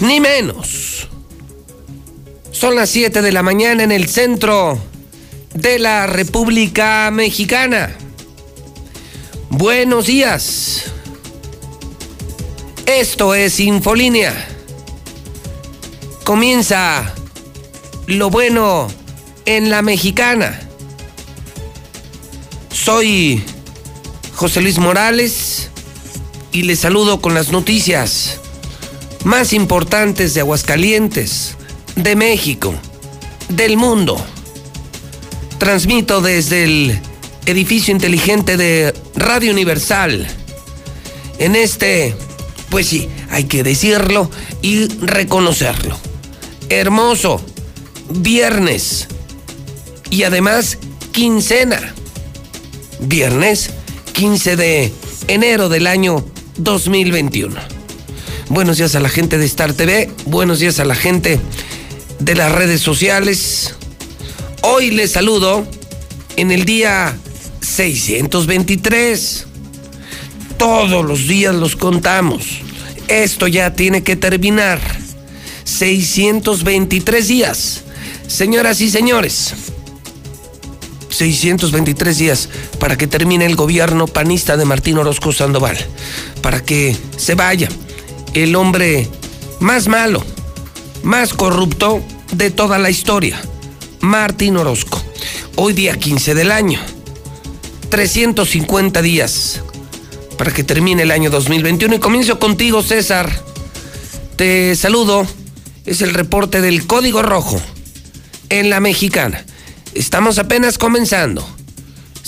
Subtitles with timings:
[0.00, 1.08] ni menos.
[2.50, 4.78] Son las 7 de la mañana en el centro
[5.54, 7.94] de la República Mexicana.
[9.50, 10.92] Buenos días.
[12.86, 14.48] Esto es Infolínea.
[16.24, 17.14] Comienza
[18.06, 18.88] lo bueno
[19.44, 20.60] en la mexicana.
[22.72, 23.42] Soy
[24.34, 25.70] José Luis Morales
[26.52, 28.40] y les saludo con las noticias
[29.24, 31.56] más importantes de Aguascalientes,
[31.96, 32.74] de México,
[33.48, 34.16] del mundo.
[35.58, 37.00] Transmito desde el
[37.46, 40.26] edificio inteligente de Radio Universal.
[41.38, 42.14] En este,
[42.70, 44.30] pues sí, hay que decirlo
[44.62, 45.98] y reconocerlo.
[46.68, 47.40] Hermoso,
[48.10, 49.08] viernes
[50.10, 50.78] y además
[51.12, 51.94] quincena.
[53.00, 53.70] Viernes
[54.12, 54.92] 15 de
[55.28, 56.24] enero del año
[56.56, 57.77] 2021.
[58.50, 60.10] Buenos días a la gente de Star TV.
[60.24, 61.38] Buenos días a la gente
[62.18, 63.74] de las redes sociales.
[64.62, 65.66] Hoy les saludo
[66.36, 67.14] en el día
[67.60, 69.46] 623.
[70.56, 72.60] Todos los días los contamos.
[73.08, 74.80] Esto ya tiene que terminar.
[75.64, 77.82] 623 días.
[78.26, 79.52] Señoras y señores.
[81.10, 82.48] 623 días
[82.78, 85.76] para que termine el gobierno panista de Martín Orozco Sandoval.
[86.40, 87.68] Para que se vaya
[88.34, 89.08] el hombre
[89.60, 90.24] más malo,
[91.02, 92.02] más corrupto
[92.32, 93.40] de toda la historia,
[94.00, 95.02] Martín Orozco.
[95.56, 96.80] Hoy día 15 del año,
[97.90, 99.62] 350 días
[100.36, 103.30] para que termine el año 2021 y comienzo contigo César.
[104.36, 105.26] Te saludo,
[105.84, 107.60] es el reporte del Código Rojo
[108.48, 109.44] en la Mexicana.
[109.94, 111.46] Estamos apenas comenzando.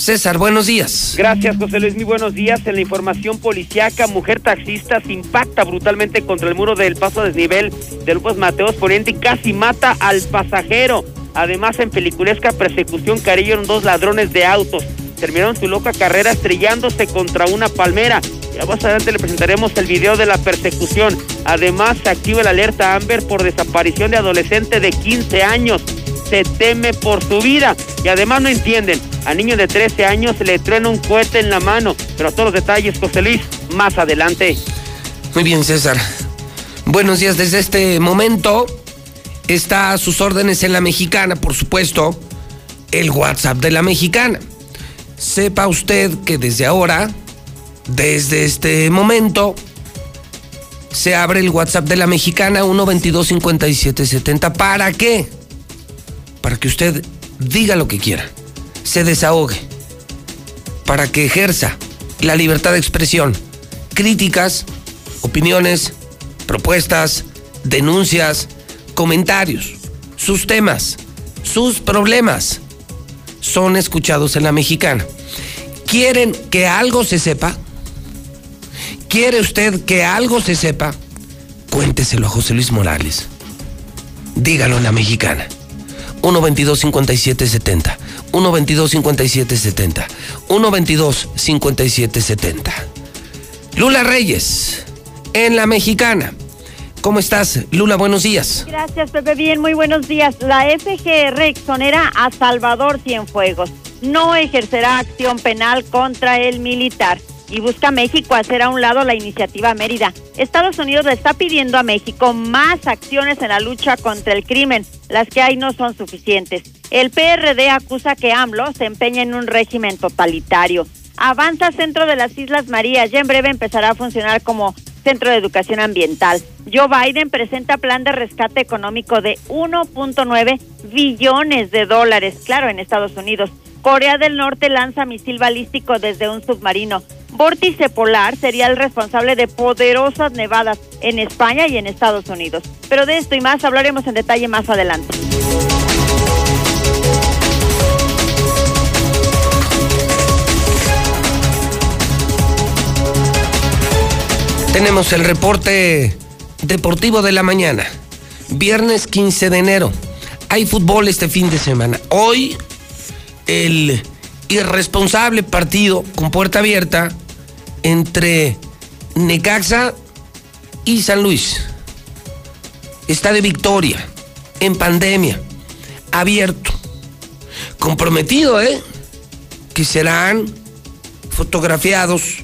[0.01, 1.13] César, buenos días.
[1.15, 1.93] Gracias, José Luis.
[1.93, 2.59] Muy buenos días.
[2.65, 7.25] En la información policiaca, mujer taxista se impacta brutalmente contra el muro del paso a
[7.25, 7.71] desnivel
[8.03, 11.05] de López Mateos Poniente y casi mata al pasajero.
[11.35, 14.83] Además, en peliculesca persecución cayeron dos ladrones de autos.
[15.19, 18.21] Terminaron su loca carrera estrellándose contra una palmera.
[18.55, 21.15] Ya más adelante le presentaremos el video de la persecución.
[21.45, 25.83] Además, se activa la alerta Amber por desaparición de adolescente de 15 años
[26.31, 27.75] se teme por su vida.
[28.03, 31.59] Y además no entienden, a niño de 13 años le truena un cohete en la
[31.59, 31.95] mano.
[32.17, 33.41] Pero todos los detalles, José Luis,
[33.73, 34.57] más adelante.
[35.35, 35.97] Muy bien, César.
[36.85, 38.65] Buenos días desde este momento.
[39.47, 42.17] Está a sus órdenes en la mexicana, por supuesto,
[42.91, 44.39] el WhatsApp de la mexicana.
[45.17, 47.11] Sepa usted que desde ahora,
[47.89, 49.53] desde este momento,
[50.93, 53.33] se abre el WhatsApp de la mexicana 122
[54.57, 55.40] ¿Para qué?
[56.41, 57.03] Para que usted
[57.39, 58.29] diga lo que quiera,
[58.83, 59.59] se desahogue,
[60.85, 61.77] para que ejerza
[62.19, 63.33] la libertad de expresión,
[63.93, 64.65] críticas,
[65.21, 65.93] opiniones,
[66.45, 67.25] propuestas,
[67.63, 68.47] denuncias,
[68.93, 69.73] comentarios,
[70.17, 70.97] sus temas,
[71.43, 72.61] sus problemas
[73.39, 75.05] son escuchados en la mexicana.
[75.87, 77.57] ¿Quieren que algo se sepa?
[79.09, 80.93] ¿Quiere usted que algo se sepa?
[81.69, 83.27] Cuénteselo a José Luis Morales.
[84.35, 85.47] Dígalo en la mexicana.
[86.21, 87.97] 122-5770.
[88.31, 90.05] 122-5770.
[90.47, 92.71] 122-5770.
[93.75, 94.85] Lula Reyes,
[95.33, 96.33] en la mexicana.
[97.01, 97.95] ¿Cómo estás, Lula?
[97.95, 98.65] Buenos días.
[98.67, 99.35] Gracias, Pepe.
[99.35, 100.35] Bien, muy buenos días.
[100.41, 103.71] La FGR exonera a Salvador Cienfuegos.
[104.01, 107.19] No ejercerá acción penal contra el militar
[107.51, 110.13] y busca México hacer a un lado la iniciativa Mérida.
[110.37, 114.85] Estados Unidos le está pidiendo a México más acciones en la lucha contra el crimen.
[115.09, 116.63] Las que hay no son suficientes.
[116.89, 120.87] El PRD acusa que AMLO se empeña en un régimen totalitario.
[121.17, 123.11] Avanza Centro de las Islas Marías.
[123.11, 126.41] Ya en breve empezará a funcionar como Centro de Educación Ambiental.
[126.71, 130.59] Joe Biden presenta plan de rescate económico de 1.9
[130.91, 133.51] billones de dólares, claro, en Estados Unidos.
[133.81, 137.01] Corea del Norte lanza misil balístico desde un submarino.
[137.41, 142.61] Vórtice polar sería el responsable de poderosas nevadas en España y en Estados Unidos.
[142.87, 145.07] Pero de esto y más hablaremos en detalle más adelante.
[154.71, 156.15] Tenemos el reporte
[156.61, 157.87] deportivo de la mañana.
[158.49, 159.91] Viernes 15 de enero.
[160.49, 161.99] Hay fútbol este fin de semana.
[162.09, 162.55] Hoy
[163.47, 163.99] el
[164.47, 167.09] irresponsable partido con puerta abierta
[167.83, 168.57] entre
[169.15, 169.93] Necaxa
[170.85, 171.61] y San Luis.
[173.07, 174.05] Está de victoria,
[174.59, 175.41] en pandemia,
[176.11, 176.71] abierto,
[177.79, 178.81] comprometido, ¿eh?
[179.73, 180.45] Que serán
[181.29, 182.43] fotografiados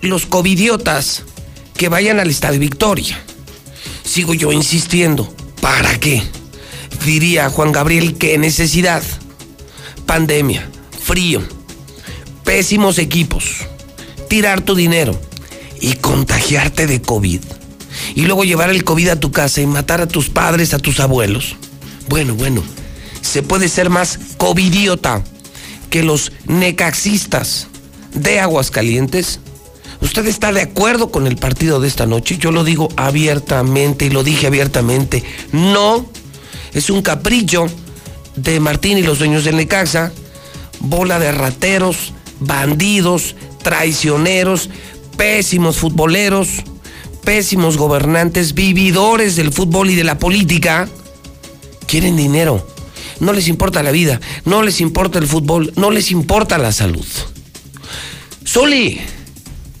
[0.00, 1.24] los covidiotas
[1.76, 3.18] que vayan al Estadio Victoria.
[4.04, 6.22] Sigo yo insistiendo, ¿para qué?
[7.04, 9.02] Diría Juan Gabriel, ¿qué necesidad?
[10.06, 10.68] Pandemia,
[11.02, 11.42] frío,
[12.44, 13.66] pésimos equipos,
[14.30, 15.20] tirar tu dinero
[15.78, 17.42] y contagiarte de COVID.
[18.14, 21.00] Y luego llevar el COVID a tu casa y matar a tus padres, a tus
[21.00, 21.56] abuelos.
[22.08, 22.62] Bueno, bueno,
[23.20, 25.22] se puede ser más covidiota
[25.90, 27.66] que los necaxistas
[28.14, 29.40] de Aguascalientes
[30.00, 32.38] ¿Usted está de acuerdo con el partido de esta noche?
[32.38, 35.22] Yo lo digo abiertamente y lo dije abiertamente.
[35.52, 36.06] No,
[36.72, 37.66] es un capricho
[38.34, 40.12] de Martín y los dueños del Necaxa.
[40.78, 44.70] Bola de rateros, bandidos, traicioneros,
[45.16, 46.64] pésimos futboleros,
[47.24, 50.88] pésimos gobernantes, vividores del fútbol y de la política.
[51.86, 52.66] Quieren dinero.
[53.20, 57.06] No les importa la vida, no les importa el fútbol, no les importa la salud.
[58.44, 59.00] Soli.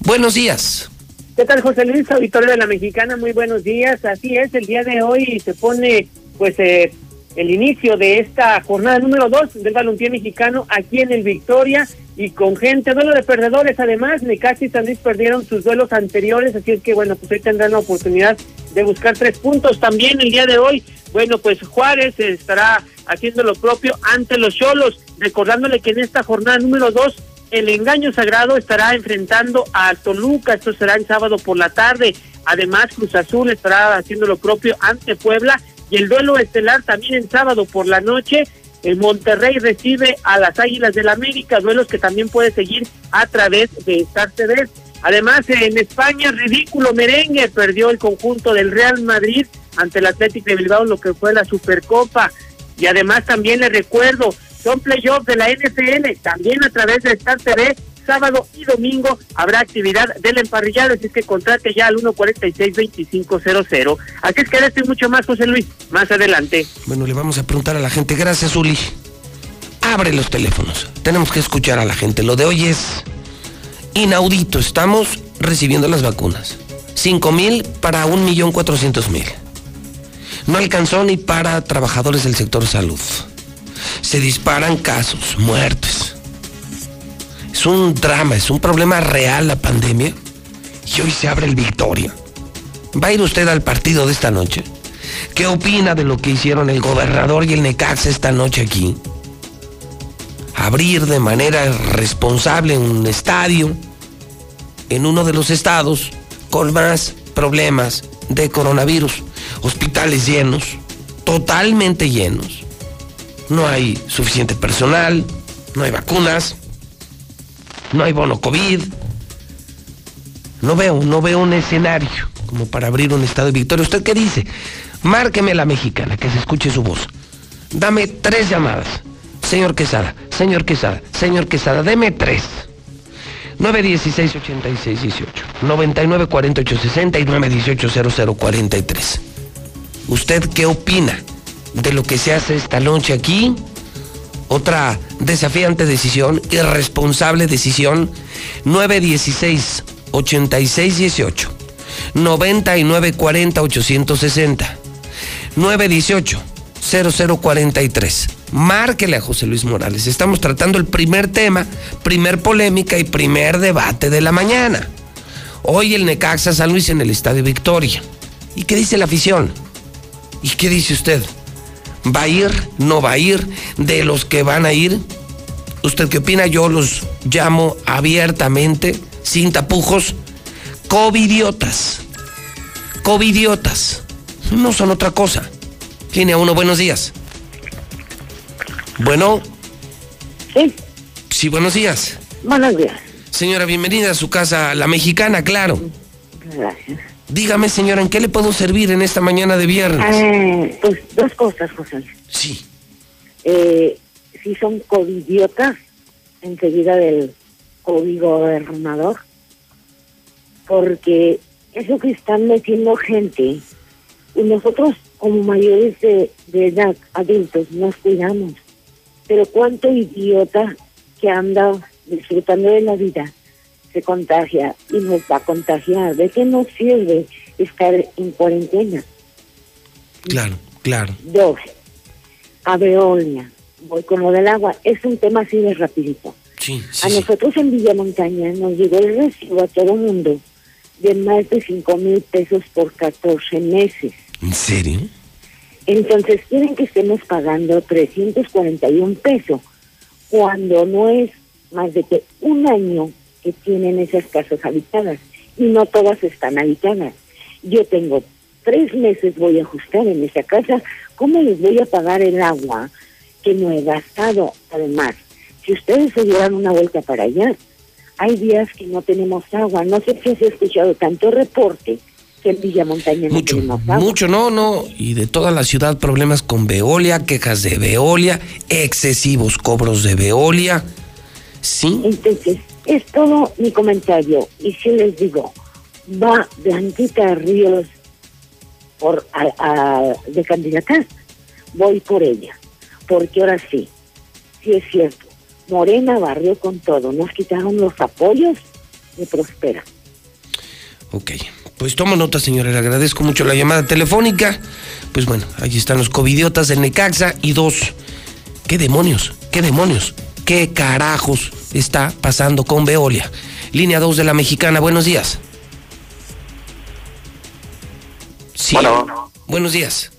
[0.00, 0.90] Buenos días.
[1.36, 3.16] ¿Qué tal, José Luis, auditorio de la Mexicana?
[3.16, 4.04] Muy buenos días.
[4.04, 6.92] Así es, el día de hoy se pone, pues, eh,
[7.36, 12.30] el inicio de esta jornada número dos del balompié mexicano aquí en el Victoria y
[12.30, 16.72] con gente, duelo de perdedores además, Necaxa y San Luis perdieron sus duelos anteriores, así
[16.72, 18.36] es que bueno, pues hoy tendrán la oportunidad
[18.74, 20.82] de buscar tres puntos también el día de hoy.
[21.12, 26.58] Bueno, pues Juárez estará haciendo lo propio ante los Cholos, recordándole que en esta jornada
[26.58, 27.16] número dos
[27.50, 32.14] el engaño sagrado estará enfrentando a Toluca, esto será el sábado por la tarde.
[32.44, 37.28] Además, Cruz Azul estará haciendo lo propio ante Puebla y el duelo estelar también el
[37.28, 38.44] sábado por la noche.
[38.82, 43.68] El Monterrey recibe a las Águilas del América, duelos que también puede seguir a través
[43.84, 44.68] de Star TV.
[45.02, 49.46] Además, en España, ridículo merengue, perdió el conjunto del Real Madrid
[49.76, 52.30] ante el Atlético de Bilbao, lo que fue la Supercopa.
[52.78, 57.38] Y además también le recuerdo, son playoffs de la NFL, también a través de Star
[57.38, 57.76] TV,
[58.10, 63.98] sábado y domingo habrá actividad del emparrillado, así que contrate ya al 146-2500.
[64.22, 66.66] Así es que esto y mucho más, José Luis, más adelante.
[66.86, 68.16] Bueno, le vamos a preguntar a la gente.
[68.16, 68.76] Gracias, Uli.
[69.82, 70.88] Abre los teléfonos.
[71.04, 72.24] Tenemos que escuchar a la gente.
[72.24, 73.04] Lo de hoy es
[73.94, 74.58] inaudito.
[74.58, 76.56] Estamos recibiendo las vacunas.
[76.94, 79.24] 5 mil para 1.400.000.
[80.48, 82.98] No alcanzó ni para trabajadores del sector salud
[84.02, 86.19] se disparan casos, muertes.
[87.52, 90.12] Es un drama, es un problema real la pandemia.
[90.96, 92.14] Y hoy se abre el Victoria.
[93.02, 94.64] ¿Va a ir usted al partido de esta noche?
[95.34, 98.96] ¿Qué opina de lo que hicieron el gobernador y el Necaxa esta noche aquí?
[100.56, 103.76] Abrir de manera responsable un estadio
[104.88, 106.10] en uno de los estados
[106.50, 109.22] con más problemas de coronavirus.
[109.62, 110.64] Hospitales llenos,
[111.24, 112.64] totalmente llenos
[113.50, 115.24] no hay suficiente personal,
[115.74, 116.56] no hay vacunas,
[117.92, 118.80] no hay bono COVID.
[120.62, 123.82] No veo, no veo un escenario como para abrir un estado de victoria.
[123.82, 124.46] ¿Usted qué dice?
[125.02, 127.06] Márqueme la mexicana, que se escuche su voz.
[127.70, 128.86] Dame tres llamadas.
[129.42, 132.42] Señor Quesada, señor Quesada, señor Quesada, deme tres.
[133.58, 135.26] 916-8618,
[135.62, 139.20] 994860 y 918-0043.
[140.08, 141.18] ¿Usted qué opina?
[141.74, 143.54] de lo que se hace esta noche aquí.
[144.52, 148.10] Otra desafiante decisión, irresponsable decisión,
[148.64, 151.48] 916-8618.
[152.16, 154.66] 9940-860.
[155.56, 158.30] 918-0043.
[158.50, 160.08] Márquele a José Luis Morales.
[160.08, 161.64] Estamos tratando el primer tema,
[162.02, 164.88] primer polémica y primer debate de la mañana.
[165.62, 168.02] Hoy el Necaxa San Luis en el Estadio Victoria.
[168.56, 169.52] ¿Y qué dice la afición?
[170.42, 171.22] ¿Y qué dice usted?
[172.04, 172.50] ¿Va a ir?
[172.78, 173.46] ¿No va a ir?
[173.76, 174.98] ¿De los que van a ir?
[175.82, 176.46] ¿Usted qué opina?
[176.46, 180.14] Yo los llamo abiertamente, sin tapujos,
[180.88, 182.00] covidiotas.
[183.02, 184.02] Covidiotas.
[184.50, 185.48] No son otra cosa.
[186.14, 187.12] Línea uno, buenos días.
[188.98, 189.40] Bueno.
[190.52, 190.74] Sí.
[191.30, 192.18] Sí, buenos días.
[192.42, 192.94] Buenos días.
[193.30, 195.80] Señora, bienvenida a su casa, la mexicana, claro.
[196.44, 197.09] Gracias.
[197.32, 200.16] Dígame, señora, ¿en qué le puedo servir en esta mañana de viernes?
[200.16, 202.02] Eh, pues dos cosas, José.
[202.28, 202.64] Sí.
[203.44, 203.96] Eh,
[204.42, 205.76] si son covidiotas,
[206.42, 207.32] enseguida del
[207.84, 209.16] gobernador,
[210.66, 211.38] porque
[211.72, 213.60] eso que están metiendo gente,
[214.34, 218.54] y nosotros como mayores de, de edad, adultos, nos cuidamos.
[219.28, 220.74] Pero cuánto idiota
[221.20, 223.32] que anda disfrutando de la vida
[223.92, 226.16] se contagia y nos va a contagiar.
[226.16, 227.26] ¿De qué nos sirve
[227.58, 229.04] estar en cuarentena?
[230.22, 231.14] Claro, claro.
[231.24, 231.58] Dos,
[232.64, 233.50] a Veolia.
[233.82, 234.76] Voy con lo del agua.
[234.84, 236.34] Es un tema así de rapidito.
[236.58, 240.38] Sí, sí, A nosotros en Villa Montaña nos llegó el recibo a todo mundo
[240.98, 244.12] de más de cinco mil pesos por 14 meses.
[244.42, 245.00] ¿En serio?
[245.86, 249.60] Entonces quieren que estemos pagando 341 pesos
[250.28, 251.30] cuando no es
[251.72, 253.10] más de que un año
[253.42, 255.18] que tienen esas casas habitadas
[255.56, 257.14] y no todas están habitadas.
[257.62, 258.22] Yo tengo
[258.64, 260.82] tres meses voy a ajustar en esa casa.
[261.16, 262.90] ¿Cómo les voy a pagar el agua
[263.42, 264.52] que no he gastado?
[264.72, 265.14] Además,
[265.64, 267.54] si ustedes se dieran una vuelta para allá,
[268.18, 269.84] hay días que no tenemos agua.
[269.84, 271.98] No sé si has escuchado tanto reporte
[272.42, 273.98] que en Villa Montaña no Mucho, tenemos agua.
[273.98, 274.84] mucho, no, no.
[274.98, 280.82] Y de toda la ciudad problemas con Veolia, quejas de Veolia, excesivos cobros de Veolia.
[281.60, 282.56] Sí, Entonces,
[282.86, 284.48] es todo mi comentario.
[284.58, 285.52] Y si les digo,
[286.22, 287.86] va Blanquita Ríos
[288.98, 291.06] por a, de candidata,
[291.74, 292.58] voy por ella.
[293.08, 293.88] Porque ahora sí,
[294.62, 295.26] sí es cierto.
[295.68, 297.12] Morena barrió con todo.
[297.12, 298.58] Nos quitaron los apoyos
[299.16, 299.84] de Prospera.
[301.12, 301.32] ok.
[301.80, 302.70] Pues tomo nota, señora.
[302.70, 304.60] Le agradezco mucho la llamada telefónica.
[305.12, 307.34] Pues bueno, ahí están los covidiotas del Necaxa.
[307.40, 307.94] Y dos,
[308.66, 309.32] ¿qué demonios?
[309.50, 310.14] ¿Qué demonios?
[310.50, 313.30] ¿Qué carajos está pasando con Veolia?
[313.70, 315.38] Línea 2 de la Mexicana, buenos días.
[318.56, 318.74] Sí.
[318.74, 319.30] Bueno.
[319.46, 320.10] Buenos días.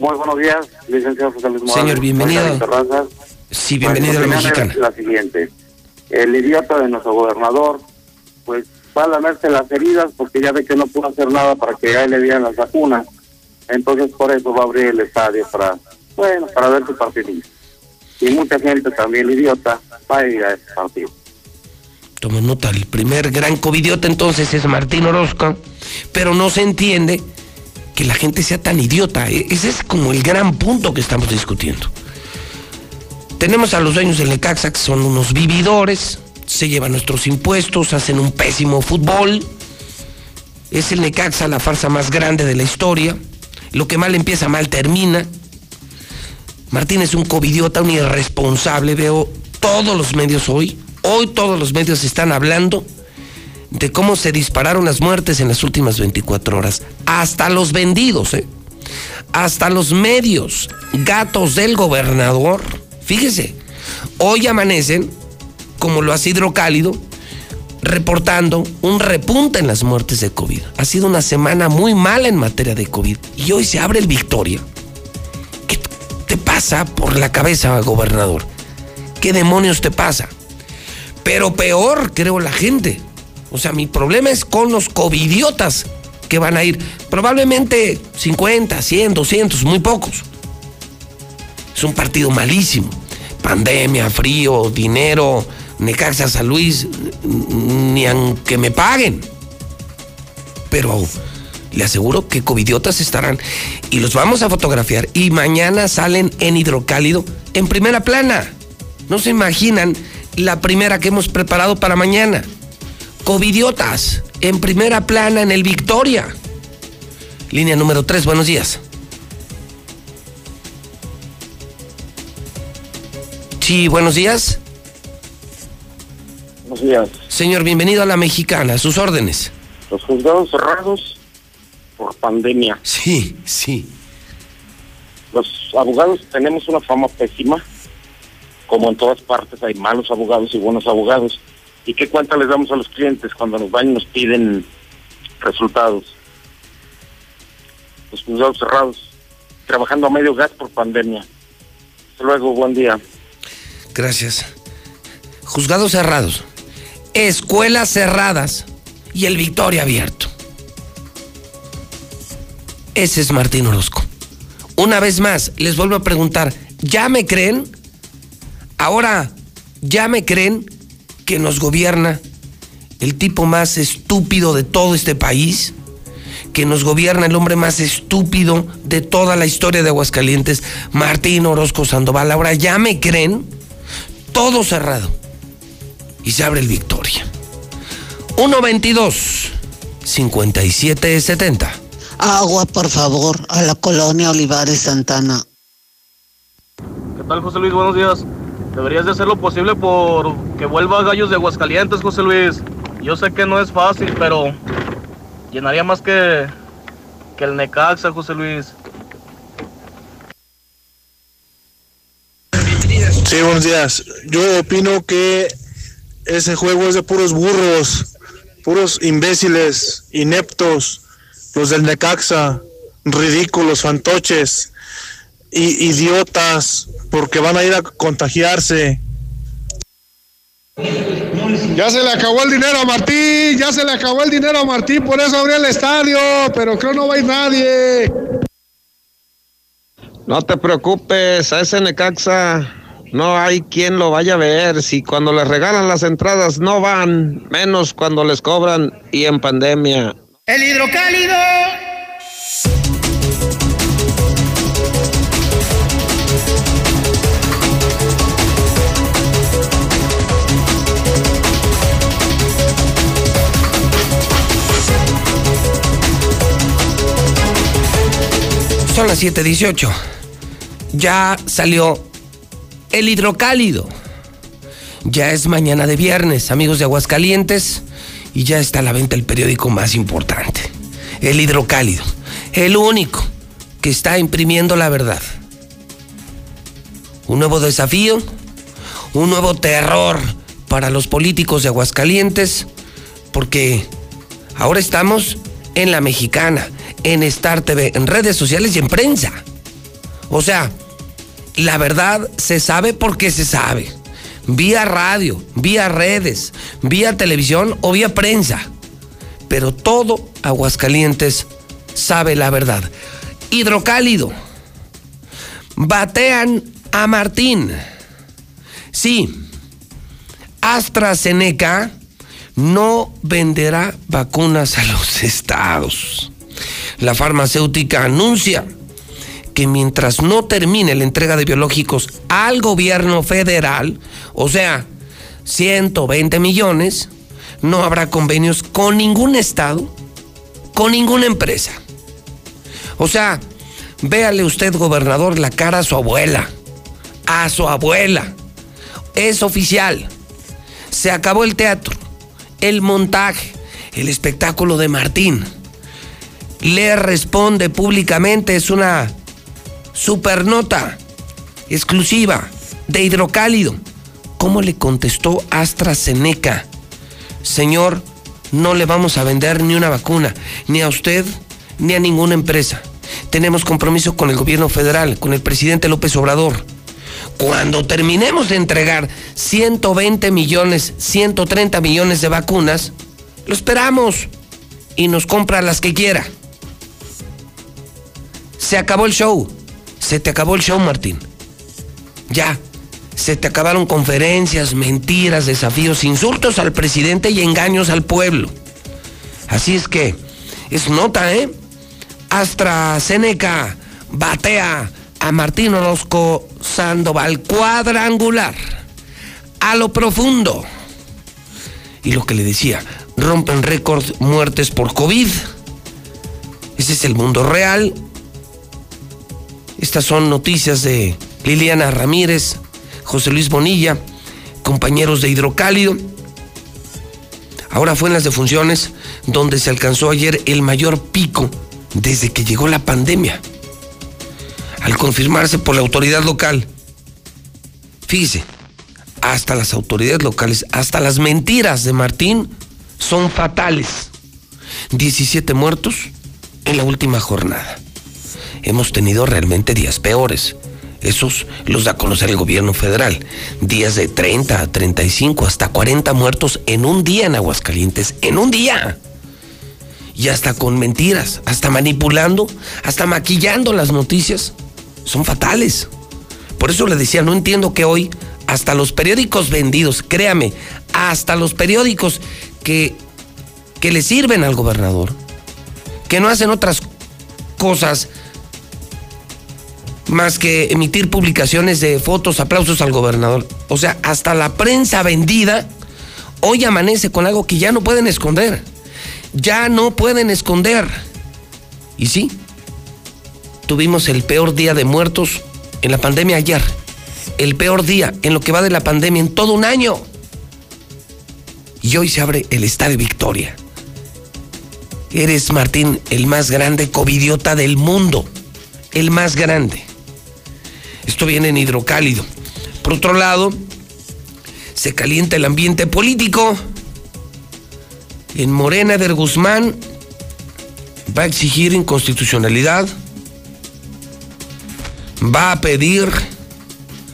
[0.00, 1.82] Muy buenos días, licenciado José Luis Morales.
[1.82, 2.42] Señor, bienvenido.
[3.52, 4.74] Sí, bienvenido a la Mexicana.
[4.76, 5.50] La siguiente.
[6.10, 7.80] El idiota de nuestro gobernador,
[8.44, 8.66] pues
[8.98, 11.96] va a lamerse las heridas porque ya ve que no pudo hacer nada para que
[11.96, 13.06] a le dieran las vacunas.
[13.68, 15.78] Entonces por eso va a abrir el estadio para,
[16.16, 17.30] bueno, para ver su partido.
[18.20, 19.80] Y mucha gente también idiota
[20.10, 21.10] va a ir a ese partido.
[22.20, 25.56] Toma nota, el primer gran covidiota entonces es Martín Orozco,
[26.12, 27.20] pero no se entiende
[27.94, 29.28] que la gente sea tan idiota.
[29.30, 31.88] E- Ese es como el gran punto que estamos discutiendo.
[33.38, 38.18] Tenemos a los dueños del Necaxa que son unos vividores, se llevan nuestros impuestos, hacen
[38.18, 39.44] un pésimo fútbol.
[40.70, 43.14] Es el Necaxa la farsa más grande de la historia.
[43.72, 45.26] Lo que mal empieza, mal termina.
[46.70, 48.94] Martín es un covidiota, un irresponsable.
[48.94, 49.28] Veo
[49.60, 50.78] todos los medios hoy.
[51.02, 52.84] Hoy todos los medios están hablando
[53.70, 56.82] de cómo se dispararon las muertes en las últimas 24 horas.
[57.04, 58.46] Hasta los vendidos, ¿eh?
[59.32, 62.62] Hasta los medios, gatos del gobernador.
[63.04, 63.54] Fíjese,
[64.18, 65.10] hoy amanecen,
[65.78, 66.92] como lo hace Hidrocálido,
[67.82, 70.60] reportando un repunte en las muertes de COVID.
[70.76, 73.16] Ha sido una semana muy mala en materia de COVID.
[73.36, 74.60] Y hoy se abre el Victoria.
[76.26, 78.44] ¿Qué te pasa por la cabeza, gobernador?
[79.20, 80.28] ¿Qué demonios te pasa?
[81.22, 83.00] Pero peor, creo, la gente.
[83.50, 85.86] O sea, mi problema es con los covidiotas
[86.28, 86.78] que van a ir.
[87.10, 90.22] Probablemente 50, 100, 200, muy pocos.
[91.76, 92.90] Es un partido malísimo.
[93.42, 95.44] Pandemia, frío, dinero,
[95.78, 96.86] Necaxa San Luis,
[97.22, 99.20] ni aunque me paguen.
[100.70, 101.06] Pero
[101.76, 103.38] le aseguro que covidiotas estarán
[103.90, 108.50] y los vamos a fotografiar y mañana salen en hidrocálido en primera plana.
[109.08, 109.94] No se imaginan
[110.36, 112.42] la primera que hemos preparado para mañana.
[113.24, 116.26] Covidiotas en primera plana en el Victoria.
[117.50, 118.80] Línea número 3, buenos días.
[123.60, 124.60] Sí, buenos días.
[126.62, 127.08] Buenos días.
[127.28, 129.52] Señor, bienvenido a la mexicana, sus órdenes.
[129.90, 131.15] Los juzgados cerrados
[132.20, 132.78] pandemia.
[132.82, 133.86] Sí, sí.
[135.32, 137.62] Los abogados tenemos una fama pésima.
[138.66, 141.40] Como en todas partes hay malos abogados y buenos abogados.
[141.84, 144.64] ¿Y qué cuenta les damos a los clientes cuando nos van y nos piden
[145.40, 146.04] resultados?
[148.10, 149.10] Los juzgados cerrados,
[149.66, 151.24] trabajando a medio gas por pandemia.
[152.12, 152.98] Hasta luego, buen día.
[153.94, 154.44] Gracias.
[155.44, 156.42] Juzgados cerrados,
[157.14, 158.66] escuelas cerradas
[159.14, 160.35] y el Victoria abierto.
[162.96, 164.02] Ese es Martín Orozco.
[164.74, 167.70] Una vez más, les vuelvo a preguntar, ¿ya me creen?
[168.78, 169.30] Ahora,
[169.82, 170.64] ¿ya me creen
[171.26, 172.22] que nos gobierna
[173.00, 175.74] el tipo más estúpido de todo este país?
[176.54, 180.62] Que nos gobierna el hombre más estúpido de toda la historia de Aguascalientes,
[180.92, 182.32] Martín Orozco Sandoval.
[182.32, 183.44] Ahora, ¿ya me creen?
[184.32, 185.14] Todo cerrado.
[186.24, 187.26] Y se abre el Victoria.
[188.36, 189.50] 122
[190.02, 191.85] 5770.
[192.26, 195.42] Agua, por favor, a la colonia Olivares Santana.
[196.76, 197.72] ¿Qué tal, José Luis?
[197.72, 198.24] Buenos días.
[198.74, 202.60] Deberías de hacer lo posible por que vuelva a Gallos de Aguascalientes, José Luis.
[203.00, 204.52] Yo sé que no es fácil, pero
[205.52, 206.46] llenaría más que,
[207.36, 208.66] que el Necaxa, José Luis.
[213.24, 214.04] Sí, buenos días.
[214.26, 215.48] Yo opino que
[216.26, 218.16] ese juego es de puros burros,
[218.64, 221.05] puros imbéciles, ineptos,
[221.56, 222.60] los del Necaxa,
[223.04, 224.72] ridículos, fantoches,
[225.50, 229.00] y idiotas, porque van a ir a contagiarse.
[231.74, 234.64] Ya se le acabó el dinero a Martín, ya se le acabó el dinero a
[234.66, 236.18] Martín, por eso abrió el estadio,
[236.54, 238.12] pero creo no va a ir nadie.
[240.26, 242.70] No te preocupes, a ese Necaxa
[243.12, 244.82] no hay quien lo vaya a ver.
[244.82, 250.14] Si cuando les regalan las entradas no van, menos cuando les cobran y en pandemia.
[250.48, 251.34] El hidrocálido.
[268.94, 269.90] Son las 7:18.
[270.92, 271.98] Ya salió
[272.92, 273.88] el hidrocálido.
[275.02, 277.82] Ya es mañana de viernes, amigos de Aguascalientes,
[278.36, 280.60] y ya está a la venta el periódico más importante,
[281.22, 282.04] el hidrocálido,
[282.52, 283.24] el único
[283.80, 285.22] que está imprimiendo la verdad.
[287.28, 288.18] Un nuevo desafío,
[289.14, 290.20] un nuevo terror
[290.68, 292.66] para los políticos de Aguascalientes,
[293.32, 293.86] porque
[294.54, 295.38] ahora estamos
[295.74, 296.68] en la mexicana,
[297.04, 299.32] en Star TV, en redes sociales y en prensa.
[300.28, 300.70] O sea,
[301.54, 303.90] la verdad se sabe porque se sabe.
[304.46, 308.68] Vía radio, vía redes, vía televisión o vía prensa.
[309.48, 311.46] Pero todo Aguascalientes
[311.94, 312.84] sabe la verdad.
[313.50, 314.32] Hidrocálido.
[315.76, 317.72] Batean a Martín.
[318.92, 319.42] Sí.
[320.60, 321.92] AstraZeneca
[322.56, 326.32] no venderá vacunas a los estados.
[326.98, 328.64] La farmacéutica anuncia
[329.54, 333.98] que mientras no termine la entrega de biológicos al gobierno federal,
[334.36, 334.84] o sea,
[335.44, 337.08] 120 millones,
[337.62, 339.88] no habrá convenios con ningún estado,
[340.74, 341.72] con ninguna empresa.
[342.98, 343.40] O sea,
[344.02, 346.50] véale usted, gobernador, la cara a su abuela,
[347.26, 348.34] a su abuela.
[349.14, 350.06] Es oficial.
[350.90, 351.96] Se acabó el teatro,
[352.60, 353.52] el montaje,
[353.94, 355.44] el espectáculo de Martín.
[356.60, 359.10] Le responde públicamente, es una
[359.94, 360.98] supernota
[361.70, 362.48] exclusiva
[362.86, 363.74] de hidrocálido.
[364.38, 366.66] ¿Cómo le contestó AstraZeneca?
[367.42, 368.02] Señor,
[368.52, 370.34] no le vamos a vender ni una vacuna,
[370.68, 371.24] ni a usted,
[371.78, 372.82] ni a ninguna empresa.
[373.30, 376.64] Tenemos compromiso con el gobierno federal, con el presidente López Obrador.
[377.38, 382.92] Cuando terminemos de entregar 120 millones, 130 millones de vacunas,
[383.46, 384.28] lo esperamos
[384.96, 386.26] y nos compra las que quiera.
[388.58, 389.48] Se acabó el show.
[389.98, 391.18] Se te acabó el show, Martín.
[392.30, 392.58] Ya.
[393.16, 398.48] Se te acabaron conferencias, mentiras, desafíos, insultos al presidente y engaños al pueblo.
[399.48, 400.14] Así es que
[400.70, 401.50] es nota, ¿eh?
[402.30, 403.76] AstraZeneca
[404.12, 408.54] batea a Martín Orozco Sandoval cuadrangular
[409.60, 410.64] a lo profundo.
[412.04, 412.80] Y lo que le decía,
[413.16, 415.28] rompen récord muertes por COVID.
[416.78, 417.92] Ese es el mundo real.
[419.78, 422.56] Estas son noticias de Liliana Ramírez,
[423.06, 423.96] José Luis Bonilla,
[424.64, 425.96] compañeros de Hidrocálido.
[427.70, 428.90] Ahora fue en las defunciones
[429.26, 431.48] donde se alcanzó ayer el mayor pico
[431.94, 433.40] desde que llegó la pandemia.
[434.82, 436.66] Al confirmarse por la autoridad local.
[438.08, 438.42] Fíjese,
[439.20, 442.50] hasta las autoridades locales, hasta las mentiras de Martín
[442.98, 444.10] son fatales.
[444.90, 446.10] 17 muertos
[446.64, 447.78] en la última jornada.
[448.64, 450.56] Hemos tenido realmente días peores.
[451.06, 453.24] Esos los da a conocer el gobierno federal.
[453.60, 458.16] Días de 30, 35, hasta 40 muertos en un día en Aguascalientes.
[458.22, 458.98] En un día.
[460.16, 462.48] Y hasta con mentiras, hasta manipulando,
[462.82, 464.52] hasta maquillando las noticias.
[465.04, 465.86] Son fatales.
[466.58, 468.10] Por eso le decía, no entiendo que hoy
[468.48, 470.52] hasta los periódicos vendidos, créame,
[470.92, 472.20] hasta los periódicos
[472.64, 472.96] que,
[473.78, 475.12] que le sirven al gobernador,
[476.08, 476.82] que no hacen otras
[477.58, 478.08] cosas
[480.08, 483.46] más que emitir publicaciones de fotos, aplausos al gobernador.
[483.68, 485.68] O sea, hasta la prensa vendida
[486.40, 488.62] hoy amanece con algo que ya no pueden esconder.
[489.32, 490.86] Ya no pueden esconder.
[491.98, 492.30] Y sí,
[493.66, 495.42] tuvimos el peor día de muertos
[495.82, 496.62] en la pandemia ayer.
[497.38, 499.96] El peor día en lo que va de la pandemia en todo un año.
[501.82, 503.54] Y hoy se abre el Estadio Victoria.
[505.12, 508.24] Eres, Martín, el más grande covidiota del mundo.
[508.92, 509.85] El más grande.
[511.06, 512.24] Esto viene en hidrocálido.
[512.82, 513.52] Por otro lado,
[514.74, 516.56] se calienta el ambiente político.
[518.34, 519.74] En Morena de Guzmán
[521.16, 522.86] va a exigir inconstitucionalidad,
[525.22, 526.10] va a pedir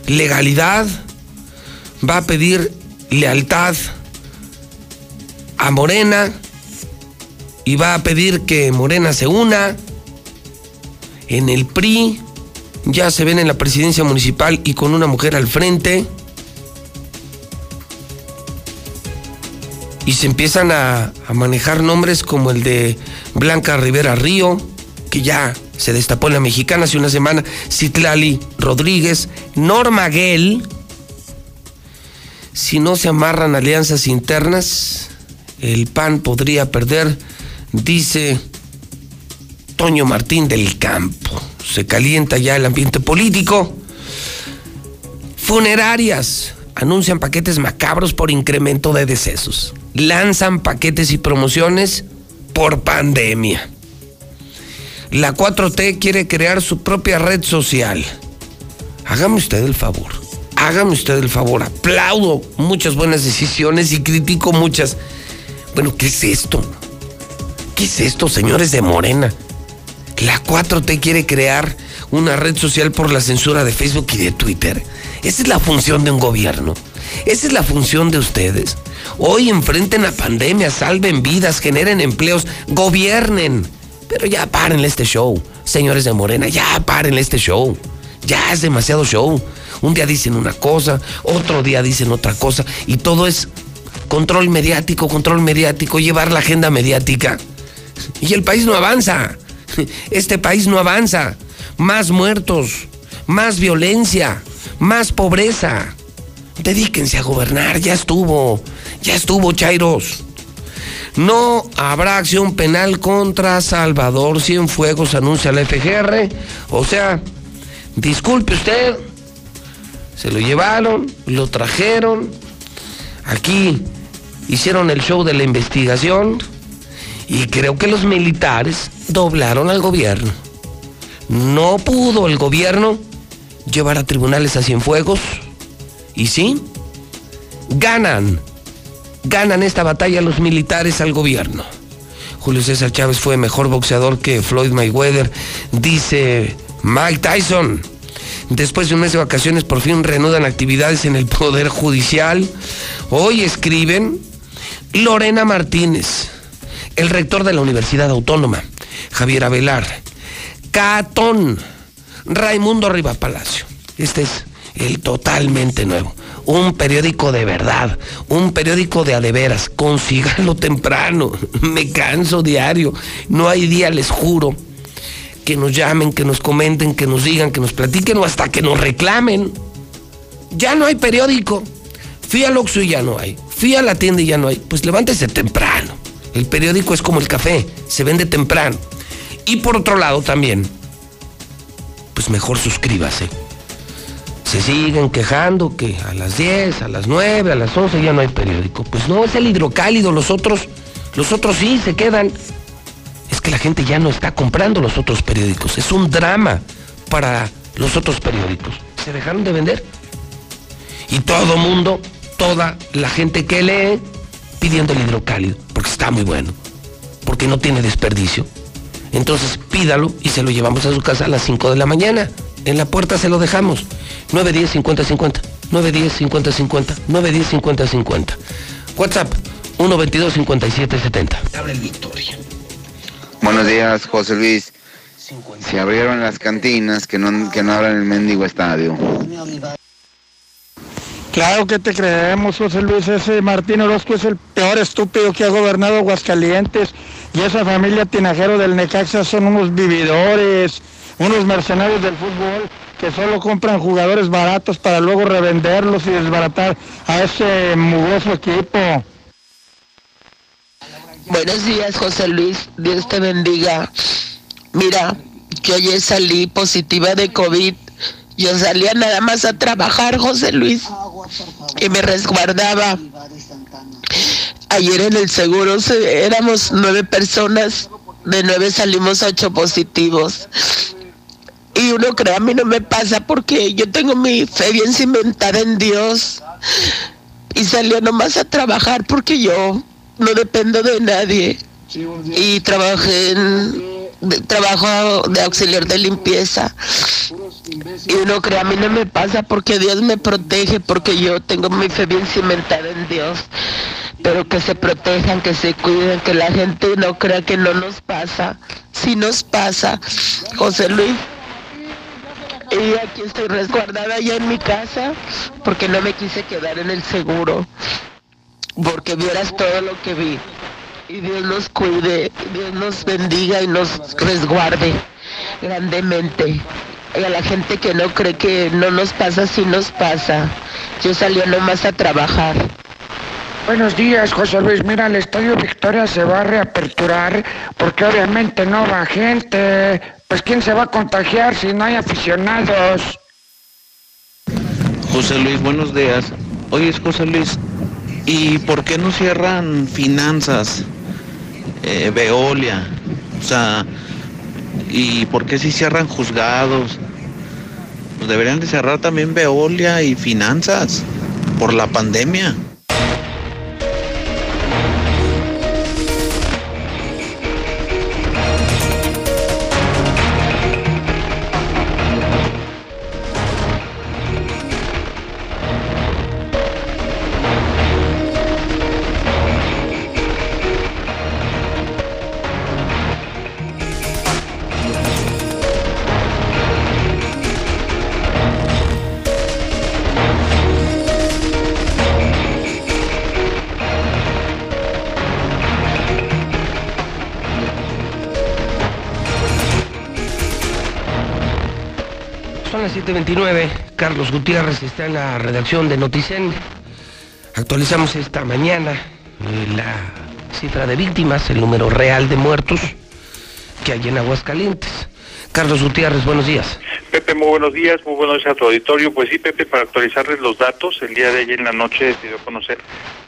[0.07, 0.87] legalidad,
[2.09, 2.73] va a pedir
[3.11, 3.77] lealtad
[5.59, 6.33] a Morena
[7.65, 9.77] y va a pedir que Morena se una
[11.29, 12.21] en el PRI
[12.85, 16.05] ya se ven en la presidencia municipal y con una mujer al frente.
[20.05, 22.99] Y se empiezan a, manejar nombres como el de
[23.35, 24.61] Blanca Rivera Río,
[25.11, 30.67] que ya se destapó en la mexicana hace una semana, Citlali Rodríguez, Norma Gell.
[32.53, 35.11] Si no se amarran alianzas internas,
[35.61, 37.17] el PAN podría perder,
[37.73, 38.41] dice
[39.77, 43.75] Toño Martín del Campo se calienta ya el ambiente político.
[45.37, 49.75] Funerarias anuncian paquetes macabros por incremento de decesos.
[49.95, 52.05] Lanzan paquetes y promociones
[52.53, 53.69] por pandemia.
[55.11, 58.03] La 4T quiere crear su propia red social.
[59.05, 60.13] Hágame usted el favor.
[60.57, 61.63] Hágame usted el favor.
[61.63, 64.97] Aplaudo muchas buenas decisiones y critico muchas.
[65.75, 66.63] Bueno, ¿qué es esto?
[67.75, 69.33] ¿Qué es esto, señores de Morena?
[70.25, 71.77] La 4T quiere crear
[72.13, 74.81] una red social por la censura de Facebook y de Twitter.
[75.25, 76.75] Esa es la función de un gobierno.
[77.27, 78.77] Esa es la función de ustedes.
[79.19, 83.67] Hoy enfrenten la pandemia, salven vidas, generen empleos, gobiernen.
[84.09, 87.77] Pero ya párenle este show, señores de Morena, ya párenle este show.
[88.25, 89.43] Ya es demasiado show.
[89.81, 93.49] Un día dicen una cosa, otro día dicen otra cosa, y todo es
[94.07, 97.39] control mediático, control mediático, llevar la agenda mediática.
[98.21, 99.37] Y el país no avanza.
[100.11, 101.37] Este país no avanza.
[101.79, 102.89] Más muertos,
[103.27, 104.43] más violencia,
[104.79, 105.95] más pobreza.
[106.59, 108.63] Dedíquense a gobernar, ya estuvo,
[109.03, 110.25] ya estuvo, Chairos.
[111.17, 116.29] No habrá acción penal contra Salvador Cienfuegos, anuncia la FGR.
[116.71, 117.21] O sea,
[117.97, 118.97] disculpe usted,
[120.17, 122.31] se lo llevaron, lo trajeron,
[123.25, 123.83] aquí
[124.49, 126.39] hicieron el show de la investigación
[127.29, 130.33] y creo que los militares doblaron al gobierno.
[131.29, 132.99] No pudo el gobierno
[133.71, 135.21] llevar a tribunales a Cienfuegos.
[136.15, 136.61] Y sí,
[137.71, 138.41] ganan.
[139.25, 141.65] Ganan esta batalla los militares al gobierno.
[142.41, 145.31] Julio César Chávez fue mejor boxeador que Floyd Mayweather,
[145.71, 147.81] dice Mike Tyson.
[148.51, 152.47] Después de un mes de vacaciones, por fin reanudan actividades en el Poder Judicial.
[153.11, 154.19] Hoy escriben
[154.93, 156.31] Lorena Martínez,
[156.97, 158.63] el rector de la Universidad Autónoma,
[159.11, 159.87] Javier Avelar,
[160.71, 161.59] Catón,
[162.25, 163.65] Raimundo Riva Palacio.
[163.99, 166.15] Este es el totalmente nuevo.
[166.45, 169.69] Un periódico de verdad, un periódico de adeveras.
[169.69, 171.33] Consíganlo temprano.
[171.61, 172.93] Me canso diario.
[173.29, 174.57] No hay día, les juro,
[175.45, 178.63] que nos llamen, que nos comenten, que nos digan, que nos platiquen o hasta que
[178.63, 179.53] nos reclamen.
[180.51, 181.63] Ya no hay periódico.
[182.29, 183.37] Fui al Oxxo y ya no hay.
[183.49, 184.57] Fui a la tienda y ya no hay.
[184.57, 186.02] Pues levántese temprano.
[186.35, 188.77] El periódico es como el café, se vende temprano.
[189.45, 190.67] Y por otro lado también,
[192.15, 193.29] pues mejor suscríbase.
[194.45, 198.21] Se siguen quejando que a las 10, a las 9, a las 11 ya no
[198.21, 198.85] hay periódico.
[198.85, 200.69] Pues no, es el hidrocálido, los otros,
[201.15, 202.31] los otros sí se quedan.
[203.31, 205.79] Es que la gente ya no está comprando los otros periódicos.
[205.79, 206.61] Es un drama
[207.09, 208.75] para los otros periódicos.
[209.03, 209.85] Se dejaron de vender.
[211.11, 212.01] Y todo mundo,
[212.37, 214.01] toda la gente que lee,
[214.63, 216.53] pidiendo el hidrocálido, porque está muy bueno,
[217.25, 218.47] porque no tiene desperdicio.
[219.11, 222.31] Entonces pídalo y se lo llevamos a su casa a las 5 de la mañana.
[222.65, 223.85] En la puerta se lo dejamos.
[224.33, 225.43] 910 50 50.
[225.73, 226.95] 910 50 50.
[227.09, 228.39] 910 50 50.
[228.97, 229.35] WhatsApp
[229.79, 231.41] 122 57 70.
[231.59, 232.39] Abre el Victoria.
[233.43, 234.73] Buenos días, José Luis.
[235.69, 238.97] Si abrieron las cantinas, que no, que no abran el mendigo estadio.
[241.33, 243.09] Claro que te creemos, José Luis.
[243.09, 246.95] Ese Martín Orozco es el peor estúpido que ha gobernado Aguascalientes.
[247.33, 250.83] Y esa familia tinajero del Necaxa son unos vividores,
[251.19, 252.69] unos mercenarios del fútbol
[252.99, 258.79] que solo compran jugadores baratos para luego revenderlos y desbaratar a ese mugroso equipo.
[261.27, 262.69] Buenos días, José Luis.
[262.77, 263.91] Dios te bendiga.
[264.75, 265.17] Mira,
[265.63, 267.75] que ayer salí positiva de COVID.
[268.43, 270.83] Yo salía nada más a trabajar, José Luis,
[271.81, 272.99] y me resguardaba.
[274.69, 277.89] Ayer en el seguro éramos nueve personas,
[278.25, 280.49] de nueve salimos ocho positivos.
[281.77, 285.61] Y uno cree, a mí no me pasa porque yo tengo mi fe bien cimentada
[285.61, 286.43] en Dios.
[287.55, 289.85] Y salía nomás a trabajar porque yo
[290.19, 291.59] no dependo de nadie.
[292.37, 293.92] Y trabajé en
[294.47, 296.75] trabajo de auxiliar de limpieza.
[298.07, 301.71] Y uno cree, a mí no me pasa porque Dios me protege, porque yo tengo
[301.71, 303.39] mi fe bien cimentada en Dios.
[304.23, 308.01] Pero que se protejan, que se cuiden, que la gente no crea que no nos
[308.01, 308.59] pasa.
[308.93, 310.01] Si nos pasa,
[310.57, 311.17] José Luis.
[312.71, 315.13] Y aquí estoy resguardada ya en mi casa
[315.63, 317.67] porque no me quise quedar en el seguro.
[318.83, 320.39] Porque vieras todo lo que vi.
[321.13, 324.95] Y Dios nos cuide, Dios nos bendiga y nos resguarde
[325.61, 326.59] grandemente.
[327.15, 330.49] Y a la gente que no cree que no nos pasa, sí nos pasa.
[331.05, 332.57] Yo salí nomás a trabajar.
[333.67, 334.83] Buenos días, José Luis.
[334.85, 337.45] Mira, el Estadio Victoria se va a reaperturar
[337.77, 340.01] porque obviamente no va gente.
[340.29, 343.19] Pues ¿quién se va a contagiar si no hay aficionados?
[345.13, 346.33] José Luis, buenos días.
[346.71, 347.59] Oye, es José Luis,
[348.25, 350.87] ¿y por qué no cierran finanzas?
[351.83, 352.87] Eh, Veolia,
[353.41, 353.85] o sea,
[354.89, 356.99] ¿y por qué si cierran juzgados?
[358.19, 361.03] Pues deberían de cerrar también Veolia y finanzas
[361.59, 362.55] por la pandemia.
[403.05, 403.69] 7.29.
[403.97, 406.53] Carlos Gutiérrez está en la redacción de Noticen.
[407.57, 409.95] Actualizamos esta mañana eh, la
[410.53, 412.81] cifra de víctimas, el número real de muertos
[413.85, 415.09] que hay en Aguascalientes.
[415.51, 416.79] Carlos Gutiérrez, buenos días.
[417.11, 419.13] Pepe, muy buenos días, muy buenos días a tu auditorio.
[419.13, 422.29] Pues sí, Pepe, para actualizarles los datos, el día de ayer en la noche se
[422.29, 422.79] dio a conocer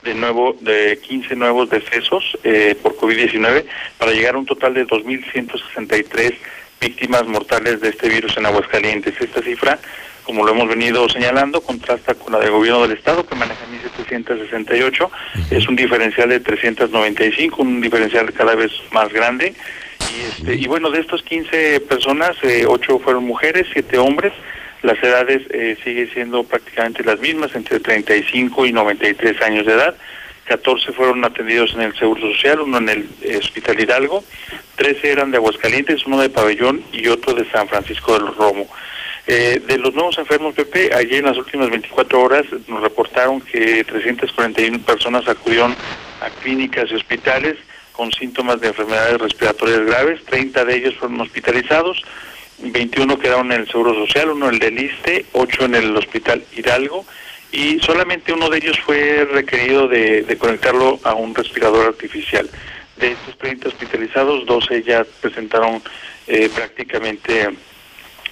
[0.05, 3.65] de nuevo de 15 nuevos decesos eh, por COVID-19
[3.99, 6.35] para llegar a un total de 2.163
[6.81, 9.15] víctimas mortales de este virus en Aguascalientes.
[9.21, 9.79] Esta cifra,
[10.25, 13.61] como lo hemos venido señalando, contrasta con la del gobierno del estado que maneja
[14.09, 15.11] 1.768,
[15.51, 19.55] es un diferencial de 395, un diferencial cada vez más grande.
[20.01, 24.33] Y, este, y bueno, de estos 15 personas, eh, 8 fueron mujeres, 7 hombres.
[24.83, 29.97] Las edades eh, siguen siendo prácticamente las mismas, entre 35 y 93 años de edad.
[30.45, 34.25] 14 fueron atendidos en el Seguro Social, uno en el eh, Hospital Hidalgo,
[34.77, 38.69] 13 eran de Aguascalientes, uno de Pabellón y otro de San Francisco del Romo.
[39.27, 43.83] Eh, de los nuevos enfermos, Pepe, ayer en las últimas 24 horas nos reportaron que
[43.85, 45.75] 341 personas acudieron
[46.21, 47.57] a clínicas y hospitales
[47.93, 52.03] con síntomas de enfermedades respiratorias graves, 30 de ellos fueron hospitalizados,
[52.59, 56.45] 21 quedaron en el Seguro Social, uno en el del ISTE, 8 en el Hospital
[56.55, 57.07] Hidalgo
[57.55, 62.51] y solamente uno de ellos fue requerido de, conectarlo a un respirador artificial.
[62.97, 65.81] De estos 30 hospitalizados, 12 ya presentaron
[66.27, 67.51] eh, prácticamente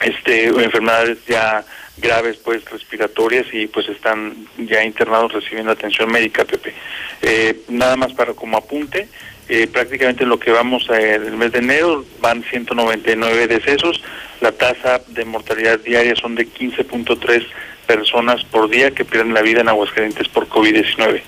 [0.00, 1.64] este enfermedades ya
[1.98, 6.74] graves pues respiratorias y pues están ya internados recibiendo atención médica Pepe
[7.20, 9.08] eh, nada más para como apunte
[9.48, 14.00] Eh, prácticamente en lo que vamos el mes de enero van 199 decesos.
[14.40, 17.44] La tasa de mortalidad diaria son de 15.3
[17.86, 21.22] personas por día que pierden la vida en Aguascalientes por COVID-19.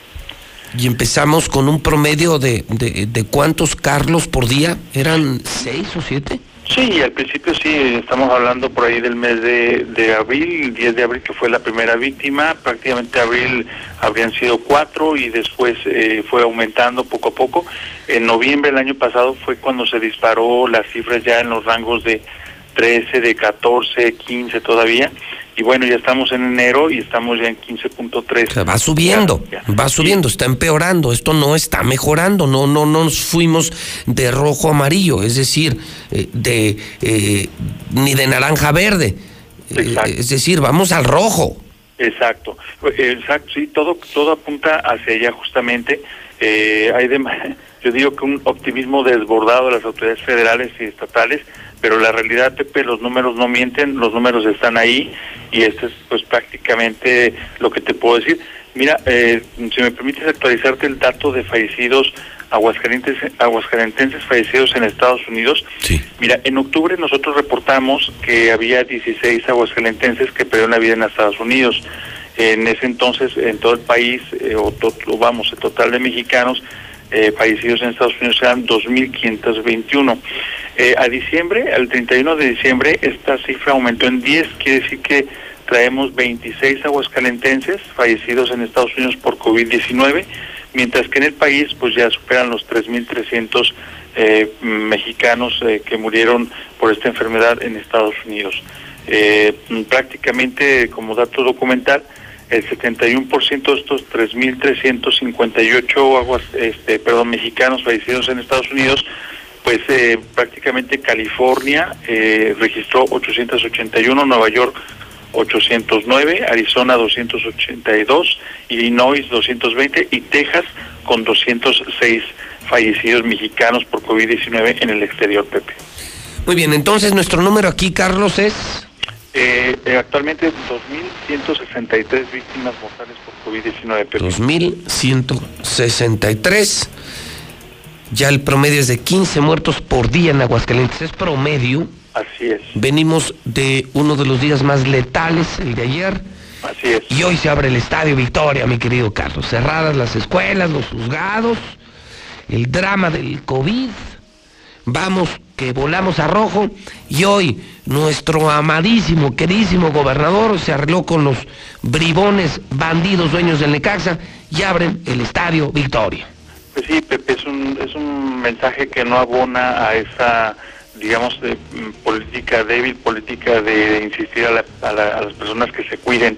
[0.77, 6.01] Y empezamos con un promedio de, de, de cuántos Carlos por día, ¿eran seis o
[6.01, 6.41] siete?
[6.69, 11.03] Sí, al principio sí, estamos hablando por ahí del mes de, de abril, 10 de
[11.03, 13.67] abril que fue la primera víctima, prácticamente abril
[14.01, 17.67] habrían sido cuatro y después eh, fue aumentando poco a poco.
[18.09, 22.03] En noviembre del año pasado fue cuando se disparó las cifras ya en los rangos
[22.03, 22.23] de
[22.75, 25.11] 13, de 14, 15 todavía
[25.57, 28.69] y bueno, ya estamos en enero y estamos ya en 15.3.
[28.69, 29.45] va subiendo,
[29.79, 33.73] va subiendo, está empeorando, esto no está mejorando, no no nos fuimos
[34.07, 35.77] de rojo a amarillo, es decir,
[36.11, 37.49] eh, de eh,
[37.93, 39.15] ni de naranja a verde.
[39.71, 41.57] Eh, es decir, vamos al rojo.
[41.99, 42.57] Exacto,
[42.97, 46.01] exacto, sí, todo todo apunta hacia allá justamente.
[46.41, 51.43] hay de, yo digo que un optimismo desbordado de las autoridades federales y estatales
[51.85, 55.13] pero la realidad, Pepe, los números no mienten, los números están ahí
[55.53, 58.41] y esto es pues prácticamente lo que te puedo decir.
[58.75, 62.11] Mira, eh, si me permites actualizarte el dato de fallecidos
[62.49, 65.63] aguascalientes, aguascalentenses fallecidos en Estados Unidos.
[66.21, 71.39] Mira, en octubre nosotros reportamos que había 16 aguascalentenses que perdieron la vida en Estados
[71.39, 71.83] Unidos.
[72.39, 74.73] En ese entonces, en todo el país, eh, o,
[75.19, 76.63] vamos, el total de mexicanos
[77.11, 80.19] eh, fallecidos en Estados Unidos eran 2.521.
[80.77, 85.27] Eh, a diciembre, al 31 de diciembre, esta cifra aumentó en 10, quiere decir que
[85.67, 90.25] traemos 26 aguascalentenses fallecidos en Estados Unidos por COVID-19,
[90.75, 93.73] mientras que en el país pues ya superan los 3.300
[94.17, 98.63] eh, mexicanos eh, que murieron por esta enfermedad en Estados Unidos.
[99.07, 99.55] Eh,
[99.89, 102.03] prácticamente como dato documental,
[102.57, 109.03] el 71% de estos 3.358 aguas, este, perdón, mexicanos fallecidos en Estados Unidos
[109.65, 114.77] pues eh, prácticamente California eh, registró 881, Nueva York
[115.33, 118.39] 809, Arizona 282,
[118.69, 120.65] Illinois 220 y Texas
[121.05, 122.23] con 206
[122.69, 125.73] fallecidos mexicanos por COVID-19 en el exterior, Pepe.
[126.47, 128.87] Muy bien, entonces nuestro número aquí, Carlos, es...
[129.35, 130.53] Eh, eh actualmente
[131.29, 134.25] 2.163 víctimas mortales por COVID-19, Pepe.
[134.25, 136.89] 2.163
[138.15, 141.03] ya el promedio es de 15 muertos por día en Aguascalientes.
[141.03, 141.89] Es promedio.
[142.13, 142.61] Así es.
[142.75, 146.21] Venimos de uno de los días más letales, el de ayer.
[146.63, 147.03] Así es.
[147.11, 149.49] Y hoy se abre el Estadio Victoria, mi querido Carlos.
[149.49, 151.59] Cerradas las escuelas, los juzgados,
[152.49, 153.91] el drama del COVID.
[154.87, 156.71] Vamos, que volamos a rojo.
[157.09, 161.39] Y hoy nuestro amadísimo, queridísimo gobernador se arregló con los
[161.83, 164.19] bribones, bandidos, dueños del Necaxa
[164.51, 166.27] y abren el Estadio Victoria.
[166.75, 170.57] Pues sí, Pepe, es un, es un mensaje que no abona a esa,
[170.97, 176.37] digamos, de, mm, política débil, política de, insistir a, las personas que se cuiden.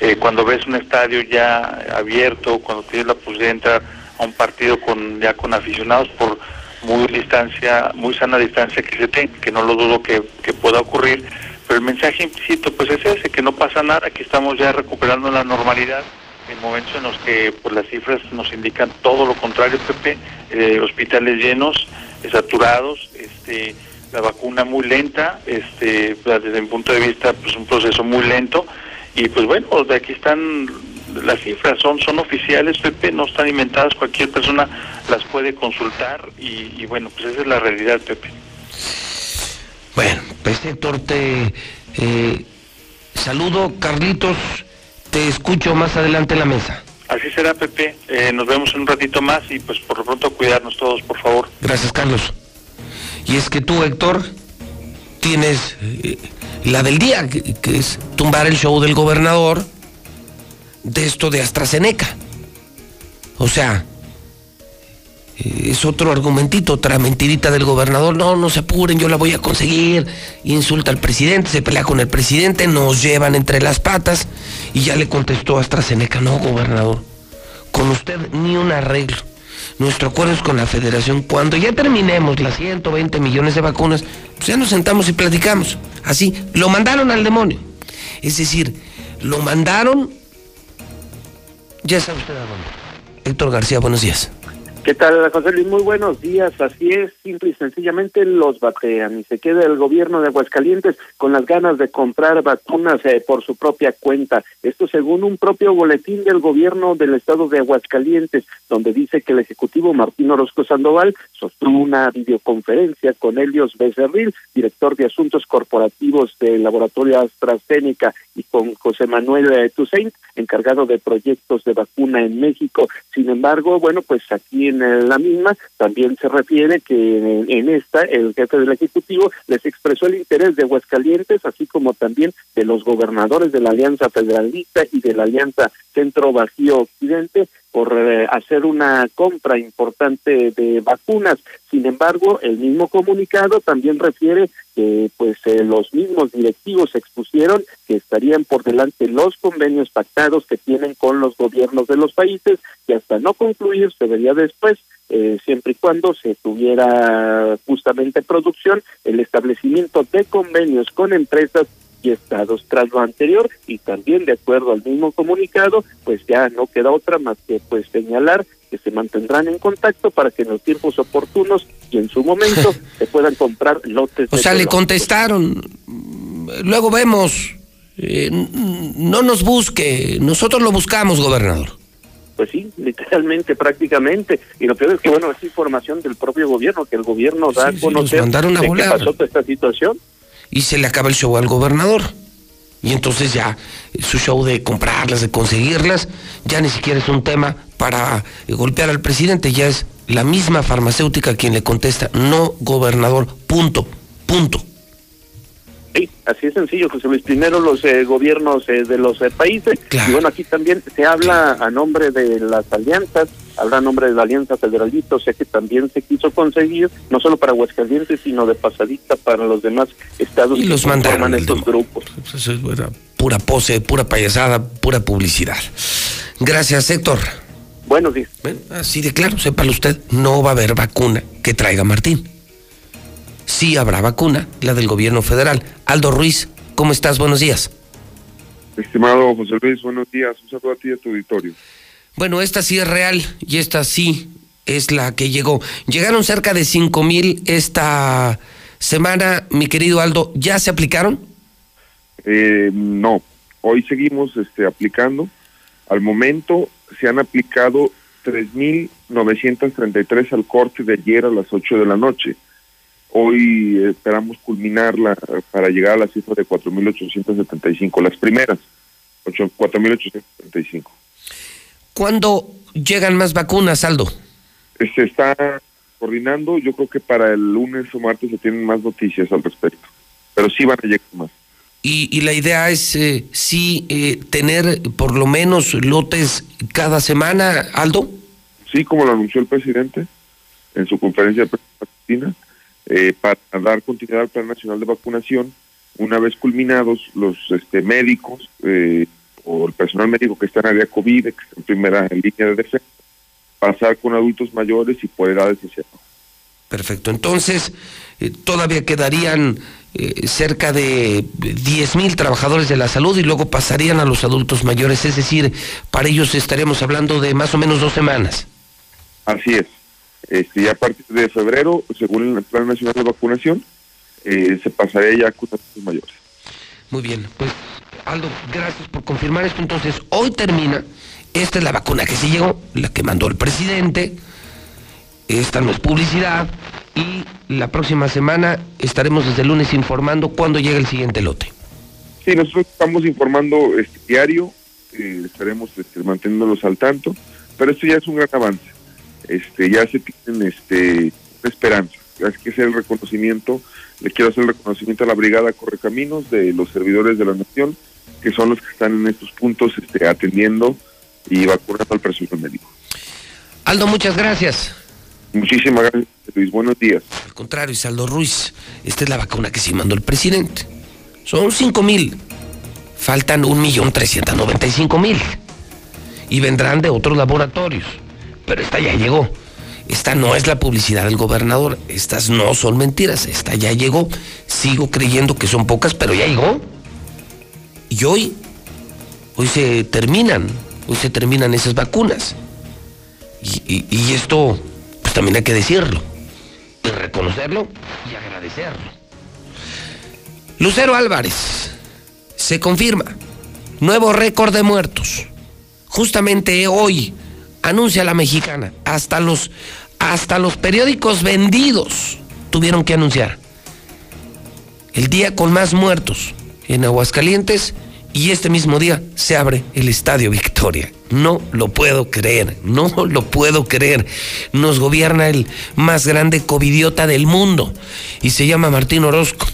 [0.00, 3.82] Eh, cuando ves un estadio ya abierto, cuando tienes la posibilidad de entrar
[4.18, 6.38] a un partido con ya con aficionados por
[6.82, 10.80] muy distancia, muy sana distancia que se tenga, que no lo dudo que, que pueda
[10.80, 11.24] ocurrir,
[11.66, 15.30] pero el mensaje implícito pues es ese, que no pasa nada, que estamos ya recuperando
[15.30, 16.02] la normalidad
[16.50, 20.16] en momentos en los que pues, las cifras nos indican todo lo contrario, Pepe,
[20.50, 21.88] eh, hospitales llenos,
[22.22, 23.74] eh, saturados, este,
[24.12, 28.64] la vacuna muy lenta, este, desde mi punto de vista, pues un proceso muy lento,
[29.14, 30.68] y pues bueno, de aquí están
[31.24, 34.68] las cifras, son, son oficiales, Pepe, no están inventadas, cualquier persona
[35.08, 38.30] las puede consultar, y, bueno, pues esa es la realidad, Pepe.
[39.94, 41.52] Bueno, pues Héctor, te
[41.96, 42.44] eh,
[43.14, 44.36] saludo, Carlitos
[45.10, 46.82] te escucho más adelante en la mesa.
[47.08, 47.96] Así será, Pepe.
[48.08, 51.18] Eh, nos vemos en un ratito más y pues por lo pronto cuidarnos todos, por
[51.18, 51.48] favor.
[51.60, 52.34] Gracias, Carlos.
[53.24, 54.22] Y es que tú, Héctor,
[55.20, 56.18] tienes eh,
[56.64, 59.64] la del día, que, que, es tumbar el show del gobernador
[60.86, 62.16] de esto de AstraZeneca.
[63.38, 63.84] O sea,
[65.38, 68.16] es otro argumentito, otra mentirita del gobernador.
[68.16, 70.06] No, no se apuren, yo la voy a conseguir.
[70.44, 74.28] Insulta al presidente, se pelea con el presidente, nos llevan entre las patas.
[74.72, 77.02] Y ya le contestó AstraZeneca, no, gobernador,
[77.72, 79.18] con usted ni un arreglo.
[79.78, 81.22] Nuestro acuerdo es con la federación.
[81.22, 84.04] Cuando ya terminemos las 120 millones de vacunas,
[84.36, 85.76] pues ya nos sentamos y platicamos.
[86.04, 87.58] Así, lo mandaron al demonio.
[88.22, 88.74] Es decir,
[89.20, 90.10] lo mandaron,
[91.86, 92.66] ya sabe usted a dónde.
[93.24, 94.30] Héctor García, buenos días.
[94.86, 95.66] ¿Qué tal, José Luis?
[95.66, 96.60] Muy buenos días.
[96.60, 101.32] Así es, simple y sencillamente los batean y se queda el gobierno de Aguascalientes con
[101.32, 104.44] las ganas de comprar vacunas eh, por su propia cuenta.
[104.62, 109.40] Esto según un propio boletín del gobierno del estado de Aguascalientes, donde dice que el
[109.40, 116.62] ejecutivo Martín Orozco Sandoval sostuvo una videoconferencia con Helios Becerril, director de asuntos corporativos del
[116.62, 122.88] laboratorio AstraZeneca, y con José Manuel Toussaint, encargado de proyectos de vacuna en México.
[123.12, 128.34] Sin embargo, bueno, pues aquí en la misma también se refiere que en, esta el
[128.34, 133.52] jefe del Ejecutivo les expresó el interés de Aguascalientes, así como también de los gobernadores
[133.52, 139.06] de la Alianza Federalista y de la Alianza Centro Bajío Occidente por eh, hacer una
[139.14, 141.36] compra importante de vacunas.
[141.70, 147.96] Sin embargo, el mismo comunicado también refiere que pues eh, los mismos directivos expusieron que
[147.96, 152.94] estarían por delante los convenios pactados que tienen con los gobiernos de los países y
[152.94, 154.78] hasta no concluir se vería después
[155.10, 161.66] eh, siempre y cuando se tuviera justamente producción el establecimiento de convenios con empresas
[162.02, 162.64] y estados.
[162.68, 167.18] Tras lo anterior y también de acuerdo al mismo comunicado, pues ya no queda otra
[167.18, 171.66] más que pues señalar que se mantendrán en contacto para que en los tiempos oportunos
[171.90, 174.28] y en su momento se puedan comprar lotes.
[174.32, 175.62] O sea, le contestaron,
[176.64, 177.54] luego vemos,
[177.96, 178.30] eh,
[178.96, 181.78] no nos busque, nosotros lo buscamos, gobernador.
[182.36, 184.38] Pues sí, literalmente, prácticamente.
[184.60, 187.68] Y lo peor es que, bueno, es información del propio gobierno, que el gobierno da
[187.68, 189.98] a conocer a de qué pasó toda esta situación.
[190.50, 192.02] Y se le acaba el show al gobernador.
[192.82, 193.56] Y entonces ya
[194.00, 196.08] su show de comprarlas, de conseguirlas,
[196.44, 200.62] ya ni siquiera es un tema para eh, golpear al presidente, ya es la misma
[200.62, 203.86] farmacéutica quien le contesta, no gobernador, punto,
[204.26, 204.62] punto.
[205.96, 207.22] Sí, así es sencillo, José Luis.
[207.22, 209.78] Primero los eh, gobiernos eh, de los eh, países.
[210.08, 214.12] Y bueno, aquí también se habla a nombre de las alianzas, habla a nombre de
[214.12, 218.46] la Alianza Federalista, o sea que también se quiso conseguir, no solo para Aguascalientes, sino
[218.46, 219.88] de pasadita para los demás
[220.18, 222.04] estados Y que los conforman estos grupos.
[222.34, 222.58] Eso es
[223.16, 225.56] pura pose, pura payasada, pura publicidad.
[226.40, 227.18] Gracias, Héctor.
[227.86, 228.28] Buenos días.
[228.70, 232.35] Así de claro, sépalo usted, no va a haber vacuna que traiga Martín.
[233.46, 235.62] Sí habrá vacuna, la del gobierno federal.
[235.86, 237.18] Aldo Ruiz, ¿cómo estás?
[237.18, 237.70] Buenos días.
[238.76, 240.36] Estimado José Luis, buenos días.
[240.42, 241.54] Un saludo a ti y a tu auditorio.
[242.16, 244.28] Bueno, esta sí es real y esta sí
[244.66, 245.62] es la que llegó.
[245.86, 248.38] Llegaron cerca de 5 mil esta
[248.78, 250.32] semana, mi querido Aldo.
[250.34, 251.20] ¿Ya se aplicaron?
[252.24, 253.22] Eh, no,
[253.62, 255.28] hoy seguimos este, aplicando.
[255.88, 256.68] Al momento
[256.98, 257.92] se han aplicado
[258.24, 262.34] 3.933 al corte de ayer a las 8 de la noche.
[263.18, 265.16] Hoy esperamos culminarla
[265.50, 268.58] para llegar a la cifra de 4.875, las primeras,
[269.24, 270.90] ocho- 4.875.
[271.94, 274.06] ¿Cuándo llegan más vacunas, Aldo?
[274.78, 275.34] Eh, Se está
[275.98, 279.88] coordinando, yo creo que para el lunes o martes se tienen más noticias al respecto,
[280.34, 281.30] pero sí van a llegar más.
[281.80, 286.44] Y, y la idea es eh, sí eh, tener por lo menos lotes
[286.74, 288.10] cada semana, Aldo.
[288.70, 290.06] Sí, como lo anunció el presidente
[290.74, 292.26] en su conferencia de prensa
[292.86, 295.52] eh, para dar continuidad al Plan Nacional de Vacunación,
[295.98, 299.06] una vez culminados los este, médicos eh,
[299.44, 302.54] o el personal médico que está en área COVID, que está en primera línea de
[302.54, 302.86] defensa,
[303.58, 306.02] pasar con adultos mayores y por edades hacia abajo.
[306.68, 307.10] Perfecto.
[307.10, 307.72] Entonces,
[308.18, 309.58] eh, todavía quedarían
[309.94, 314.64] eh, cerca de 10 mil trabajadores de la salud y luego pasarían a los adultos
[314.64, 315.04] mayores.
[315.04, 315.52] Es decir,
[315.90, 318.46] para ellos estaríamos hablando de más o menos dos semanas.
[319.24, 319.66] Así es.
[320.28, 323.64] Este, y a partir de febrero, según el Plan Nacional de Vacunación,
[324.24, 326.14] eh, se pasaría ya con adultos mayores.
[326.90, 327.50] Muy bien, pues
[328.04, 329.60] Aldo, gracias por confirmar esto.
[329.60, 330.84] Entonces, hoy termina.
[331.34, 334.16] Esta es la vacuna que sí llegó, la que mandó el presidente.
[335.28, 336.48] Esta no es publicidad.
[336.94, 341.52] Y la próxima semana estaremos desde el lunes informando cuándo llega el siguiente lote.
[342.24, 344.52] Sí, nosotros estamos informando este diario,
[344.92, 347.14] eh, estaremos este, manteniéndolos al tanto,
[347.58, 348.75] pero esto ya es un gran avance.
[349.28, 351.12] Este, ya se tienen este,
[351.42, 351.96] esperanza.
[352.24, 353.60] Hay que hacer el reconocimiento,
[354.00, 357.76] le quiero hacer el reconocimiento a la Brigada Correcaminos de los servidores de la Nación,
[358.22, 360.76] que son los que están en estos puntos este, atendiendo
[361.28, 362.70] y vacunando al personal médico.
[363.64, 364.74] Aldo, muchas gracias.
[365.32, 366.50] Muchísimas gracias, Luis.
[366.50, 367.02] Buenos días.
[367.26, 368.54] Al contrario, Isaldo Ruiz,
[368.84, 370.66] esta es la vacuna que sí mandó el presidente.
[371.24, 372.16] Son 5 mil.
[372.96, 375.00] Faltan 1.395.000.
[375.00, 375.18] mil.
[376.30, 377.84] Y vendrán de otros laboratorios.
[378.46, 379.28] Pero esta ya llegó.
[379.88, 381.78] Esta no es la publicidad del gobernador.
[381.88, 383.26] Estas no son mentiras.
[383.26, 384.08] Esta ya llegó.
[384.46, 386.60] Sigo creyendo que son pocas, pero ya llegó.
[387.88, 388.34] Y hoy,
[389.36, 390.48] hoy se terminan.
[390.88, 392.34] Hoy se terminan esas vacunas.
[393.64, 394.58] Y, esto
[395.14, 396.02] también hay que decirlo,
[396.84, 397.68] y reconocerlo
[398.10, 398.90] y agradecerlo.
[400.58, 401.70] Lucero Álvarez,
[402.36, 403.04] se confirma,
[403.80, 405.26] nuevo récord de muertos.
[405.86, 407.14] Justamente hoy
[407.68, 409.50] anuncia la mexicana, hasta los,
[409.98, 412.18] hasta los periódicos vendidos
[412.50, 413.38] tuvieron que anunciar.
[414.94, 416.34] El día con más muertos
[416.68, 417.74] en Aguascalientes
[418.12, 420.90] y este mismo día se abre el Estadio Victoria.
[421.10, 424.06] No lo puedo creer, no lo puedo creer.
[424.52, 427.74] Nos gobierna el más grande covidiota del mundo
[428.22, 429.46] y se llama Martín Orozco.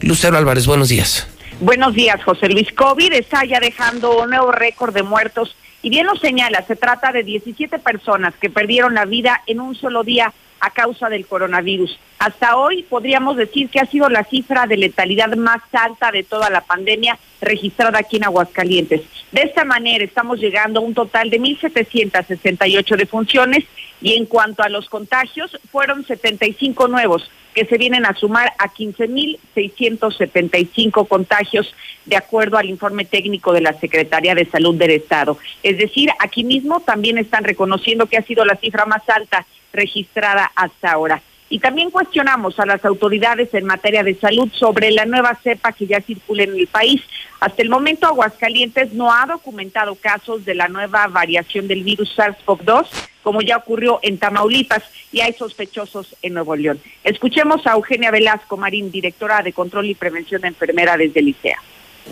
[0.00, 1.26] Lucero Álvarez, buenos días.
[1.60, 2.72] Buenos días, José Luis.
[2.72, 7.12] COVID está ya dejando un nuevo récord de muertos y bien lo señala, se trata
[7.12, 11.98] de 17 personas que perdieron la vida en un solo día a causa del coronavirus.
[12.18, 16.50] Hasta hoy podríamos decir que ha sido la cifra de letalidad más alta de toda
[16.50, 19.02] la pandemia registrada aquí en Aguascalientes.
[19.30, 23.64] De esta manera estamos llegando a un total de 1.768 defunciones
[24.00, 28.72] y en cuanto a los contagios, fueron 75 nuevos que se vienen a sumar a
[28.72, 31.74] 15.675 contagios
[32.06, 35.36] de acuerdo al informe técnico de la Secretaría de Salud del Estado.
[35.64, 40.52] Es decir, aquí mismo también están reconociendo que ha sido la cifra más alta registrada
[40.54, 41.20] hasta ahora.
[41.50, 45.88] Y también cuestionamos a las autoridades en materia de salud sobre la nueva cepa que
[45.88, 47.02] ya circula en el país.
[47.40, 52.86] Hasta el momento, Aguascalientes no ha documentado casos de la nueva variación del virus SARS-CoV-2,
[53.28, 56.80] como ya ocurrió en Tamaulipas, y hay sospechosos en Nuevo León.
[57.04, 61.58] Escuchemos a Eugenia Velasco Marín, directora de Control y Prevención de Enfermedades del ICEA.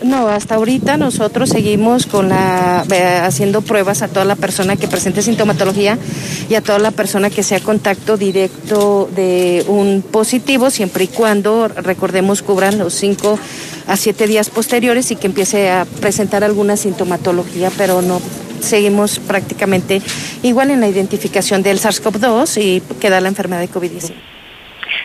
[0.03, 2.85] No, hasta ahorita nosotros seguimos con la
[3.25, 5.97] haciendo pruebas a toda la persona que presente sintomatología
[6.49, 11.67] y a toda la persona que sea contacto directo de un positivo, siempre y cuando
[11.67, 13.39] recordemos cubran los cinco
[13.87, 18.21] a siete días posteriores y que empiece a presentar alguna sintomatología, pero no
[18.61, 20.01] seguimos prácticamente
[20.43, 24.36] igual en la identificación del SARS-CoV-2 y queda la enfermedad de COVID-19.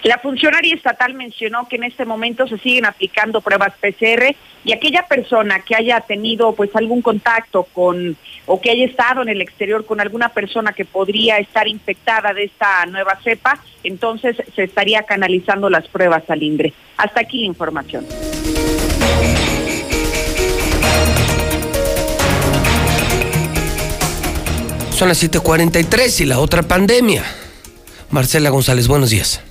[0.03, 4.35] La funcionaria estatal mencionó que en este momento se siguen aplicando pruebas PCR
[4.65, 8.17] y aquella persona que haya tenido pues algún contacto con
[8.47, 12.45] o que haya estado en el exterior con alguna persona que podría estar infectada de
[12.45, 16.73] esta nueva cepa, entonces se estaría canalizando las pruebas al INDRE.
[16.97, 18.07] Hasta aquí la información.
[24.91, 27.25] Son las 7:43 y la otra pandemia.
[28.11, 29.43] Marcela González, buenos días.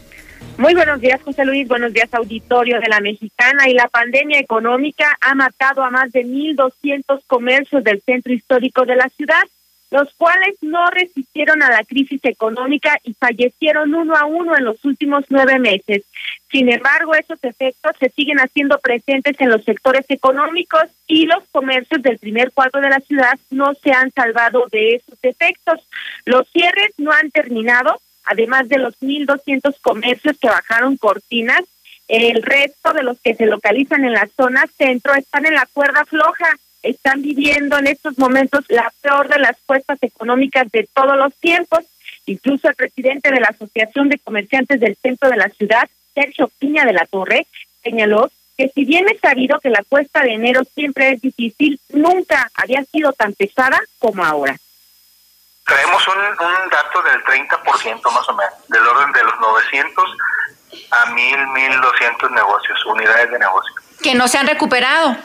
[0.62, 1.68] Muy buenos días, José Luis.
[1.68, 3.68] Buenos días, auditorio de la Mexicana.
[3.68, 8.96] Y la pandemia económica ha matado a más de 1.200 comercios del centro histórico de
[8.96, 9.42] la ciudad,
[9.90, 14.86] los cuales no resistieron a la crisis económica y fallecieron uno a uno en los
[14.86, 16.04] últimos nueve meses.
[16.52, 22.04] Sin embargo, esos efectos se siguen haciendo presentes en los sectores económicos y los comercios
[22.04, 25.80] del primer cuadro de la ciudad no se han salvado de esos efectos.
[26.26, 31.62] Los cierres no han terminado además de los 1.200 comercios que bajaron cortinas,
[32.08, 36.04] el resto de los que se localizan en la zona centro están en la cuerda
[36.06, 41.34] floja, están viviendo en estos momentos la peor de las cuestas económicas de todos los
[41.36, 41.86] tiempos.
[42.26, 46.86] Incluso el presidente de la Asociación de Comerciantes del Centro de la Ciudad, Sergio Piña
[46.86, 47.48] de la Torre,
[47.84, 52.52] señaló que si bien es sabido que la cuesta de enero siempre es difícil, nunca
[52.56, 54.58] había sido tan pesada como ahora.
[55.72, 60.18] Traemos un, un dato del 30% más o menos, del orden de los 900
[60.92, 63.74] a 1000, 1200 negocios, unidades de negocio.
[64.04, 65.16] Que no se han recuperado.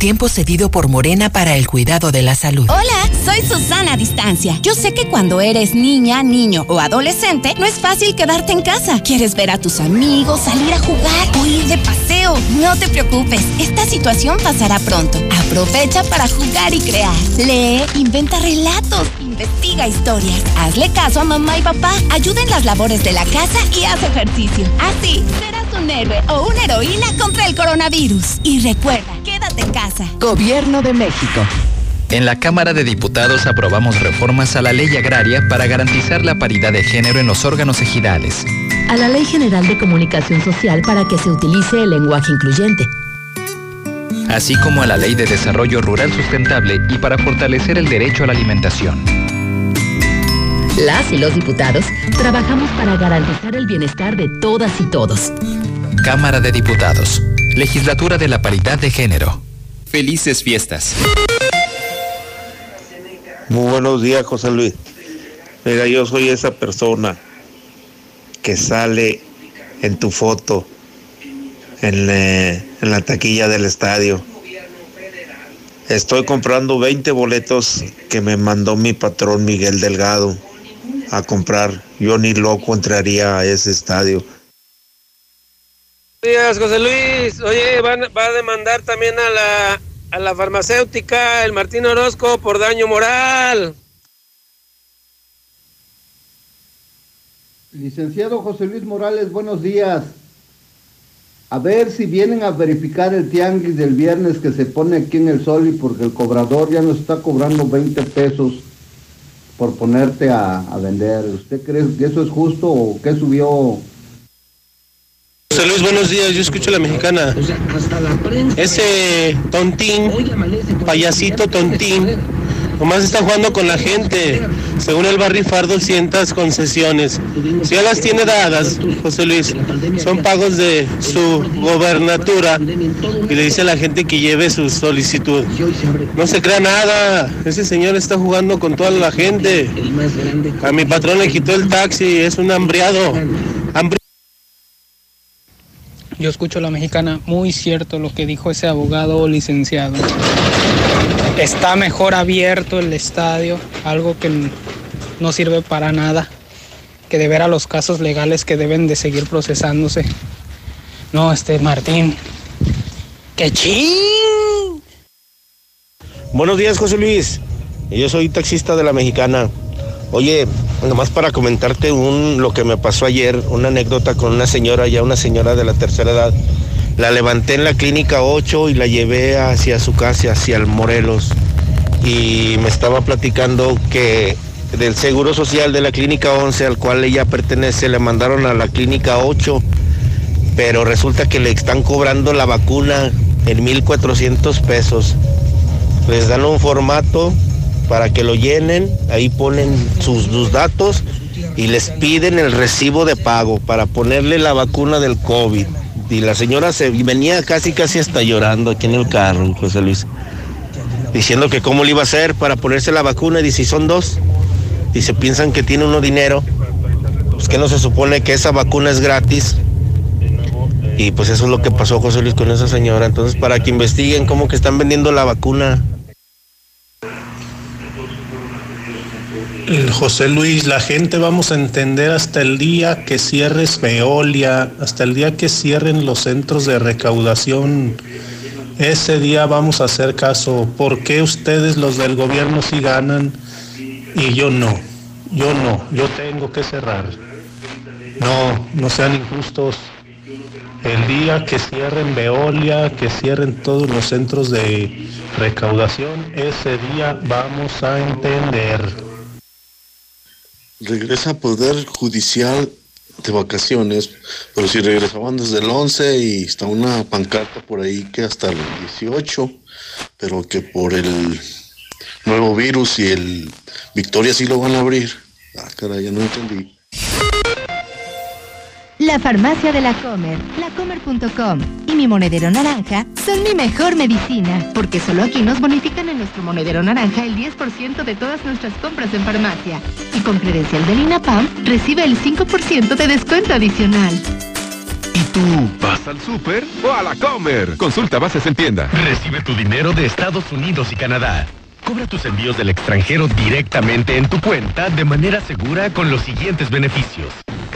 [0.00, 2.66] Tiempo cedido por Morena para el cuidado de la salud.
[2.70, 4.58] Hola, soy Susana Distancia.
[4.62, 9.02] Yo sé que cuando eres niña, niño o adolescente, no es fácil quedarte en casa.
[9.02, 12.34] Quieres ver a tus amigos, salir a jugar o ir de paseo.
[12.62, 15.18] No te preocupes, esta situación pasará pronto.
[15.46, 17.14] Aprovecha para jugar y crear.
[17.36, 20.40] Lee, inventa relatos, investiga historias.
[20.56, 21.92] Hazle caso a mamá y papá.
[22.08, 24.64] Ayuda en las labores de la casa y haz ejercicio.
[24.78, 25.59] Así serás
[25.90, 28.38] un héroe o una heroína contra el coronavirus.
[28.42, 30.06] Y recuerda, quédate en casa.
[30.18, 31.40] Gobierno de México.
[32.10, 36.72] En la Cámara de Diputados aprobamos reformas a la ley agraria para garantizar la paridad
[36.72, 38.44] de género en los órganos ejidales.
[38.88, 42.84] A la Ley General de Comunicación Social para que se utilice el lenguaje incluyente.
[44.28, 48.26] Así como a la Ley de Desarrollo Rural Sustentable y para fortalecer el derecho a
[48.26, 49.04] la alimentación.
[50.84, 51.84] Las y los diputados
[52.18, 55.32] trabajamos para garantizar el bienestar de todas y todos.
[56.04, 57.20] Cámara de Diputados.
[57.56, 59.42] Legislatura de la Paridad de Género.
[59.84, 60.94] Felices fiestas.
[63.50, 64.72] Muy buenos días, José Luis.
[65.64, 67.18] Mira, yo soy esa persona
[68.40, 69.20] que sale
[69.82, 70.66] en tu foto
[71.82, 74.22] en, eh, en la taquilla del estadio.
[75.90, 80.36] Estoy comprando 20 boletos que me mandó mi patrón Miguel Delgado
[81.10, 81.82] a comprar.
[81.98, 84.24] Yo ni loco entraría a ese estadio.
[86.22, 87.40] Días, José Luis.
[87.40, 87.94] Oye, va
[88.26, 93.74] a demandar también a la, a la farmacéutica, el Martín Orozco, por daño moral.
[97.72, 100.04] Licenciado José Luis Morales, buenos días.
[101.48, 105.28] A ver si vienen a verificar el tianguis del viernes que se pone aquí en
[105.28, 108.60] el Sol y porque el cobrador ya nos está cobrando 20 pesos
[109.56, 111.24] por ponerte a, a vender.
[111.24, 113.80] ¿Usted cree que eso es justo o qué subió?
[115.52, 116.32] José Luis, buenos días.
[116.32, 117.34] Yo escucho la mexicana.
[118.56, 120.12] Ese tontín,
[120.86, 122.06] payasito tontín,
[122.80, 124.40] Nomás está jugando con la gente.
[124.78, 127.20] Según él va a rifar 200 concesiones.
[127.62, 129.54] Si ya las tiene dadas, José Luis,
[130.02, 132.58] son pagos de su gobernatura.
[133.28, 135.44] Y le dice a la gente que lleve su solicitud.
[136.16, 137.30] No se crea nada.
[137.44, 139.68] Ese señor está jugando con toda la gente.
[140.62, 142.16] A mi patrón le quitó el taxi.
[142.16, 143.12] Es un hambriado.
[146.20, 149.94] Yo escucho a la mexicana, muy cierto lo que dijo ese abogado licenciado.
[151.38, 154.30] Está mejor abierto el estadio, algo que
[155.18, 156.28] no sirve para nada,
[157.08, 160.04] que de ver a los casos legales que deben de seguir procesándose.
[161.14, 162.14] No, este Martín,
[163.34, 164.82] ¡qué ching!
[166.34, 167.40] Buenos días, José Luis.
[167.90, 169.48] Yo soy taxista de la mexicana.
[170.12, 170.46] Oye,
[170.86, 175.02] nomás para comentarte un, lo que me pasó ayer, una anécdota con una señora, ya
[175.02, 176.34] una señora de la tercera edad.
[176.96, 181.30] La levanté en la clínica 8 y la llevé hacia su casa, hacia el Morelos.
[182.04, 184.36] Y me estaba platicando que
[184.78, 188.68] del Seguro Social de la clínica 11, al cual ella pertenece, le mandaron a la
[188.68, 189.62] clínica 8,
[190.56, 193.12] pero resulta que le están cobrando la vacuna
[193.46, 195.16] en 1.400 pesos
[196.10, 197.32] les dan un formato
[197.90, 201.02] para que lo llenen, ahí ponen sus, datos
[201.56, 205.66] y les piden el recibo de pago para ponerle la vacuna del COVID.
[206.08, 210.06] Y la señora se venía casi casi hasta llorando aquí en el carro, José Luis,
[211.12, 214.18] diciendo que cómo le iba a hacer para ponerse la vacuna y "¿Y son dos.
[214.94, 216.44] Dice, piensan que tiene uno dinero,
[217.32, 219.56] pues que no se supone que esa vacuna es gratis.
[220.96, 223.06] Y pues eso es lo que pasó, José Luis, con esa señora.
[223.06, 225.82] Entonces, para que investiguen cómo que están vendiendo la vacuna.
[229.70, 235.14] José Luis, la gente vamos a entender hasta el día que cierres Veolia, hasta el
[235.14, 237.94] día que cierren los centros de recaudación.
[238.80, 240.68] Ese día vamos a hacer caso.
[240.76, 243.32] ¿Por qué ustedes los del gobierno sí ganan
[244.16, 244.76] y yo no?
[245.30, 247.04] Yo no, yo tengo que cerrar.
[248.18, 249.76] No, no sean injustos.
[250.82, 255.06] El día que cierren Veolia, que cierren todos los centros de
[255.38, 259.09] recaudación, ese día vamos a entender.
[260.80, 262.70] Regresa a Poder Judicial
[263.24, 264.10] de vacaciones,
[264.54, 268.58] pero si regresaban desde el 11 y está una pancarta por ahí que hasta el
[268.80, 269.50] 18,
[270.16, 271.38] pero que por el
[272.24, 273.52] nuevo virus y el
[273.94, 275.10] Victoria sí lo van a abrir.
[275.58, 276.79] Ah, caray, ya no entendí.
[279.00, 285.00] La farmacia de la Comer, lacomer.com y mi monedero naranja son mi mejor medicina, porque
[285.00, 289.22] solo aquí nos bonifican en nuestro monedero naranja el 10% de todas nuestras compras en
[289.22, 289.80] farmacia.
[290.12, 294.12] Y con credencial del INAPAM recibe el 5% de descuento adicional.
[295.14, 297.78] ¿Y tú vas al súper o a la comer?
[297.78, 298.90] Consulta bases en tienda.
[298.92, 301.46] Recibe tu dinero de Estados Unidos y Canadá.
[301.86, 306.68] Cobra tus envíos del extranjero directamente en tu cuenta de manera segura con los siguientes
[306.68, 307.32] beneficios.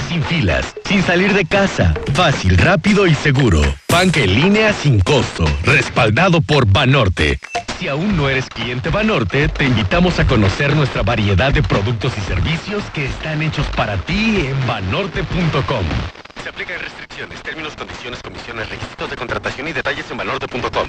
[0.09, 3.63] Sin filas, sin salir de casa, fácil, rápido y seguro.
[3.89, 7.39] Banca en línea sin costo, respaldado por Banorte.
[7.79, 12.21] Si aún no eres cliente Banorte, te invitamos a conocer nuestra variedad de productos y
[12.23, 15.85] servicios que están hechos para ti en banorte.com.
[16.43, 20.89] Se aplican restricciones, términos, condiciones, comisiones, requisitos de contratación y detalles en banorte.com.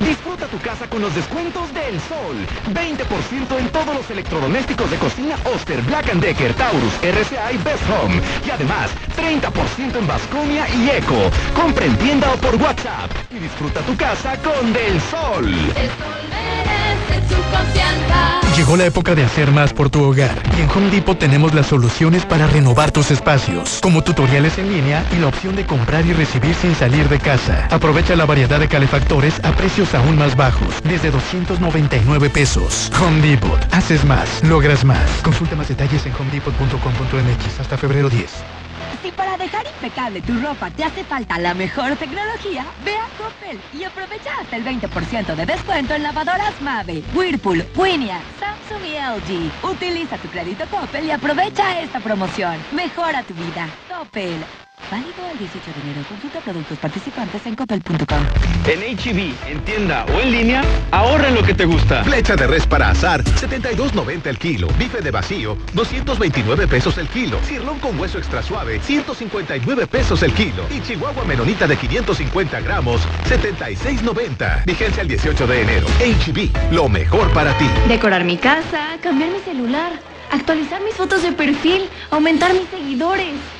[0.00, 2.36] Disfruta tu casa con los descuentos del sol.
[2.72, 8.20] 20% en todos los electrodomésticos de cocina Oster, Black Decker, Taurus, RCA y Best Home.
[8.46, 11.30] Y además, 30% en Vasconia y Eco.
[11.54, 13.10] Compra en tienda o por WhatsApp.
[13.30, 16.49] Y disfruta tu casa con Del Sol.
[18.60, 21.68] Llegó la época de hacer más por tu hogar y en Home Depot tenemos las
[21.68, 26.12] soluciones para renovar tus espacios, como tutoriales en línea y la opción de comprar y
[26.12, 27.68] recibir sin salir de casa.
[27.70, 32.92] Aprovecha la variedad de calefactores a precios aún más bajos, desde 299 pesos.
[33.00, 35.08] Home Depot, haces más, logras más.
[35.22, 38.59] Consulta más detalles en homedepot.com.mx hasta febrero 10.
[39.02, 43.60] Si para dejar impecable tu ropa te hace falta la mejor tecnología, ve a Coppel
[43.72, 49.64] y aprovecha hasta el 20% de descuento en lavadoras Mave, Whirlpool, Winia, Samsung y LG.
[49.64, 52.62] Utiliza tu crédito Coppel y aprovecha esta promoción.
[52.72, 53.70] Mejora tu vida.
[53.88, 54.44] Coppel.
[54.90, 56.06] Válido el 18 de enero.
[56.08, 58.24] Consulta productos participantes en coppel.com.
[58.66, 62.04] En HB, en tienda o en línea, ahorra en lo que te gusta.
[62.04, 64.68] Flecha de res para azar, 72.90 el kilo.
[64.78, 67.38] Bife de vacío, 229 pesos el kilo.
[67.44, 70.64] Cirlón con hueso extra suave, 159 pesos el kilo.
[70.70, 74.64] Y Chihuahua menonita de 550 gramos, 76.90.
[74.64, 75.86] Vigencia el 18 de enero.
[76.00, 77.66] HB, lo mejor para ti.
[77.88, 79.92] Decorar mi casa, cambiar mi celular,
[80.30, 83.59] actualizar mis fotos de perfil, aumentar mis seguidores.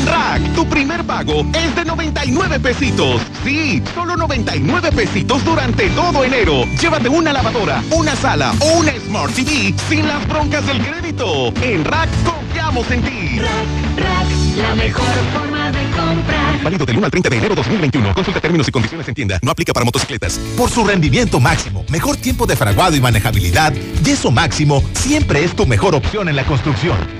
[0.00, 3.20] En Rack, tu primer pago es de 99 pesitos.
[3.44, 6.64] Sí, solo 99 pesitos durante todo enero.
[6.80, 11.52] Llévate una lavadora, una sala o una Smart TV sin las broncas del crédito.
[11.62, 13.38] En Rack confiamos en ti.
[13.40, 16.62] Rack, Rack, la mejor forma de comprar.
[16.62, 18.14] Válido del 1 al 30 de enero 2021.
[18.14, 19.38] Consulta términos y condiciones en tienda.
[19.42, 20.38] No aplica para motocicletas.
[20.56, 25.66] Por su rendimiento máximo, mejor tiempo de fraguado y manejabilidad, Yeso Máximo siempre es tu
[25.66, 27.19] mejor opción en la construcción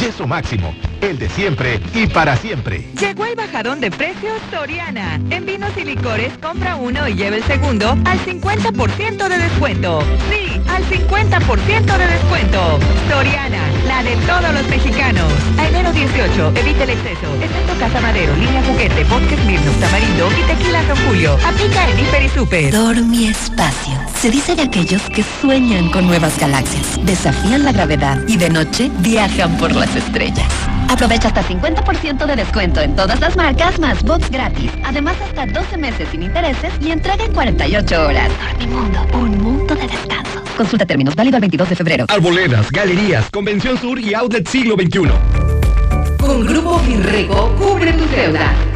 [0.00, 2.84] Yeso máximo, el de siempre y para siempre.
[2.98, 5.20] Llegó el bajadón de precios Soriana.
[5.30, 10.02] En vinos y licores compra uno y lleva el segundo al 50% de descuento.
[10.30, 12.78] Sí, al 50% de descuento.
[13.10, 15.32] Soriana, la de todos los mexicanos.
[15.58, 17.34] A enero 18, evite el exceso.
[17.42, 21.38] Excepto Casa Madero, Línea Juguete, Bosque Smirnoff, Tamarindo y Tequila Don Julio.
[21.46, 22.72] Aplica en Hiper y Super.
[22.72, 24.15] Dormi Espacio.
[24.26, 28.90] Se dice de aquellos que sueñan con nuevas galaxias, desafían la gravedad y de noche
[28.98, 30.48] viajan por las estrellas.
[30.88, 34.72] Aprovecha hasta 50% de descuento en todas las marcas más box gratis.
[34.82, 38.28] Además hasta 12 meses sin intereses y entrega en 48 horas.
[38.50, 40.42] Dormimundo, un mundo de descanso.
[40.56, 42.06] Consulta términos válido el 22 de febrero.
[42.08, 45.02] Arboledas, galerías, Convención Sur y Outlet Siglo XXI.
[46.18, 48.75] Con Grupo Finreco cubre tu deuda.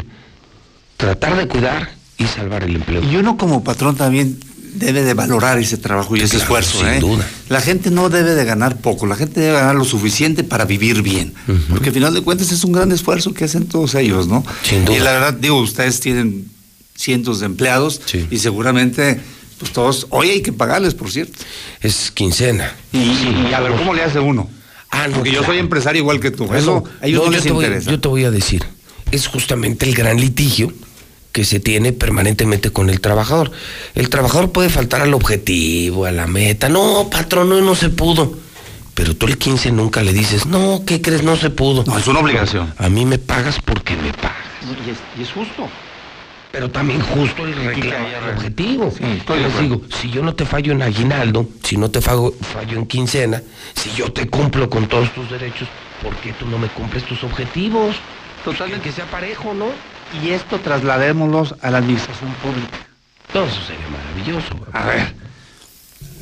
[0.99, 3.03] tratar de cuidar y salvar el empleo.
[3.03, 4.39] Y uno como patrón también
[4.75, 6.79] debe de valorar ese trabajo y ese Claro, esfuerzo.
[6.81, 7.01] sin ¿eh?
[7.01, 7.27] duda.
[7.49, 11.01] La gente no debe de ganar poco, la gente debe ganar lo suficiente para vivir
[11.03, 11.33] bien.
[11.71, 14.45] Porque al final de cuentas es un gran esfuerzo que hacen todos ellos, ¿no?
[14.63, 14.97] Sin duda.
[14.97, 16.47] Y la verdad, digo, ustedes tienen
[16.95, 18.01] cientos de empleados
[18.31, 19.21] y seguramente,
[19.59, 21.39] pues todos, hoy hay que pagarles, por cierto.
[21.81, 22.73] Es quincena.
[22.93, 24.51] Y, y a ver, ¿cómo le hace uno?
[24.91, 25.53] Ah, no, Porque yo claro.
[25.53, 26.53] soy empresario igual que tú.
[26.55, 27.91] Eso a ellos no, les voy- interesa.
[27.91, 28.65] yo te voy a decir,
[29.11, 30.73] es justamente el gran litigio
[31.33, 33.51] que se tiene permanentemente con el trabajador.
[33.95, 36.69] El trabajador puede faltar al objetivo, a la meta.
[36.69, 38.37] No, patrón, no, no se pudo.
[38.95, 41.23] Pero tú el 15 nunca le dices, no, ¿qué crees?
[41.23, 41.85] No se pudo.
[41.87, 42.75] No, es una obligación.
[42.79, 44.39] A mí me pagas porque me pagas.
[44.87, 45.69] Y es, y es justo.
[46.51, 48.89] Pero también justo el reclamo el objetivo.
[48.89, 52.33] estoy de Les digo, si yo no te fallo en aguinaldo, si no te fallo,
[52.41, 53.43] fallo en quincena,
[53.75, 55.69] si yo te cumplo con todos tus derechos,
[56.03, 57.97] ¿por qué tú no me cumples tus objetivos?
[58.45, 58.89] Totalmente.
[58.89, 59.67] Que sea parejo, ¿no?
[60.23, 62.79] Y esto trasladémoslos a la administración pública.
[63.33, 64.55] Todo eso sería maravilloso.
[64.73, 65.15] A ver,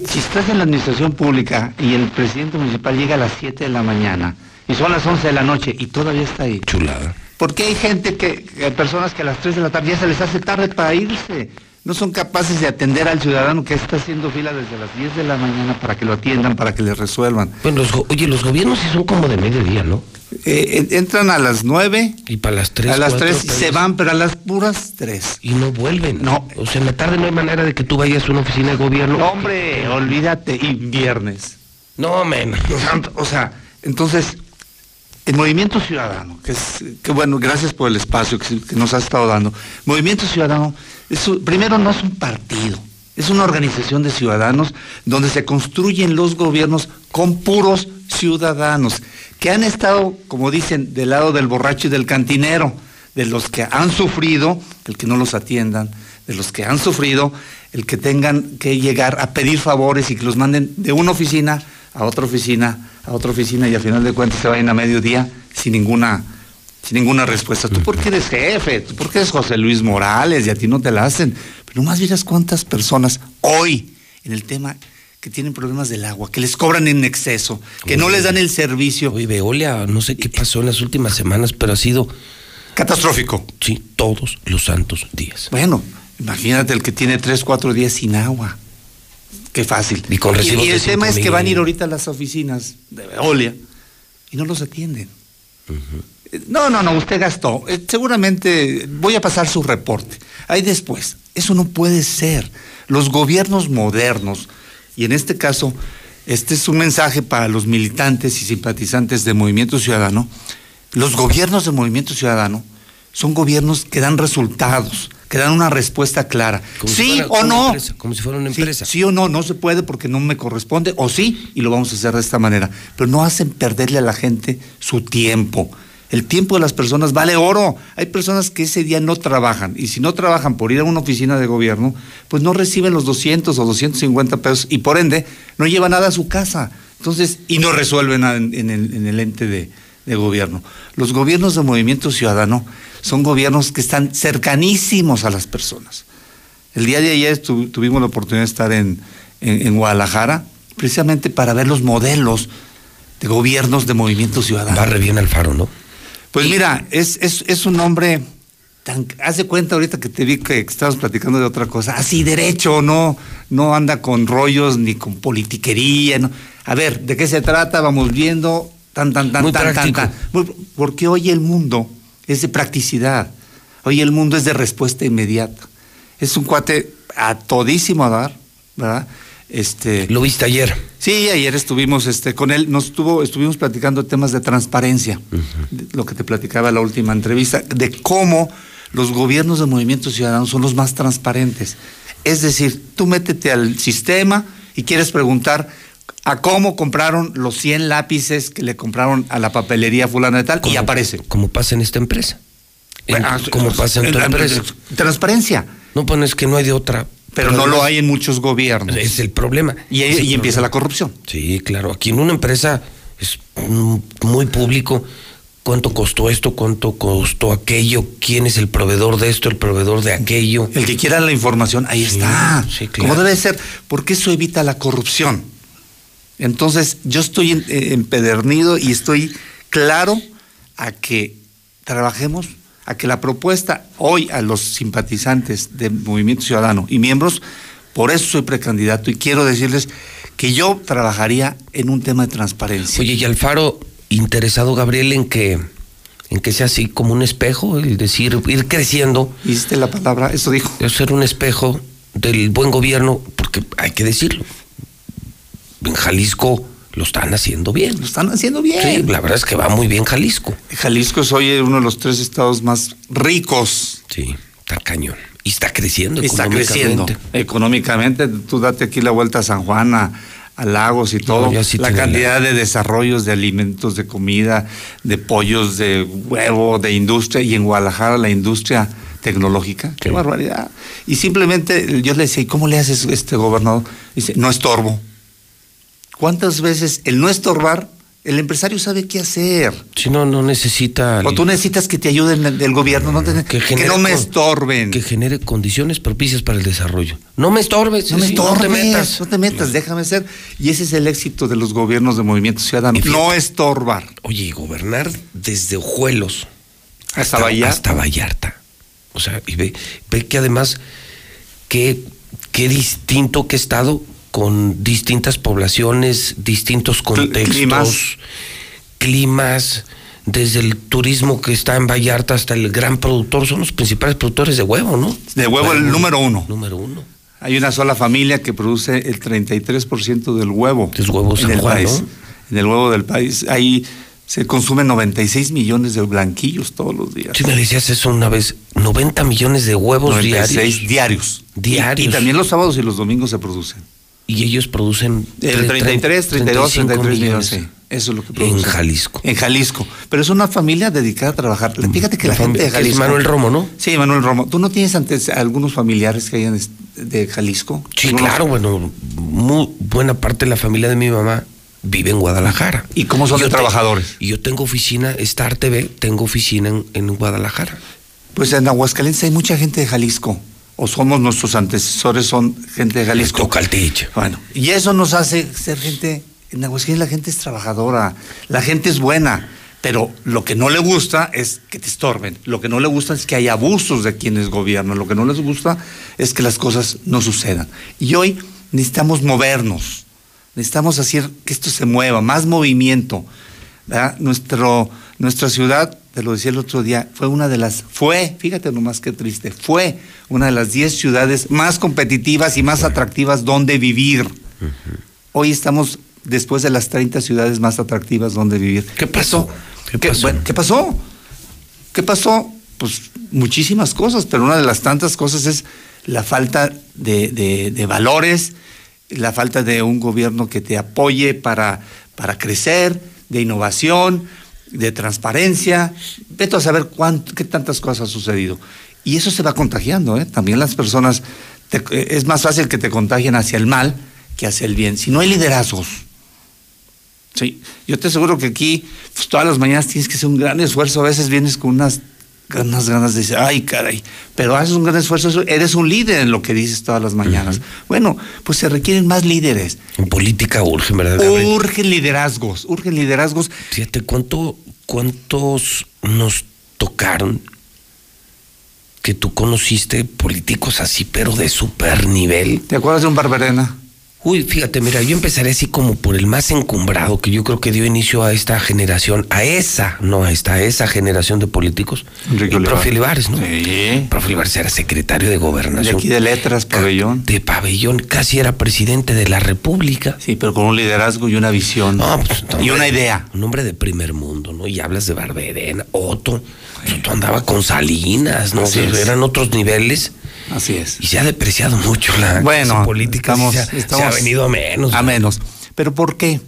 [0.08, 3.70] si estás en la administración pública y el presidente municipal llega a las 7 de
[3.70, 4.34] la mañana
[4.68, 6.60] y son las 11 de la noche y todavía está ahí.
[6.66, 7.14] Chulada.
[7.38, 10.06] Porque hay gente que, que- personas que a las 3 de la tarde ya se
[10.06, 11.50] les hace tarde para irse.
[11.86, 15.22] No son capaces de atender al ciudadano que está haciendo fila desde las 10 de
[15.22, 17.52] la mañana para que lo atiendan, para que le resuelvan.
[17.62, 20.02] Bueno, los go- oye, los gobiernos sí son como de mediodía, ¿no?
[20.44, 23.70] Eh, en- entran a las 9, Y para las 3, a las 3 y se
[23.70, 25.38] van, pero a las puras 3.
[25.42, 26.20] Y no vuelven.
[26.22, 26.48] No.
[26.56, 28.70] O sea, en la tarde no hay manera de que tú vayas a una oficina
[28.70, 29.24] de gobierno.
[29.24, 31.56] Hombre, olvídate, y viernes.
[31.98, 32.52] No, men.
[33.14, 33.52] O sea,
[33.82, 34.38] entonces,
[35.24, 39.04] el Movimiento Ciudadano, que es, que bueno, gracias por el espacio que, que nos has
[39.04, 39.52] estado dando.
[39.84, 40.74] Movimiento Ciudadano,
[41.44, 42.78] primero no es un partido,
[43.16, 44.74] es una organización de ciudadanos
[45.04, 49.02] donde se construyen los gobiernos con puros ciudadanos,
[49.38, 52.72] que han estado, como dicen, del lado del borracho y del cantinero,
[53.14, 55.90] de los que han sufrido, el que no los atiendan,
[56.26, 57.32] de los que han sufrido,
[57.72, 61.62] el que tengan que llegar a pedir favores y que los manden de una oficina
[61.94, 65.28] a otra oficina, a otra oficina y al final de cuentas se vayan a mediodía
[65.54, 66.22] sin ninguna,
[66.86, 67.68] sin ninguna respuesta.
[67.68, 70.92] Tú porque eres jefe, tú porque eres José Luis Morales y a ti no te
[70.92, 71.34] la hacen.
[71.64, 73.90] Pero nomás miras cuántas personas hoy
[74.22, 74.76] en el tema
[75.20, 78.48] que tienen problemas del agua, que les cobran en exceso, que no les dan el
[78.48, 79.12] servicio.
[79.12, 82.08] Oye, Veolia, no sé qué pasó en las últimas semanas, pero ha sido
[82.74, 83.44] catastrófico.
[83.60, 85.48] Sí, todos los santos días.
[85.50, 85.82] Bueno,
[86.20, 88.56] imagínate el que tiene tres, cuatro días sin agua.
[89.52, 90.04] Qué fácil.
[90.08, 93.56] Y con el tema es que van a ir ahorita a las oficinas de Veolia
[94.30, 95.08] y no los atienden.
[96.48, 97.64] No, no, no, usted gastó.
[97.68, 100.18] Eh, seguramente voy a pasar su reporte.
[100.48, 101.16] Ahí después.
[101.34, 102.50] Eso no puede ser.
[102.88, 104.48] Los gobiernos modernos,
[104.96, 105.72] y en este caso,
[106.26, 110.28] este es un mensaje para los militantes y simpatizantes de Movimiento Ciudadano.
[110.92, 112.64] Los gobiernos de Movimiento Ciudadano
[113.12, 116.62] son gobiernos que dan resultados, que dan una respuesta clara.
[116.80, 117.66] Como si sí fuera o no.
[117.66, 118.84] empresa, como si fuera una Sí, empresa.
[118.86, 121.92] Sí, o no, no se puede porque no me corresponde, o sí, y lo vamos
[121.92, 122.70] a hacer de esta manera.
[122.96, 125.70] Pero no hacen perderle a la gente su tiempo.
[126.10, 127.76] El tiempo de las personas vale oro.
[127.96, 131.00] Hay personas que ese día no trabajan, y si no trabajan por ir a una
[131.00, 131.94] oficina de gobierno,
[132.28, 135.26] pues no reciben los 200 o 250 pesos, y por ende
[135.58, 136.70] no llevan nada a su casa.
[136.98, 139.70] Entonces, y no resuelven nada en, el, en el ente de,
[140.16, 140.62] gobierno.
[140.94, 142.64] Los gobiernos de movimiento ciudadano
[143.00, 146.04] son gobiernos que están cercanísimos a las personas.
[146.76, 149.00] El día de ayer tu- tuvimos la oportunidad de estar en,
[149.76, 150.44] Guadalajara,
[150.76, 152.48] precisamente para ver los modelos
[153.20, 154.76] de gobiernos de movimiento ciudadano.
[154.76, 155.68] Va re bien Alfaro, ¿no?
[156.36, 158.20] Pues mira, es, es, es un hombre
[158.82, 159.06] tan.
[159.24, 161.96] Haz de cuenta ahorita que te vi que estabas platicando de otra cosa.
[161.96, 163.16] Así derecho, no,
[163.48, 166.18] no anda con rollos ni con politiquería.
[166.18, 166.30] no.
[166.66, 167.80] A ver, ¿de qué se trata?
[167.80, 168.70] Vamos viendo.
[168.92, 170.00] Tan, tan, tan, Muy tan, tan, práctico.
[170.02, 170.54] tan.
[170.74, 171.88] Porque hoy el mundo
[172.26, 173.30] es de practicidad.
[173.84, 175.62] Hoy el mundo es de respuesta inmediata.
[176.20, 178.36] Es un cuate a todísimo a dar,
[178.76, 179.08] ¿verdad?
[179.48, 180.74] Este, Lo viste ayer.
[180.98, 185.20] Sí, ayer estuvimos este, con él, nos estuvo, estuvimos platicando temas de transparencia,
[185.70, 188.50] de lo que te platicaba en la última entrevista, de cómo
[188.92, 191.76] los gobiernos de Movimiento Ciudadano son los más transparentes.
[192.24, 194.44] Es decir, tú métete al sistema
[194.74, 195.68] y quieres preguntar
[196.24, 200.60] a cómo compraron los 100 lápices que le compraron a la papelería fulana de tal
[200.64, 201.18] y aparece.
[201.18, 202.40] Como pasa en esta empresa.
[203.06, 204.60] En- Bueno, como pasa en tu empresa.
[204.96, 205.66] Transparencia.
[205.94, 207.06] No, pues es que no hay de otra.
[207.36, 208.96] Pero, no lo hay en muchos gobiernos.
[208.96, 209.76] Es el problema.
[209.90, 211.12] Y, ahí- Es el y empieza la corrupción.
[211.26, 211.92] Sí, claro.
[211.92, 212.82] Aquí en una empresa
[213.20, 213.38] es
[214.22, 215.04] muy público.
[215.62, 216.52] ¿Cuánto costó esto?
[216.52, 218.06] ¿Cuánto costó aquello?
[218.20, 219.48] ¿Quién es el proveedor de esto?
[219.50, 220.70] ¿El proveedor de aquello?
[220.74, 222.64] El que quiera la información, ahí está.
[222.70, 223.10] sí, claro.
[223.10, 223.58] Como debe ser,
[223.88, 225.44] porque eso evita la corrupción.
[226.38, 229.34] Entonces, yo estoy eh, empedernido y estoy
[229.70, 230.20] claro
[230.76, 231.34] a que
[231.84, 232.46] trabajemos,
[232.86, 237.42] a que la propuesta hoy a los simpatizantes del Movimiento Ciudadano y miembros,
[237.92, 239.88] por eso soy precandidato y quiero decirles
[240.36, 243.00] que yo trabajaría en un tema de transparencia.
[243.00, 245.58] Oye, y Alfaro, interesado, Gabriel, en que,
[246.30, 249.34] en que sea así como un espejo, el decir, ir creciendo.
[249.44, 250.28] ¿Viste la palabra?
[250.28, 250.70] Eso dijo.
[250.88, 251.80] Ser un espejo
[252.14, 254.44] del buen gobierno, porque hay que decirlo.
[255.84, 256.66] En Jalisco
[256.96, 258.00] lo están haciendo bien.
[258.00, 258.82] Lo están haciendo bien.
[258.82, 260.54] Sí, la verdad es que va muy bien Jalisco.
[260.74, 264.02] Jalisco es hoy uno de los tres estados más ricos.
[264.08, 265.16] Sí, está cañón.
[265.44, 266.22] Y está creciendo.
[266.22, 268.26] Está creciendo económicamente.
[268.26, 270.10] Tú date aquí la vuelta a San Juan, a,
[270.56, 271.62] a Lagos y todo.
[271.62, 274.66] sí la cantidad de desarrollos de alimentos, de comida,
[275.04, 277.42] de pollos, de huevo, de industria.
[277.42, 278.88] Y en Guadalajara la industria
[279.20, 279.92] tecnológica.
[280.00, 280.70] Qué barbaridad.
[281.06, 283.84] Y simplemente yo le decía, ¿y cómo le haces este gobernador?
[284.14, 284.98] Dice, no estorbo.
[286.18, 287.90] ¿Cuántas veces el no estorbar,
[288.24, 289.72] el empresario sabe qué hacer?
[289.94, 291.22] Si no, no necesita.
[291.24, 294.90] O tú necesitas que te ayuden del gobierno, no te- que, genere no me estorben.
[294.90, 297.18] Que genere condiciones propicias para el desarrollo.
[297.36, 298.10] No me estorbes.
[298.10, 299.20] No me estorbes, No te metas.
[299.20, 300.24] no te metas, déjame ser.
[300.58, 302.98] Y ese es el éxito de los gobiernos de Movimiento Ciudadano.
[303.04, 304.08] No estorbar.
[304.22, 306.48] Oye, y gobernar desde Ojuelos
[307.14, 307.74] Hasta Vallarta.
[307.74, 308.56] Hasta Vallarta.
[309.12, 309.72] O sea, y ve,
[310.10, 310.78] ve que además,
[311.68, 312.00] qué,
[312.52, 314.02] qué distinto que estado
[314.36, 318.18] con distintas poblaciones, distintos contextos, climas.
[318.98, 319.84] climas,
[320.26, 324.58] desde el turismo que está en Vallarta hasta el gran productor, son los principales productores
[324.58, 325.16] de huevo, ¿no?
[325.36, 326.44] De huevo el número uno.
[326.50, 327.02] Número uno.
[327.40, 330.90] Hay una sola familia que produce el 33% del huevo.
[330.94, 332.02] Es huevo en San el Juan, país.
[332.02, 332.08] ¿no?
[332.50, 333.46] En el huevo del país.
[333.48, 333.86] Ahí
[334.26, 337.38] se consumen 96 millones de blanquillos todos los días.
[337.38, 340.88] Si me decías eso una vez, 90 millones de huevos 96 diarios.
[340.88, 341.44] diarios.
[341.54, 342.06] Diarios.
[342.06, 343.95] Y, y también los sábados y los domingos se producen.
[344.26, 347.46] Y ellos producen El 33, 32, 33 millones.
[347.46, 347.66] sí.
[347.88, 348.62] Eso es lo que En producen.
[348.72, 349.20] Jalisco.
[349.22, 349.86] En Jalisco.
[350.08, 351.72] Pero es una familia dedicada a trabajar.
[351.92, 352.98] Fíjate que la, La gente de que es Jalisco.
[352.98, 353.68] Manuel Romo, ¿no?
[353.78, 354.46] Sí, Manuel Romo.
[354.48, 356.58] ¿Tú no tienes antes algunos familiares que hayan
[356.96, 357.84] de Jalisco?
[357.96, 358.28] Sí, ¿Algunos?
[358.28, 361.44] claro, bueno, muy buena parte de la familia de mi mamá
[361.84, 362.84] vive en Guadalajara.
[362.96, 364.16] ¿Y cómo son te- trabajadores?
[364.18, 367.78] Y yo tengo oficina, Star TV, tengo oficina en, en Guadalajara.
[368.34, 370.40] Pues en Aguascalientes hay mucha gente de Jalisco.
[370.76, 373.38] O somos nuestros antecesores, son gente de Jalisco.
[373.38, 374.12] Tocaltich.
[374.14, 376.22] Bueno, y eso nos hace ser gente.
[376.50, 378.14] En Aguascalientes la gente es trabajadora,
[378.48, 379.48] la gente es buena.
[379.80, 382.36] Pero lo que no le gusta es que te estorben.
[382.44, 384.98] Lo que no le gusta es que hay abusos de quienes gobiernan.
[384.98, 385.78] Lo que no les gusta
[386.18, 387.68] es que las cosas no sucedan.
[388.00, 388.36] Y hoy
[388.72, 390.06] necesitamos movernos.
[390.56, 393.24] Necesitamos hacer que esto se mueva, más movimiento.
[393.86, 394.16] ¿verdad?
[394.18, 398.72] Nuestro, nuestra ciudad, te lo decía el otro día, fue una de las, fue, fíjate
[398.72, 399.98] nomás qué triste, fue
[400.30, 404.26] una de las 10 ciudades más competitivas y más atractivas donde vivir.
[405.32, 408.86] Hoy estamos después de las 30 ciudades más atractivas donde vivir.
[408.96, 409.46] ¿Qué pasó?
[410.00, 410.98] ¿Qué, bueno, ¿qué pasó?
[411.92, 412.50] ¿Qué pasó?
[412.78, 415.64] Pues muchísimas cosas, pero una de las tantas cosas es
[416.06, 418.54] la falta de, de- de valores,
[419.10, 421.80] la falta de un gobierno que te apoye para,
[422.14, 422.98] para crecer,
[423.28, 424.26] de innovación,
[424.76, 425.92] de transparencia.
[426.30, 428.58] Vete a saber cuánto, qué tantas cosas han sucedido.
[429.04, 430.24] Y eso se va contagiando, ¿eh?
[430.26, 431.22] También las personas,
[431.68, 433.94] te- eh, es más fácil que te contagien hacia el mal
[434.36, 434.96] que hacia el bien.
[434.98, 435.86] Si no hay liderazgos,
[437.34, 438.82] Sí, yo te aseguro que aquí
[439.14, 441.00] pues, todas las mañanas tienes que hacer un gran esfuerzo.
[441.00, 442.00] A veces vienes con unas
[442.48, 444.02] ganas, ganas de decir, ay, caray,
[444.34, 447.60] pero haces un gran esfuerzo, eres un líder en lo que dices todas las mañanas.
[447.88, 449.78] Bueno, pues se requieren más líderes.
[449.98, 451.18] En política urgen, ¿verdad?
[451.18, 451.46] Gabriel?
[451.46, 453.50] Urgen liderazgos, urgen liderazgos.
[453.70, 454.56] Fíjate, ¿cuánto,
[454.86, 456.44] ¿cuántos nos
[456.78, 457.40] tocaron
[459.02, 462.60] que tú conociste políticos así, pero de super nivel?
[462.62, 463.76] ¿Te acuerdas de un Barberena?
[464.26, 467.70] Uy, fíjate, mira, yo empezaré así como por el más encumbrado, que yo creo que
[467.70, 472.04] dio inicio a esta generación, a esa, no a esta, a esa generación de políticos.
[472.28, 473.38] Enrique El profe Olivares, ¿no?
[473.38, 474.04] Sí.
[474.10, 475.94] Profe Olivares era secretario de De gobernación.
[475.94, 477.24] aquí de letras, pabellón.
[477.24, 480.16] De pabellón, casi era presidente de la República.
[480.18, 481.96] Sí, pero con un liderazgo y una visión.
[481.96, 483.26] No, pues, y una idea.
[483.32, 484.66] Un hombre de primer mundo, ¿no?
[484.66, 486.42] Y hablas de Barberena, Otto.
[486.98, 488.64] Otto andaba con Salinas, ¿no?
[488.66, 490.10] Eran otros niveles.
[490.50, 490.98] Así es.
[491.00, 493.32] Y se ha depreciado mucho la Bueno, política.
[493.32, 494.94] estamos- se, ha, estamos- se ha venido a menos.
[494.94, 495.40] A menos.
[495.74, 496.40] ¿Pero por qué?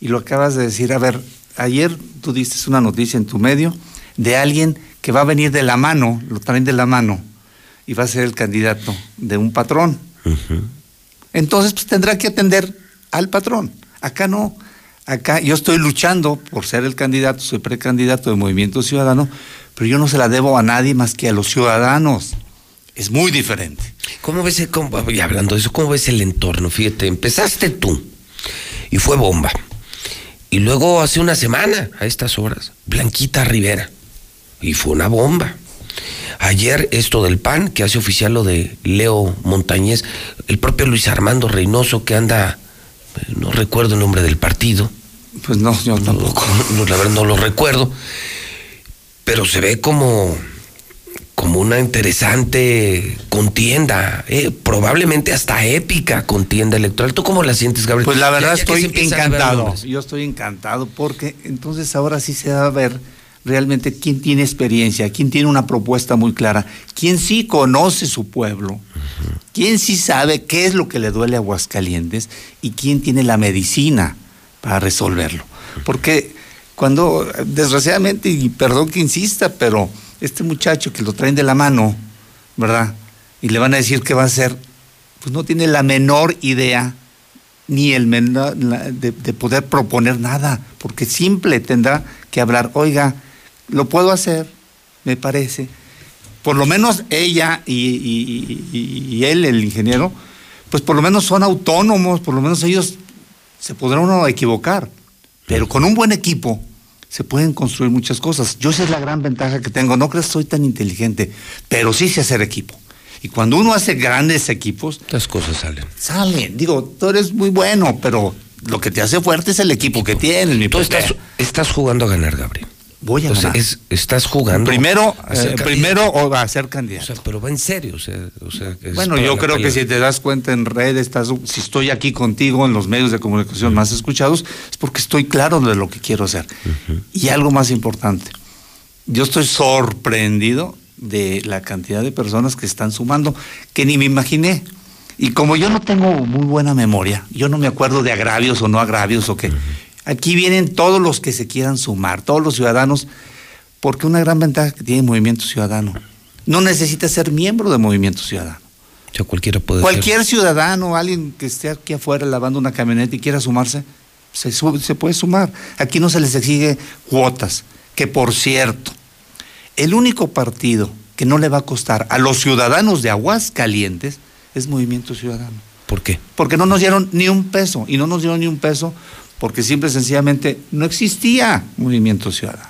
[0.00, 0.92] Y lo acabas de decir.
[0.92, 1.20] A ver,
[1.56, 3.74] ayer tú diste una noticia en tu medio
[4.16, 7.20] de alguien que va a venir de la mano, lo traen de la mano,
[7.86, 9.98] y va a ser el candidato de un patrón.
[11.32, 12.76] Entonces, pues tendrá que atender
[13.10, 13.72] al patrón.
[14.00, 14.56] Acá no.
[15.06, 19.28] Acá yo estoy luchando por ser el candidato, soy precandidato de Movimiento Ciudadano,
[19.74, 22.34] pero yo no se la debo a nadie más que a los ciudadanos.
[22.94, 23.82] Es muy diferente.
[24.20, 26.70] ¿Cómo ves, el, cómo- y hablando de eso, cómo ves el entorno?
[26.70, 28.02] Fíjate, empezaste tú
[28.90, 29.50] y fue bomba.
[30.50, 33.90] Y luego hace una semana, a estas horas, Blanquita Rivera.
[34.60, 35.56] Y fue una bomba.
[36.38, 40.04] Ayer esto del PAN, que hace oficial lo de Leo Montañez,
[40.46, 42.58] el propio Luis Armando Reynoso, que anda,
[43.16, 44.90] eh, no recuerdo el nombre del partido.
[45.44, 46.44] Pues no, yo tampoco.
[46.76, 47.92] No, la verdad no lo recuerdo.
[49.24, 50.36] Pero se ve como,
[51.44, 57.12] como una interesante contienda, eh, probablemente hasta épica contienda electoral.
[57.12, 58.06] ¿Tú cómo la sientes, Gabriel?
[58.06, 59.74] Pues la verdad Ya- ya estoy encantado.
[59.84, 62.98] Yo estoy encantado porque entonces ahora sí se va a ver
[63.44, 66.64] realmente quién tiene experiencia, quién tiene una propuesta muy clara,
[66.94, 68.80] quién sí conoce su pueblo,
[69.52, 72.30] quién sí sabe qué es lo que le duele a Aguascalientes
[72.62, 74.16] y quién tiene la medicina
[74.62, 75.44] para resolverlo.
[75.84, 76.32] Porque
[76.74, 79.90] cuando, desgraciadamente, y perdón que insista, pero
[80.26, 81.94] este muchacho que lo traen de la mano,
[82.56, 82.94] ¿verdad?
[83.42, 84.56] Y le van a decir qué va a hacer,
[85.20, 86.94] pues no tiene la menor idea
[87.68, 93.14] ni el menor de, de poder proponer nada, porque simple tendrá que hablar, oiga,
[93.68, 94.46] lo puedo hacer,
[95.04, 95.68] me parece.
[96.42, 100.12] Por lo menos ella y, y- y- y él, el ingeniero,
[100.68, 102.96] pues por lo menos son autónomos, por lo menos ellos
[103.58, 104.90] se podrán uno equivocar,
[105.46, 106.60] pero con un buen equipo
[107.14, 108.58] se pueden construir muchas cosas.
[108.58, 111.30] Yo esa es la gran ventaja que tengo, no creas que soy tan inteligente,
[111.68, 112.76] pero sí sé hacer equipo.
[113.22, 115.84] Y cuando uno hace grandes equipos, las cosas salen.
[115.96, 118.34] Salen, digo, tú eres muy bueno, pero
[118.66, 120.80] lo que te hace fuerte es el equipo que tienes, mi Tú
[121.38, 122.66] estás jugando a ganar, Gabriel.
[123.04, 123.56] Voy a sea, ganar.
[123.56, 124.68] es- estás jugando.
[124.68, 127.12] Primero, a eh, primero o a ser candidato.
[127.12, 127.94] O sea, pero va en serio.
[127.96, 130.64] O sea, o sea, que es Bueno, yo creo que si te das cuenta en
[130.64, 135.00] redes, estás, si estoy aquí contigo en los medios de comunicación más escuchados, es porque
[135.00, 136.46] estoy claro de lo que quiero hacer.
[137.12, 138.30] Y algo más importante,
[139.06, 143.34] yo estoy sorprendido de la cantidad de personas que están sumando,
[143.72, 144.64] que ni me imaginé.
[145.18, 148.68] Y como yo no tengo muy buena memoria, yo no me acuerdo de agravios o
[148.68, 149.52] no agravios o qué.
[150.04, 153.08] Aquí vienen todos los que se quieran sumar, todos los ciudadanos,
[153.80, 155.94] porque una gran ventaja que tiene Movimiento Ciudadano.
[156.46, 158.58] No necesita ser miembro de Movimiento Ciudadano.
[159.12, 160.26] O sea, cualquiera puede Cualquier ser.
[160.26, 163.84] ciudadano, alguien que esté aquí afuera lavando una camioneta y quiera sumarse,
[164.32, 165.52] se, se puede sumar.
[165.78, 166.76] Aquí no se les exige
[167.08, 167.64] cuotas.
[167.94, 168.90] Que por cierto,
[169.76, 174.18] el único partido que no le va a costar a los ciudadanos de Aguascalientes
[174.54, 175.56] es Movimiento Ciudadano.
[175.86, 176.18] ¿Por qué?
[176.34, 177.84] Porque no nos dieron ni un peso.
[177.86, 178.92] Y no nos dieron ni un peso
[179.38, 182.68] porque simple y sencillamente no existía Movimiento Ciudadano.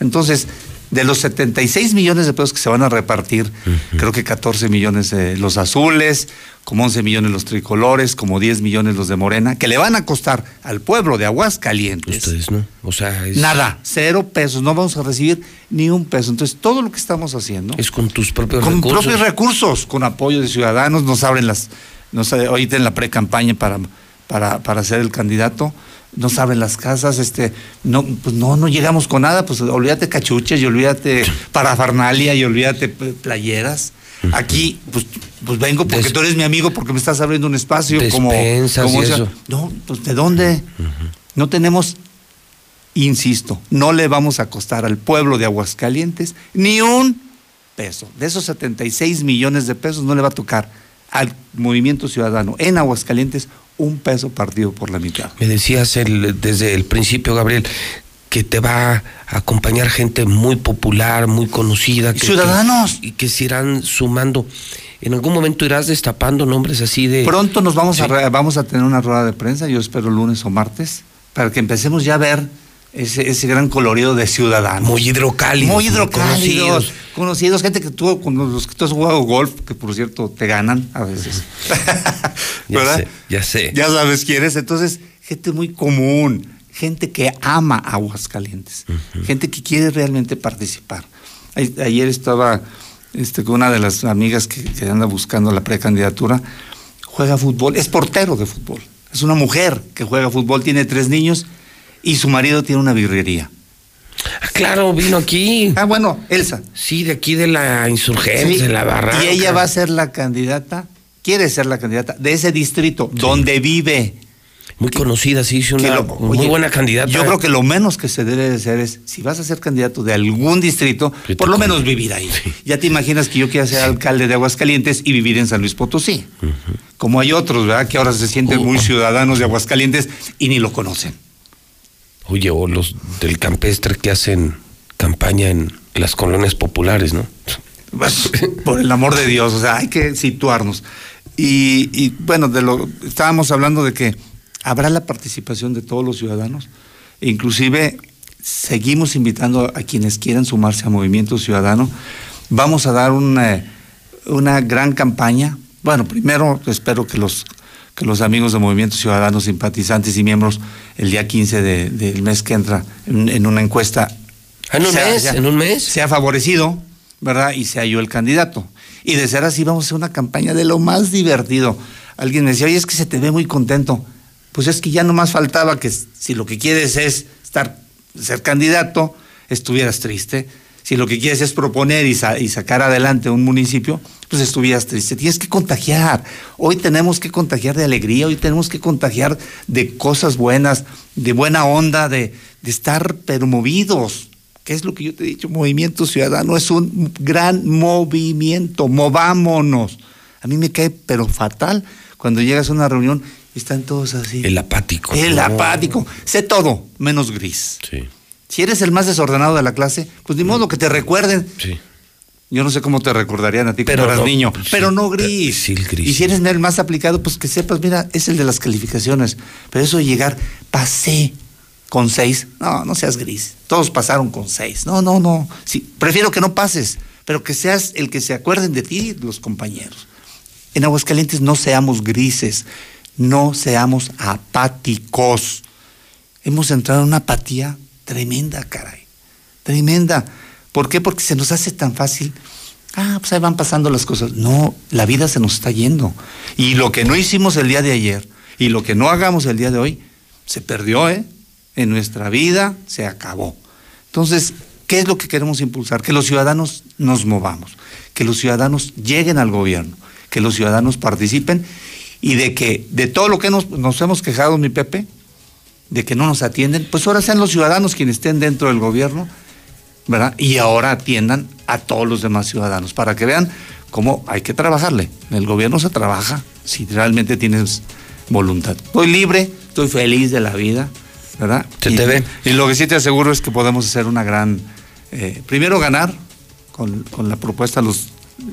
[0.00, 0.46] Entonces,
[0.90, 3.50] de los 76 millones de pesos que se van a repartir,
[3.96, 6.28] creo que 14 millones de los azules,
[6.64, 10.04] como 11 millones los tricolores, como 10 millones los de Morena, que le van a
[10.04, 12.26] costar al pueblo de Aguascalientes.
[12.26, 12.64] Ustedes no.
[12.82, 16.30] O sea, es, Nada, cero pesos, no vamos a recibir ni un peso.
[16.30, 19.04] Entonces, todo lo que estamos haciendo es con tus propios con recursos.
[19.04, 21.68] propios recursos, con apoyo de ciudadanos, nos abren las,
[22.12, 23.78] nos, ahorita en la pre-campaña para,
[24.28, 25.72] para, para ser el candidato,
[26.14, 27.52] nos abren las casas, este,
[27.84, 32.88] no, pues no, no llegamos con nada, pues olvídate cachuches y olvídate parafernalia y olvídate
[32.88, 33.92] playeras.
[34.32, 35.04] Aquí, pues,
[35.44, 38.32] pues vengo porque Des- tú eres mi amigo, porque me estás abriendo un espacio como,
[38.32, 39.28] Despensas como y eso.
[39.48, 40.62] No, pues ¿de dónde?
[41.34, 41.96] No tenemos,
[42.94, 47.20] insisto, no le vamos a costar al pueblo de Aguascalientes ni un
[47.76, 48.08] peso.
[48.18, 50.70] De esos 76 millones de pesos no le va a tocar
[51.10, 53.48] al movimiento ciudadano en Aguascalientes
[53.78, 55.30] un peso partido por la mitad.
[55.40, 57.66] Me decías el- desde el principio, Gabriel,
[58.28, 59.02] que te va a
[59.38, 62.12] acompañar gente muy popular, muy conocida.
[62.14, 62.94] que- Ciudadanos.
[63.00, 64.46] que- y que se irán sumando.
[65.00, 67.24] En algún momento irás destapando nombres así de.
[67.24, 70.44] Pronto nos vamos, a, re- vamos a tener una rueda de prensa, yo espero lunes
[70.44, 71.02] o martes,
[71.34, 72.48] para que empecemos ya a ver
[72.96, 74.88] ese, ese gran colorido de ciudadanos.
[74.88, 75.74] Muy hidrocálidos.
[75.74, 76.92] Muy hidrocálidos, conocidos.
[77.14, 80.46] conocidos, gente que tú, con los que tú has jugado golf, que por cierto te
[80.46, 81.42] ganan a veces.
[82.68, 82.96] Ya ¿Verdad?
[82.96, 83.72] sé, ya sé.
[83.74, 84.56] Ya sabes quién es.
[84.56, 88.86] Entonces, gente muy común, gente que ama Aguascalientes,
[89.24, 91.04] gente que quiere realmente participar.
[91.54, 92.60] Ayer estaba
[93.14, 96.42] este, con una de las amigas que, que anda buscando la precandidatura,
[97.06, 98.82] juega fútbol, es portero de fútbol.
[99.12, 101.46] Es una mujer que juega fútbol, tiene tres niños
[102.06, 103.50] y su marido tiene una birrería.
[104.40, 105.72] Ah, claro, vino aquí.
[105.76, 106.62] Ah, bueno, Elsa.
[106.72, 109.24] Sí, de aquí de la insurgencia, Sí, de la barranca.
[109.24, 110.86] Y ella va a ser la candidata,
[111.22, 114.14] quiere ser la candidata de ese distrito donde vive.
[114.78, 117.10] Muy conocida, sí, es una lo- muy oye, buena candidata.
[117.10, 119.58] Yo creo que lo menos que se debe de hacer es, si vas a ser
[119.58, 122.28] candidato de algún distrito, por lo menos vivir ahí.
[122.64, 125.74] Ya te imaginas que yo quiera ser alcalde de Aguascalientes y vivir en San Luis
[125.74, 126.26] Potosí.
[126.98, 127.88] como hay otros, ¿verdad?
[127.88, 130.08] Que ahora se sienten muy ciudadanos de Aguascalientes
[130.38, 131.14] y ni lo conocen.
[132.28, 134.56] Oye, o los del campestre que hacen
[134.96, 137.26] campaña en las colonias populares, ¿no?
[138.64, 140.82] Por el amor de Dios, o sea, hay que situarnos.
[141.36, 144.16] Y, y, bueno, de lo estábamos hablando de que
[144.64, 146.68] habrá la participación de todos los ciudadanos,
[147.20, 147.98] e inclusive
[148.42, 151.90] seguimos invitando a quienes quieran sumarse a Movimiento Ciudadano.
[152.50, 153.64] Vamos a dar una,
[154.26, 155.58] una gran campaña.
[155.82, 157.44] Bueno, primero espero que los
[157.96, 160.60] que los amigos de Movimiento Ciudadano, simpatizantes y miembros,
[160.98, 164.14] el día 15 de, del mes que entra, en, en una encuesta.
[164.70, 165.24] ¿En un mes?
[165.24, 165.82] ¿En un mes?
[165.82, 166.80] Se ha favorecido,
[167.20, 167.52] ¿verdad?
[167.52, 168.68] Y sea yo el candidato.
[169.02, 171.78] Y de ser así, vamos a hacer una campaña de lo más divertido.
[172.18, 174.04] Alguien me decía, oye, es que se te ve muy contento.
[174.52, 177.78] Pues es que ya no más faltaba que si lo que quieres es estar,
[178.20, 179.16] ser candidato,
[179.48, 180.48] estuvieras triste.
[180.86, 184.86] Si lo que quieres es proponer y, sa y sacar adelante un municipio, pues estuvieras
[184.86, 185.16] triste.
[185.16, 186.22] Tienes que contagiar.
[186.58, 189.36] Hoy tenemos que contagiar de alegría, hoy tenemos que contagiar
[189.66, 190.84] de cosas buenas,
[191.16, 194.28] de buena onda, de, de estar pero movidos.
[194.62, 195.48] ¿Qué es lo que yo te he dicho?
[195.48, 198.86] Movimiento Ciudadano es un gran movimiento.
[198.86, 199.98] Movámonos.
[200.40, 201.82] A mí me cae pero fatal
[202.16, 203.24] cuando llegas a una reunión
[203.56, 204.42] y están todos así.
[204.44, 205.14] El apático.
[205.14, 205.42] El no.
[205.42, 206.06] apático.
[206.24, 207.80] Sé todo, menos gris.
[207.90, 208.04] Sí.
[208.56, 211.46] Si eres el más desordenado de la clase, pues ni modo que te recuerden.
[211.58, 211.78] Sí.
[212.48, 214.90] Yo no sé cómo te recordarían a ti Pero cuando eras no, niño, pues, pero
[214.90, 215.56] no gris.
[215.56, 216.08] sí, el gris.
[216.08, 219.36] Y si eres el más aplicado, pues que sepas, mira, es el de las calificaciones.
[219.68, 220.38] Pero eso de llegar,
[220.70, 221.34] pasé
[221.90, 223.56] con seis, no, no seas gris.
[223.66, 224.86] Todos pasaron con seis.
[224.86, 225.46] No, no, no.
[225.66, 226.96] Sí, prefiero que no pases,
[227.26, 230.08] pero que seas el que se acuerden de ti, los compañeros.
[230.72, 232.64] En Aguascalientes no seamos grises,
[233.18, 235.62] no seamos apáticos.
[236.42, 237.76] Hemos entrado en una apatía
[238.06, 239.00] tremenda, caray.
[239.62, 240.24] Tremenda.
[240.72, 241.02] ¿Por qué?
[241.02, 242.32] Porque se nos hace tan fácil.
[242.94, 244.32] Ah, pues ahí van pasando las cosas.
[244.32, 246.14] No, la vida se nos está yendo.
[246.56, 248.26] Y lo que no hicimos el día de ayer
[248.58, 250.00] y lo que no hagamos el día de hoy,
[250.46, 251.24] se perdió, ¿eh?
[251.74, 253.54] En nuestra vida se acabó.
[254.06, 254.54] Entonces,
[254.86, 256.00] ¿qué es lo que queremos impulsar?
[256.00, 257.76] Que los ciudadanos nos movamos,
[258.14, 259.94] que los ciudadanos lleguen al gobierno,
[260.30, 261.66] que los ciudadanos participen
[262.22, 265.06] y de que de todo lo que nos, nos hemos quejado, mi Pepe,
[265.90, 269.28] de que no nos atienden, pues ahora sean los ciudadanos quienes estén dentro del gobierno,
[270.06, 270.34] ¿verdad?
[270.38, 273.50] Y ahora atiendan a todos los demás ciudadanos para que vean
[273.90, 275.08] cómo hay que trabajarle.
[275.30, 277.82] El gobierno se trabaja si realmente tienes
[278.28, 278.76] voluntad.
[278.76, 280.88] Estoy libre, estoy feliz de la vida,
[281.38, 281.66] ¿verdad?
[281.80, 282.24] Se y, te ve.
[282.44, 284.60] Y lo que sí te aseguro es que podemos hacer una gran.
[285.12, 286.12] eh, primero, ganar
[286.72, 288.08] con, con la propuesta de los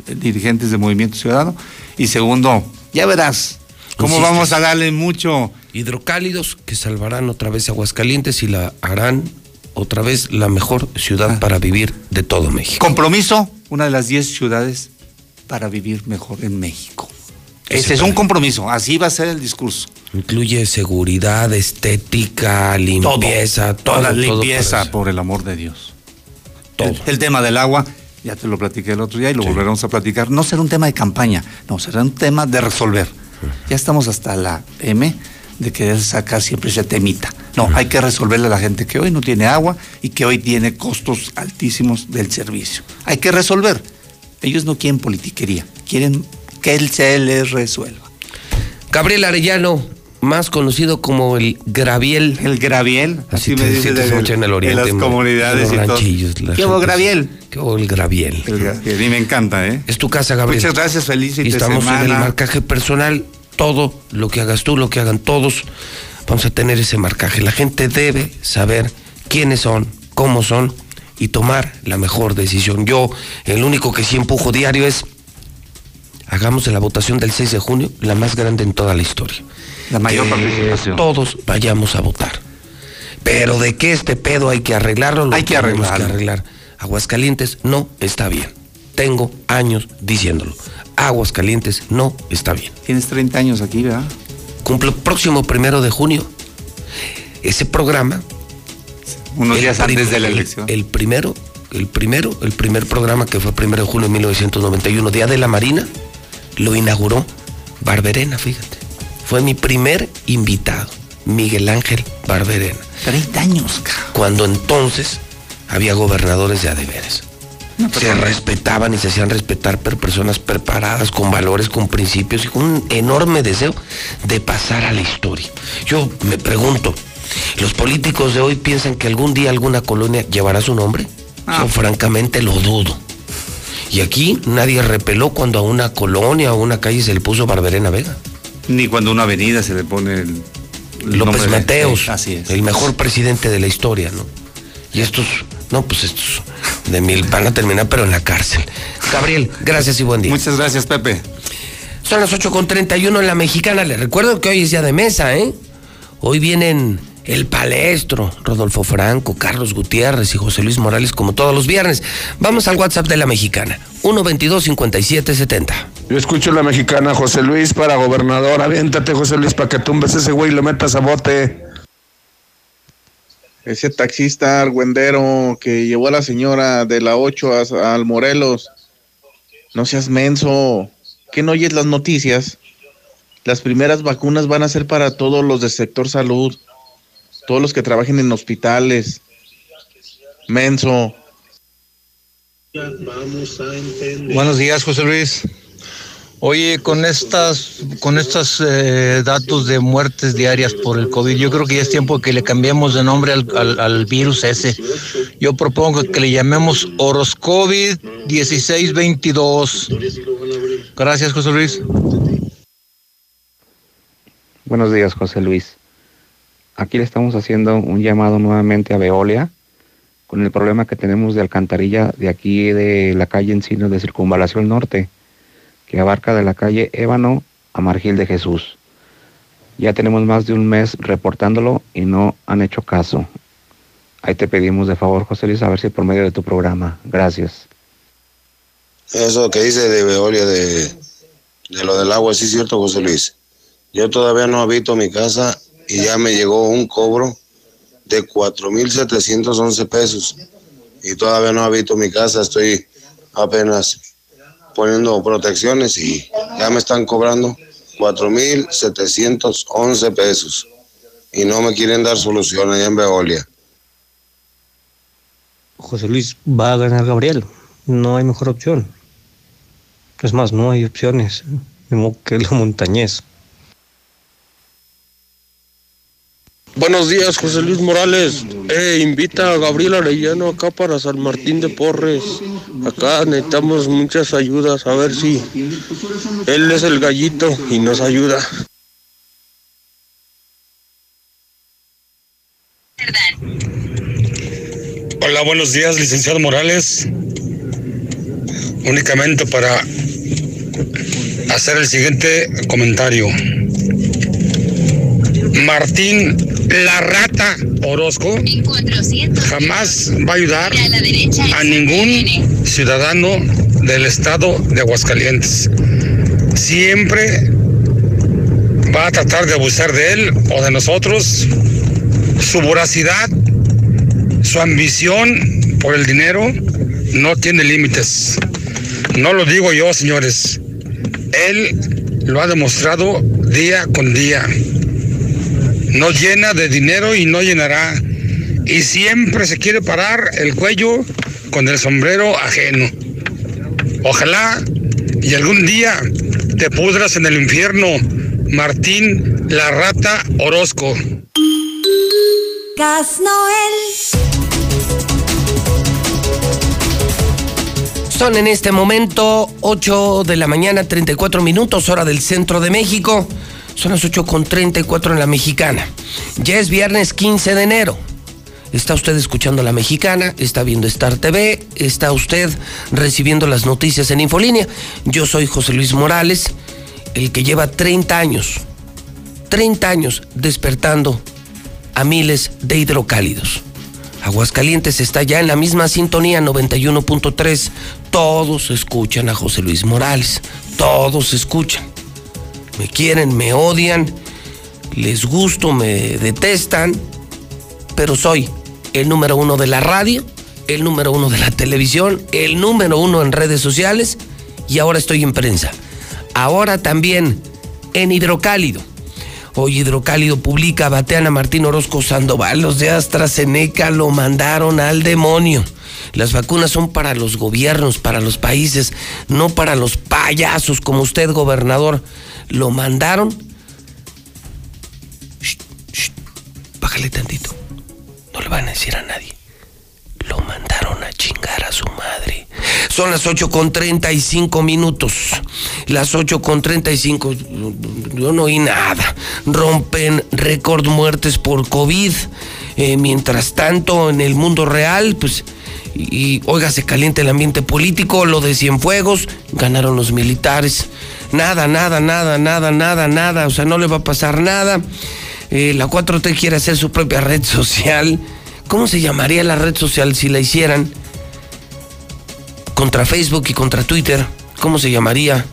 [0.08, 1.56] dirigentes de Movimiento Ciudadano.
[1.98, 3.60] Y segundo, ya verás
[3.98, 5.52] cómo vamos a darle mucho.
[5.74, 9.24] Hidrocálidos que salvarán otra vez Aguascalientes y la harán
[9.74, 12.86] otra vez la mejor ciudad para vivir de todo México.
[12.86, 14.92] Compromiso, una de las 10 ciudades
[15.48, 17.10] para vivir mejor en México.
[17.70, 19.88] Ese es un compromiso, así va a ser el discurso.
[20.14, 23.96] Incluye seguridad, estética, limpieza, todo.
[23.98, 25.94] Toda todo limpieza, por el amor de Dios.
[26.78, 27.84] El, el tema del agua,
[28.24, 30.30] ya te lo platiqué el otro día y lo volveremos a platicar.
[30.30, 33.08] No será un tema de campaña, no, será un tema de resolver.
[33.70, 35.16] Ya estamos hasta la M
[35.60, 37.34] de querer sacar siempre ese temita.
[37.56, 40.38] No, hay que resolverle a la gente que hoy no tiene agua y que hoy
[40.40, 42.84] tiene costos altísimos del servicio.
[43.06, 43.82] Hay que resolver.
[44.42, 46.26] Ellos no quieren politiquería, quieren
[46.62, 48.02] que él se les resuelva.
[48.92, 49.84] Gabriel Arellano,
[50.22, 52.40] más conocido como el Graviel.
[52.44, 54.80] El Graviel, así, me dice dice de- mucho en el oriente.
[54.82, 56.56] en las en comunidades los y todo.
[56.56, 57.30] ¿Qué hubo, Graviel?
[57.50, 58.44] ¿Qué hubo, el Graviel?
[58.46, 59.82] El Graviel, y me encanta, ¿eh?
[59.88, 60.62] Es tu casa, Gabriel.
[60.62, 62.20] Muchas gracias, feliz Y estamos en el semana.
[62.20, 63.26] marcaje personal.
[63.56, 65.64] Todo lo que hagas tú, lo que hagan todos,
[66.28, 67.42] vamos a tener ese marcaje.
[67.42, 68.92] La gente debe saber
[69.28, 70.74] quiénes son, cómo son
[71.20, 72.86] y tomar la mejor decisión.
[72.86, 73.10] Yo,
[73.46, 75.06] el único que sí empujo diario es
[76.28, 79.44] hagamos de la votación del 6 de junio la más grande en toda la historia.
[79.92, 80.96] La mayor Que participación.
[80.96, 82.40] Todos vayamos a votar.
[83.24, 86.06] Pero de que este pedo hay que arreglarlo, lo Hay que arreglarlo.
[86.06, 86.44] arreglar.
[86.80, 88.48] Aguascalientes no está bien.
[88.96, 90.54] Tengo años diciéndolo.
[90.96, 92.72] Aguascalientes no está bien.
[92.86, 94.04] Tienes 30 años aquí, ¿verdad?
[94.64, 96.26] Cumple el próximo primero de junio.
[97.42, 98.22] Ese programa.
[99.36, 100.66] Unos el días prim- antes de la el- elección.
[100.70, 101.34] El, primero,
[101.72, 105.48] el primero, el primer programa que fue primero de junio de 1991, Día de la
[105.48, 105.88] Marina,
[106.58, 107.26] lo inauguró
[107.82, 108.78] Barberena, fíjate.
[109.26, 110.88] Fue mi primer invitado,
[111.26, 112.78] Miguel Ángel Barberena.
[113.04, 114.04] 30 años, cabrón.
[114.14, 115.20] Cuando entonces
[115.68, 117.24] había gobernadores de adeveres.
[118.00, 122.64] Se respetaban y se hacían respetar, pero personas preparadas, con valores, con principios y con
[122.64, 123.74] un enorme deseo
[124.26, 125.48] de pasar a la historia.
[125.86, 126.94] Yo me pregunto,
[127.60, 131.08] ¿los políticos de hoy piensan que algún día alguna colonia llevará su nombre?
[131.48, 132.98] Yo francamente lo dudo.
[133.92, 137.90] Y aquí nadie repeló cuando a una colonia o una calle se le puso Barberena
[137.90, 138.16] Vega.
[138.68, 140.42] Ni cuando una avenida se le pone el,
[141.06, 142.50] López de- Mateos, Así es.
[142.50, 144.26] el mejor presidente de la historia, ¿no?
[144.94, 145.26] Y estos,
[145.72, 146.42] no, pues estos
[146.90, 148.64] de mil van a terminar, pero en la cárcel.
[149.12, 150.32] Gabriel, gracias y buen día.
[150.32, 151.22] Muchas gracias, Pepe.
[152.04, 153.84] Son las 8.31 en la mexicana.
[153.86, 155.54] Les recuerdo que hoy es día de mesa, ¿eh?
[156.20, 161.68] Hoy vienen el palestro, Rodolfo Franco, Carlos Gutiérrez y José Luis Morales, como todos los
[161.68, 162.04] viernes.
[162.40, 165.74] Vamos al WhatsApp de la mexicana: 122-5770.
[166.10, 168.62] Yo escucho la mexicana José Luis para gobernador.
[168.62, 171.64] Aviéntate, José Luis, para que tumbes ese güey y lo metas a bote.
[173.66, 178.70] Ese taxista argüendero que llevó a la señora de la 8 a- al Morelos.
[179.74, 180.90] No seas menso.
[181.32, 182.58] ¿Qué no oyes las noticias?
[183.46, 186.58] Las primeras vacunas van a ser para todos los del sector salud.
[187.48, 189.22] Todos los que trabajen en hospitales.
[190.48, 191.16] Menso.
[194.34, 195.44] Buenos días, José Luis.
[196.46, 201.66] Oye, con estas, con estos eh, datos de muertes diarias por el COVID, yo creo
[201.66, 204.76] que ya es tiempo que le cambiemos de nombre al, al- al virus ese.
[205.40, 207.98] Yo propongo que le llamemos Horoscovid
[208.28, 209.88] 1622.
[210.98, 211.82] Gracias, José Luis.
[214.66, 215.78] Buenos días, José Luis.
[216.76, 219.50] Aquí le estamos haciendo un llamado nuevamente a Veolia
[220.28, 224.68] con el problema que tenemos de alcantarilla de aquí de la calle Encino de Circunvalación
[224.68, 225.08] Norte,
[225.94, 228.80] que abarca de la calle Ébano a Margil de Jesús.
[229.78, 233.28] Ya tenemos más de un mes reportándolo y no han hecho caso.
[234.24, 237.00] Ahí te pedimos de favor, José Luis, a ver si por medio de tu programa.
[237.06, 237.68] Gracias.
[239.14, 240.96] Eso que dice de Veolia, de,
[241.84, 243.36] lo del agua, sí es cierto, José Luis.
[243.94, 245.56] Yo todavía no habito mi casa
[245.88, 247.38] y ya me llegó un cobro
[248.06, 250.38] de 4.711 pesos.
[251.04, 252.84] Y todavía no habito mi casa, estoy
[253.34, 254.13] apenas
[254.76, 257.56] poniendo protecciones y ya me están cobrando
[258.00, 260.68] 4.711 pesos.
[261.32, 263.48] Y no me quieren dar solución allá en Veolia.
[265.78, 267.44] José Luis va a ganar Gabriel.
[267.86, 268.88] No hay mejor opción.
[270.22, 271.44] Es más, no hay opciones.
[271.90, 273.24] Mismo que la montañés.
[276.76, 278.46] Buenos días, José Luis Morales.
[278.68, 282.24] Eh, invita a Gabriel Arellano acá para San Martín de Porres.
[282.86, 285.42] Acá necesitamos muchas ayudas, a ver si
[286.48, 288.40] él es el gallito y nos ayuda.
[295.22, 297.08] Hola, buenos días, licenciado Morales.
[298.86, 299.80] Únicamente para
[301.54, 303.28] hacer el siguiente comentario.
[305.66, 306.43] Martín
[306.74, 307.56] La Rata
[307.86, 308.36] Orozco
[309.48, 310.74] jamás va a ayudar
[311.56, 313.30] a ningún ciudadano
[313.84, 315.70] del estado de Aguascalientes.
[316.56, 317.52] Siempre
[318.96, 321.48] va a tratar de abusar de él o de nosotros.
[322.40, 323.30] Su voracidad
[324.44, 326.52] su ambición por el dinero
[327.14, 328.38] no tiene límites.
[329.18, 330.60] No lo digo yo, señores.
[331.50, 331.80] Él
[332.26, 334.46] lo ha demostrado día con día.
[335.94, 337.94] No llena de dinero y no llenará.
[338.66, 341.06] Y siempre se quiere parar el cuello
[341.52, 342.90] con el sombrero ajeno.
[344.04, 344.62] Ojalá
[345.22, 346.00] y algún día
[346.58, 347.88] te pudras en el infierno,
[348.50, 350.94] Martín la Rata Orozco.
[352.78, 354.34] Gas Noel.
[358.10, 363.28] Son en este momento 8 de la mañana, 34 minutos, hora del centro de México.
[363.76, 365.88] Son las 8 con 34 en la mexicana.
[366.38, 367.98] Ya es viernes 15 de enero.
[368.72, 372.50] Está usted escuchando la mexicana, está viendo Star TV, está usted
[372.92, 374.68] recibiendo las noticias en Infolínea.
[375.06, 376.52] Yo soy José Luis Morales,
[377.14, 378.62] el que lleva 30 años,
[379.50, 381.22] 30 años despertando
[381.94, 383.62] a miles de hidrocálidos.
[384.24, 387.70] Aguascalientes está ya en la misma sintonía 91.3.
[388.10, 390.42] Todos escuchan a José Luis Morales.
[390.78, 391.93] Todos escuchan.
[392.80, 394.14] Me quieren, me odian,
[394.96, 396.94] les gusto, me detestan,
[397.96, 398.50] pero soy
[398.94, 400.24] el número uno de la radio,
[400.68, 404.18] el número uno de la televisión, el número uno en redes sociales
[404.68, 405.72] y ahora estoy en prensa.
[406.34, 407.42] Ahora también
[407.94, 408.82] en Hidrocálido.
[409.56, 412.62] Hoy Hidrocálido publica, batean a Martín Orozco Sandoval.
[412.62, 415.64] Los de AstraZeneca lo mandaron al demonio.
[416.14, 418.94] Las vacunas son para los gobiernos, para los países,
[419.28, 422.02] no para los payasos como usted, gobernador.
[422.50, 423.30] Lo mandaron.
[425.42, 426.10] Shh,
[426.80, 427.56] bájale tantito.
[428.34, 429.36] No le van a decir a nadie.
[430.28, 432.48] Lo mandaron a chingar a su madre.
[432.90, 435.42] Son las 8 con 35 minutos.
[435.88, 437.34] Las 8 con 35.
[438.14, 439.16] Yo no oí nada.
[439.46, 442.14] Rompen récord muertes por COVID.
[442.78, 445.44] Eh, mientras tanto, en el mundo real, pues,
[445.96, 450.88] y, oiga, se calienta el ambiente político, lo de Cienfuegos, ganaron los militares.
[451.34, 453.48] Nada, nada, nada, nada, nada, nada.
[453.48, 454.80] O sea, no le va a pasar nada.
[455.50, 458.20] Eh, la 4T quiere hacer su propia red social.
[458.68, 460.92] ¿Cómo se llamaría la red social si la hicieran?
[462.76, 464.24] Contra Facebook y contra Twitter.
[464.60, 465.44] ¿Cómo se llamaría?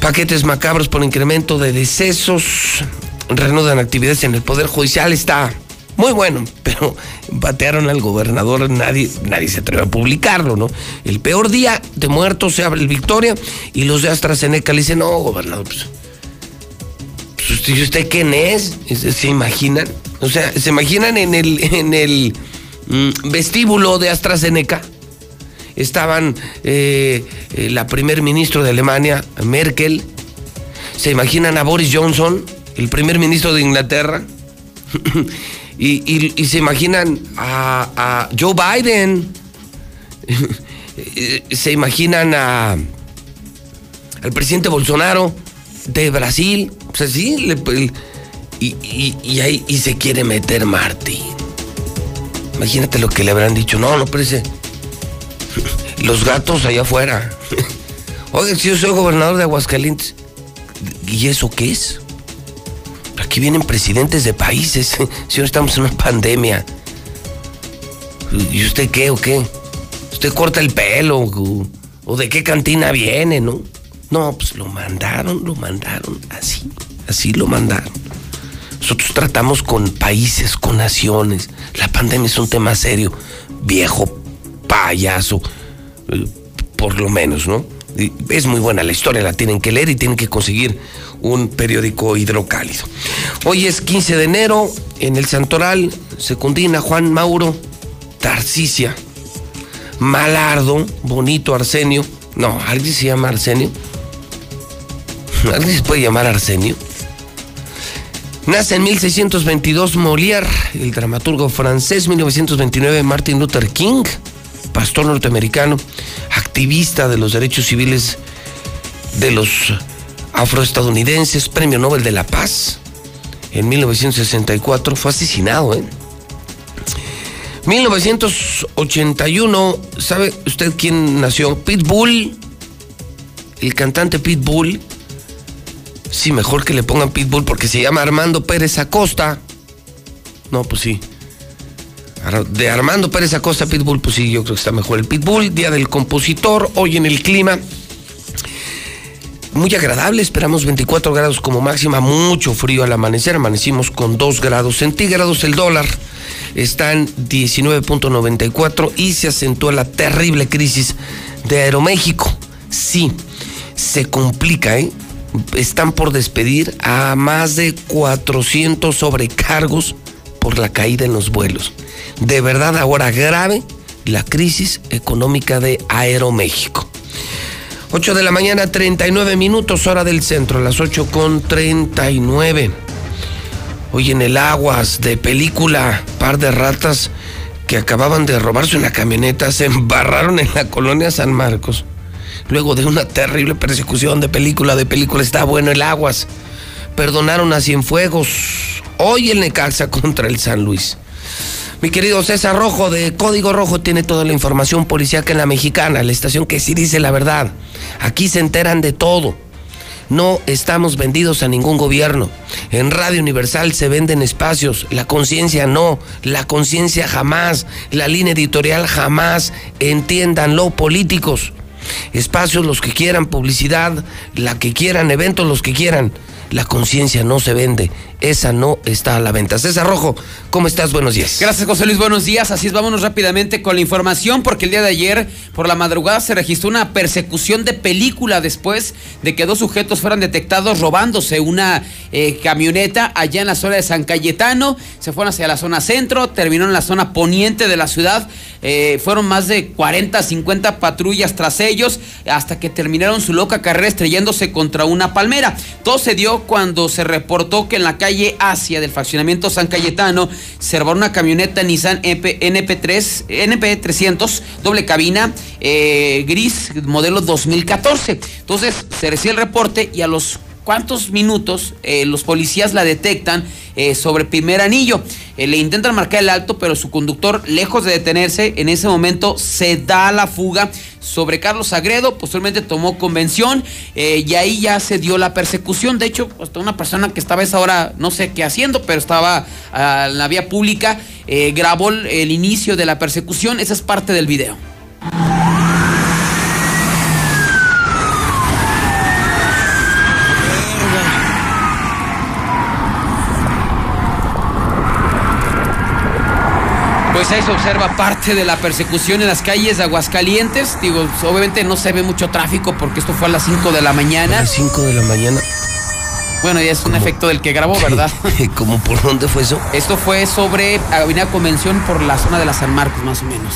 [0.00, 2.84] Paquetes macabros por incremento de decesos.
[3.30, 5.14] Reanudan actividades en el Poder Judicial.
[5.14, 5.50] Está
[5.96, 6.96] muy bueno, pero
[7.30, 10.68] batearon al gobernador, nadie, nadie se atreve a publicarlo, ¿no?
[11.04, 13.34] El peor día de muertos se abre el Victoria
[13.72, 15.86] y los de AstraZeneca le dicen, no, gobernador, pues,
[17.36, 18.76] pues usted, ¿usted quién es?
[18.88, 19.88] ¿Se imaginan?
[20.20, 22.34] O sea, ¿se imaginan en el, en el
[22.86, 24.80] mm, vestíbulo de AstraZeneca?
[25.76, 30.02] Estaban eh, eh, la primer ministro de Alemania, Merkel.
[30.96, 32.44] ¿Se imaginan a Boris Johnson,
[32.76, 34.22] el primer ministro de Inglaterra?
[35.78, 39.32] Y, y, se imaginan a, Joe Biden.
[41.50, 42.76] se imaginan a
[44.22, 45.34] al presidente Bolsonaro
[45.86, 46.72] de Brasil.
[46.92, 47.54] O sea, sí,
[48.60, 48.76] y,
[49.22, 51.22] y, ahí y se quiere meter Martín.
[52.54, 53.78] Imagínate lo que le habrán dicho.
[53.78, 54.42] No, no parece.
[55.98, 57.30] Los gatos allá afuera.
[58.32, 60.14] Oye, si yo soy gobernador de Aguascalientes,
[61.06, 62.00] ¿y eso qué es?
[63.34, 64.96] Aquí vienen presidentes de países.
[65.26, 66.64] Si no estamos en una pandemia.
[68.52, 69.44] ¿Y usted qué o qué?
[70.12, 71.18] ¿Usted corta el pelo?
[71.18, 71.66] ¿O,
[72.04, 73.60] o de qué cantina viene, no?
[74.10, 76.70] No, pues lo mandaron, lo mandaron así.
[77.08, 77.92] Así lo mandaron.
[78.80, 81.50] Nosotros tratamos con países, con naciones.
[81.74, 83.12] La pandemia es un tema serio.
[83.64, 84.22] Viejo
[84.68, 85.42] payaso,
[86.08, 86.24] eh,
[86.76, 87.66] por lo menos, ¿no?
[88.28, 90.78] Es muy buena la historia, la tienen que leer y tienen que conseguir
[91.24, 92.84] un periódico hidrocálido.
[93.46, 94.70] Hoy es 15 de enero,
[95.00, 97.56] en el Santoral, Secundina, Juan Mauro,
[98.20, 98.94] Tarcicia,
[99.98, 102.04] Malardo, Bonito, Arsenio.
[102.36, 103.70] No, ¿alguien se llama Arsenio?
[105.54, 106.76] ¿Alguien se puede llamar Arsenio?
[108.46, 114.04] Nace en 1622 Molière, el dramaturgo francés, 1929 Martin Luther King,
[114.74, 115.78] pastor norteamericano,
[116.36, 118.18] activista de los derechos civiles
[119.20, 119.72] de los
[120.34, 122.78] afroestadounidenses, premio Nobel de la Paz.
[123.52, 125.84] En 1964 fue asesinado, ¿eh?
[127.66, 131.58] 1981, ¿sabe usted quién nació?
[131.58, 132.36] Pitbull,
[133.60, 134.80] el cantante Pitbull,
[136.14, 139.40] Sí, mejor que le pongan Pitbull porque se llama Armando Pérez Acosta.
[140.52, 141.00] No, pues sí.
[142.50, 145.52] De Armando Pérez Acosta, Pitbull, pues sí, yo creo que está mejor el Pitbull.
[145.52, 147.58] Día del compositor, hoy en el clima.
[149.54, 154.78] Muy agradable, esperamos 24 grados como máxima, mucho frío al amanecer, amanecimos con 2 grados
[154.78, 155.86] centígrados, el dólar
[156.56, 160.96] está en 19.94 y se acentúa la terrible crisis
[161.48, 162.36] de Aeroméxico.
[162.68, 163.12] Sí,
[163.76, 164.90] se complica, ¿eh?
[165.56, 169.94] están por despedir a más de 400 sobrecargos
[170.40, 171.72] por la caída en los vuelos.
[172.20, 173.62] De verdad ahora grave
[174.04, 176.88] la crisis económica de Aeroméxico.
[177.96, 182.72] 8 de la mañana, 39 minutos, hora del centro, las 8 con 39.
[183.92, 187.12] Hoy en el Aguas de película, par de ratas
[187.68, 191.84] que acababan de robarse una camioneta se embarraron en la colonia San Marcos
[192.48, 196.26] luego de una terrible persecución de película, de película está bueno el aguas.
[196.96, 198.82] Perdonaron a Cienfuegos.
[198.98, 200.98] Hoy el Necaxa contra el San Luis.
[201.84, 206.02] Mi querido César Rojo de Código Rojo tiene toda la información policial en la mexicana,
[206.02, 207.52] la estación que sí dice la verdad.
[208.00, 209.36] Aquí se enteran de todo.
[210.08, 212.30] No estamos vendidos a ningún gobierno.
[212.70, 218.86] En Radio Universal se venden espacios, la conciencia no, la conciencia jamás, la línea editorial
[218.86, 219.52] jamás.
[219.78, 221.52] Entiéndanlo, políticos.
[222.14, 224.02] Espacios los que quieran, publicidad,
[224.34, 226.12] la que quieran, eventos los que quieran.
[226.50, 227.90] La conciencia no se vende,
[228.20, 229.58] esa no está a la venta.
[229.58, 230.14] César Rojo,
[230.50, 230.92] ¿cómo estás?
[230.92, 231.38] Buenos días.
[231.40, 232.50] Gracias, José Luis, buenos días.
[232.50, 236.20] Así es, vámonos rápidamente con la información, porque el día de ayer, por la madrugada,
[236.20, 241.82] se registró una persecución de película después de que dos sujetos fueran detectados robándose una
[242.12, 244.76] eh, camioneta allá en la zona de San Cayetano.
[245.00, 248.28] Se fueron hacia la zona centro, terminó en la zona poniente de la ciudad.
[248.62, 253.88] Eh, fueron más de 40, 50 patrullas tras ellos hasta que terminaron su loca carrera
[253.88, 255.54] estrellándose contra una palmera.
[255.82, 260.28] Todo se dio cuando se reportó que en la calle Asia del fraccionamiento San Cayetano
[260.58, 268.20] se robó una camioneta Nissan NP3, NP300, doble cabina, eh, gris, modelo 2014.
[268.40, 273.44] Entonces se recibe el reporte y a los cuantos minutos eh, los policías la detectan
[273.76, 275.02] eh, sobre primer anillo.
[275.36, 279.36] Eh, le intentan marcar el alto, pero su conductor, lejos de detenerse, en ese momento
[279.38, 280.70] se da la fuga
[281.00, 282.16] sobre Carlos Sagredo.
[282.18, 283.62] Posteriormente tomó convención
[283.94, 285.98] y ahí ya se dio la persecución.
[285.98, 289.46] De hecho, una persona que estaba a esa hora, no sé qué haciendo, pero estaba
[289.72, 290.98] ah, en la vía pública,
[291.52, 293.60] grabó el inicio de la persecución.
[293.60, 294.56] Esa es parte del video.
[307.26, 310.78] Pues ahí se observa parte de la persecución en las calles de Aguascalientes.
[310.82, 313.94] Digo, obviamente no se ve mucho tráfico porque esto fue a las 5 de la
[313.94, 314.40] mañana.
[314.40, 315.40] A las 5 de la mañana.
[316.42, 318.10] Bueno, ya es un efecto del que grabó, ¿verdad?
[318.54, 319.58] ¿Cómo por dónde fue eso?
[319.72, 323.54] Esto fue sobre Avenida Convención por la zona de la San Marcos, más o menos.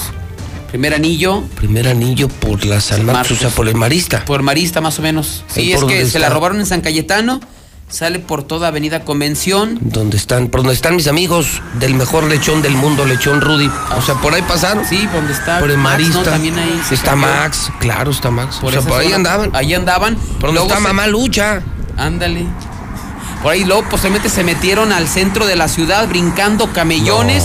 [0.68, 1.42] Primer anillo.
[1.54, 4.24] Primer anillo por la San Marcos, o sea, por el Marista.
[4.24, 5.44] Por Marista, más o menos.
[5.46, 7.38] Sí, es que se la robaron en San Cayetano
[7.88, 9.78] sale por toda Avenida Convención.
[9.80, 13.70] Donde están, por donde están mis amigos del mejor lechón del mundo, Lechón Rudy.
[13.96, 14.84] O sea, por ahí pasaron.
[14.84, 15.60] Sí, donde está.
[15.60, 16.22] Por el Marista.
[16.22, 18.58] También ahí está Max, claro, está Max.
[18.60, 19.50] Por o sea, por ahí andaban.
[19.54, 20.16] Ahí andaban.
[20.40, 21.62] Por donde está Mamá Lucha.
[21.96, 22.46] Ándale.
[23.42, 27.44] Por ahí luego posiblemente se metieron al centro de la ciudad brincando camellones.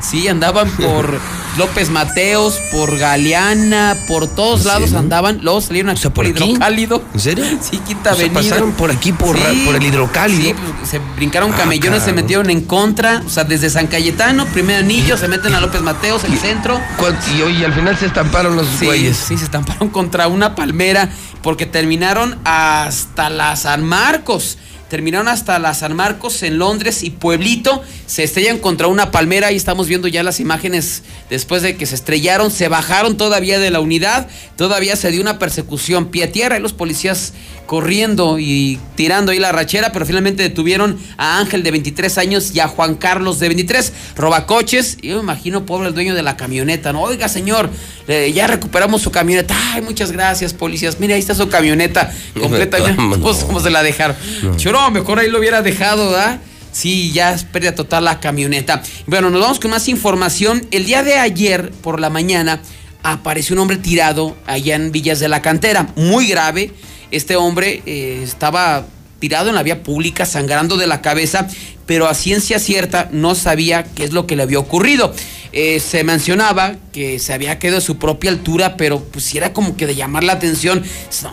[0.00, 1.20] Sí, andaban por
[1.58, 5.40] López Mateos, por Galeana, por todos lados andaban.
[5.42, 7.02] Luego salieron aquí por, Hidrocálido.
[7.14, 7.44] ¿En serio?
[7.60, 8.40] Sí, Quinta Avenida.
[8.40, 10.42] pasaron por aquí por, por el Hidrocálido.
[10.42, 13.22] Sí, pues, se brincaron ah, camellones, se metieron en contra.
[13.26, 16.80] O sea, desde San Cayetano, primer anillo, se meten a López Mateos, el centro.
[17.34, 19.16] Y, hoy al final se estamparon los güeyes.
[19.16, 21.10] Sí, se estamparon contra una palmera
[21.42, 24.58] porque terminaron hasta la San Marcos
[24.88, 29.56] terminaron hasta la San Marcos en Londres y Pueblito, se estrellan contra una palmera, y
[29.56, 33.80] estamos viendo ya las imágenes después de que se estrellaron, se bajaron todavía de la
[33.80, 37.32] unidad, todavía se dio una persecución pie a tierra y los policías
[37.66, 42.60] corriendo y tirando ahí la rachera, pero finalmente detuvieron a Ángel de 23 años y
[42.60, 46.36] a Juan Carlos de 23, robacoches, y yo me imagino pobre el dueño de la
[46.36, 47.70] camioneta, no, oiga señor,
[48.32, 53.60] ya recuperamos su camioneta, ay, muchas gracias policías, mire ahí está su camioneta completamente, ¿cómo,
[53.60, 54.16] se la dejaron?
[54.76, 56.38] No, mejor ahí lo hubiera dejado, ¿verdad?
[56.70, 58.82] Sí, ya es pérdida total la camioneta.
[59.06, 60.66] Bueno, nos vamos con más información.
[60.70, 62.60] El día de ayer por la mañana
[63.02, 66.74] apareció un hombre tirado allá en Villas de la Cantera, muy grave
[67.10, 68.84] este hombre eh, estaba
[69.18, 71.48] tirado en la vía pública, sangrando de la cabeza,
[71.86, 75.14] pero a ciencia cierta no sabía qué es lo que le había ocurrido.
[75.52, 79.74] Eh, se mencionaba que se había quedado a su propia altura, pero pues era como
[79.74, 80.82] que de llamar la atención,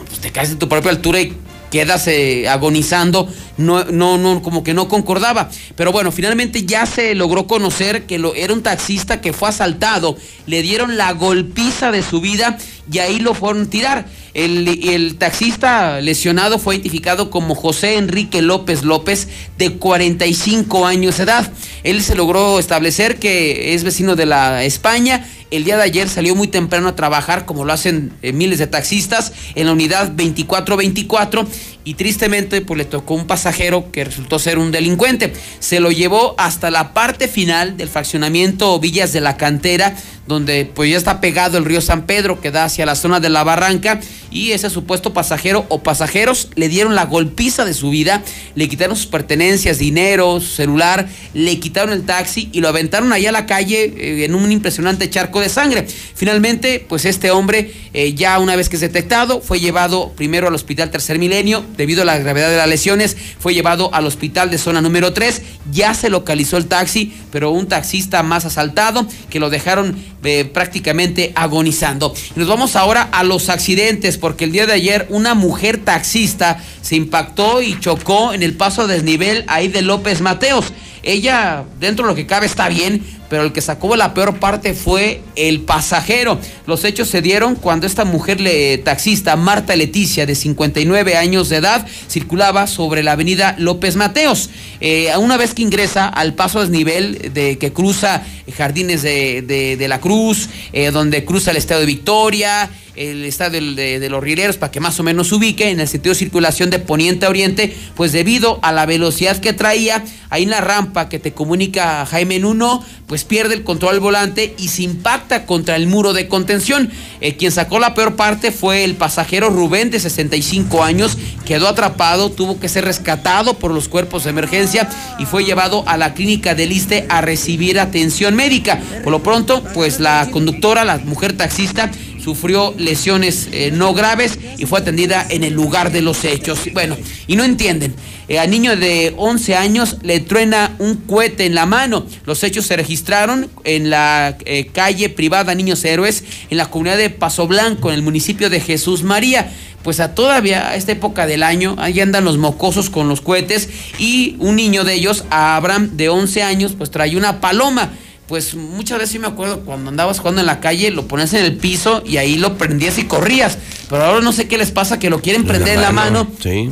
[0.07, 1.35] pues te caes de tu propia altura y
[1.73, 3.27] quedas eh, agonizando,
[3.57, 5.49] no, no, no, como que no concordaba.
[5.75, 10.15] Pero bueno, finalmente ya se logró conocer que lo, era un taxista que fue asaltado,
[10.45, 12.59] le dieron la golpiza de su vida
[12.91, 14.05] y ahí lo fueron a tirar.
[14.35, 19.27] El, el, taxista lesionado fue identificado como José Enrique López López,
[19.57, 21.51] de 45 años de edad.
[21.83, 25.27] Él se logró establecer que es vecino de la España.
[25.53, 28.65] El día de ayer salió muy temprano a trabajar, como lo hacen eh, miles de
[28.65, 31.45] taxistas, en la unidad 2424
[31.83, 35.31] y tristemente pues le tocó un pasajero que resultó ser un delincuente.
[35.59, 39.95] Se lo llevó hasta la parte final del fraccionamiento Villas de la Cantera,
[40.27, 43.29] donde pues ya está pegado el río San Pedro que da hacia la zona de
[43.29, 43.99] la barranca
[44.31, 48.23] y ese supuesto pasajero o pasajeros le dieron la golpiza de su vida,
[48.55, 53.29] le quitaron sus pertenencias, dinero, su celular, le quitaron el taxi y lo aventaron allá
[53.29, 55.85] a la calle eh, en un impresionante charco de sangre.
[56.15, 60.55] Finalmente pues este hombre eh, ya una vez que es detectado fue llevado primero al
[60.55, 64.57] hospital Tercer Milenio, debido a la gravedad de las lesiones, fue llevado al hospital de
[64.57, 65.41] zona número 3.
[65.71, 71.31] Ya se localizó el taxi, pero un taxista más asaltado que lo dejaron eh, prácticamente
[71.35, 72.13] agonizando.
[72.35, 76.63] Y nos vamos ahora a los accidentes, porque el día de ayer una mujer taxista
[76.81, 80.73] se impactó y chocó en el paso a desnivel ahí de López Mateos.
[81.03, 84.75] Ella, dentro de lo que cabe, está bien, pero el que sacó la peor parte
[84.75, 86.39] fue el pasajero.
[86.67, 88.37] Los hechos se dieron cuando esta mujer
[88.83, 94.51] taxista, Marta Leticia, de 59 años de edad, circulaba sobre la avenida López Mateos.
[94.81, 98.21] Eh, una vez que ingresa al paso a desnivel de que cruza
[98.55, 104.23] Jardines de, la Cruz, eh, donde cruza el Estado de Victoria, el estadio de, los
[104.23, 107.25] rieleros para que más o menos se ubique en el sentido de circulación de poniente
[107.25, 111.33] a oriente, pues debido a la velocidad que traía, ahí en la rampa que te
[111.33, 116.13] comunica Jaime Nuno, pues pierde el control del volante y se impacta contra el muro
[116.13, 116.91] de contención.
[117.21, 122.31] Eh, quien sacó la peor parte fue el pasajero Rubén de 65 años, quedó atrapado,
[122.31, 124.89] tuvo que ser rescatado por los cuerpos de emergencia
[125.19, 128.79] y fue llevado a la clínica del Iste a recibir atención médica.
[129.03, 131.91] Por lo pronto, pues la conductora, la mujer taxista,
[132.23, 136.59] sufrió lesiones eh, no graves y fue atendida en el lugar de los hechos.
[136.73, 136.95] Bueno,
[137.27, 137.93] y no entienden.
[138.29, 142.05] Eh, al niño de 11 años le truena un cohete en la mano.
[142.25, 147.09] Los hechos se registraron en la eh, calle privada Niños Héroes, en la comunidad de
[147.09, 149.51] Paso Blanco, en el municipio de Jesús María.
[149.83, 153.67] Pues a todavía a esta época del año, ahí andan los mocosos con los cohetes
[153.99, 157.91] y un niño de ellos, a Abraham de 11 años, pues trae una paloma
[158.27, 161.43] pues muchas veces sí me acuerdo cuando andabas jugando en la calle, lo ponías en
[161.45, 163.57] el piso y ahí lo prendías y corrías.
[163.89, 166.27] Pero ahora no sé qué les pasa, que lo quieren prender en la mano.
[166.41, 166.69] Sí.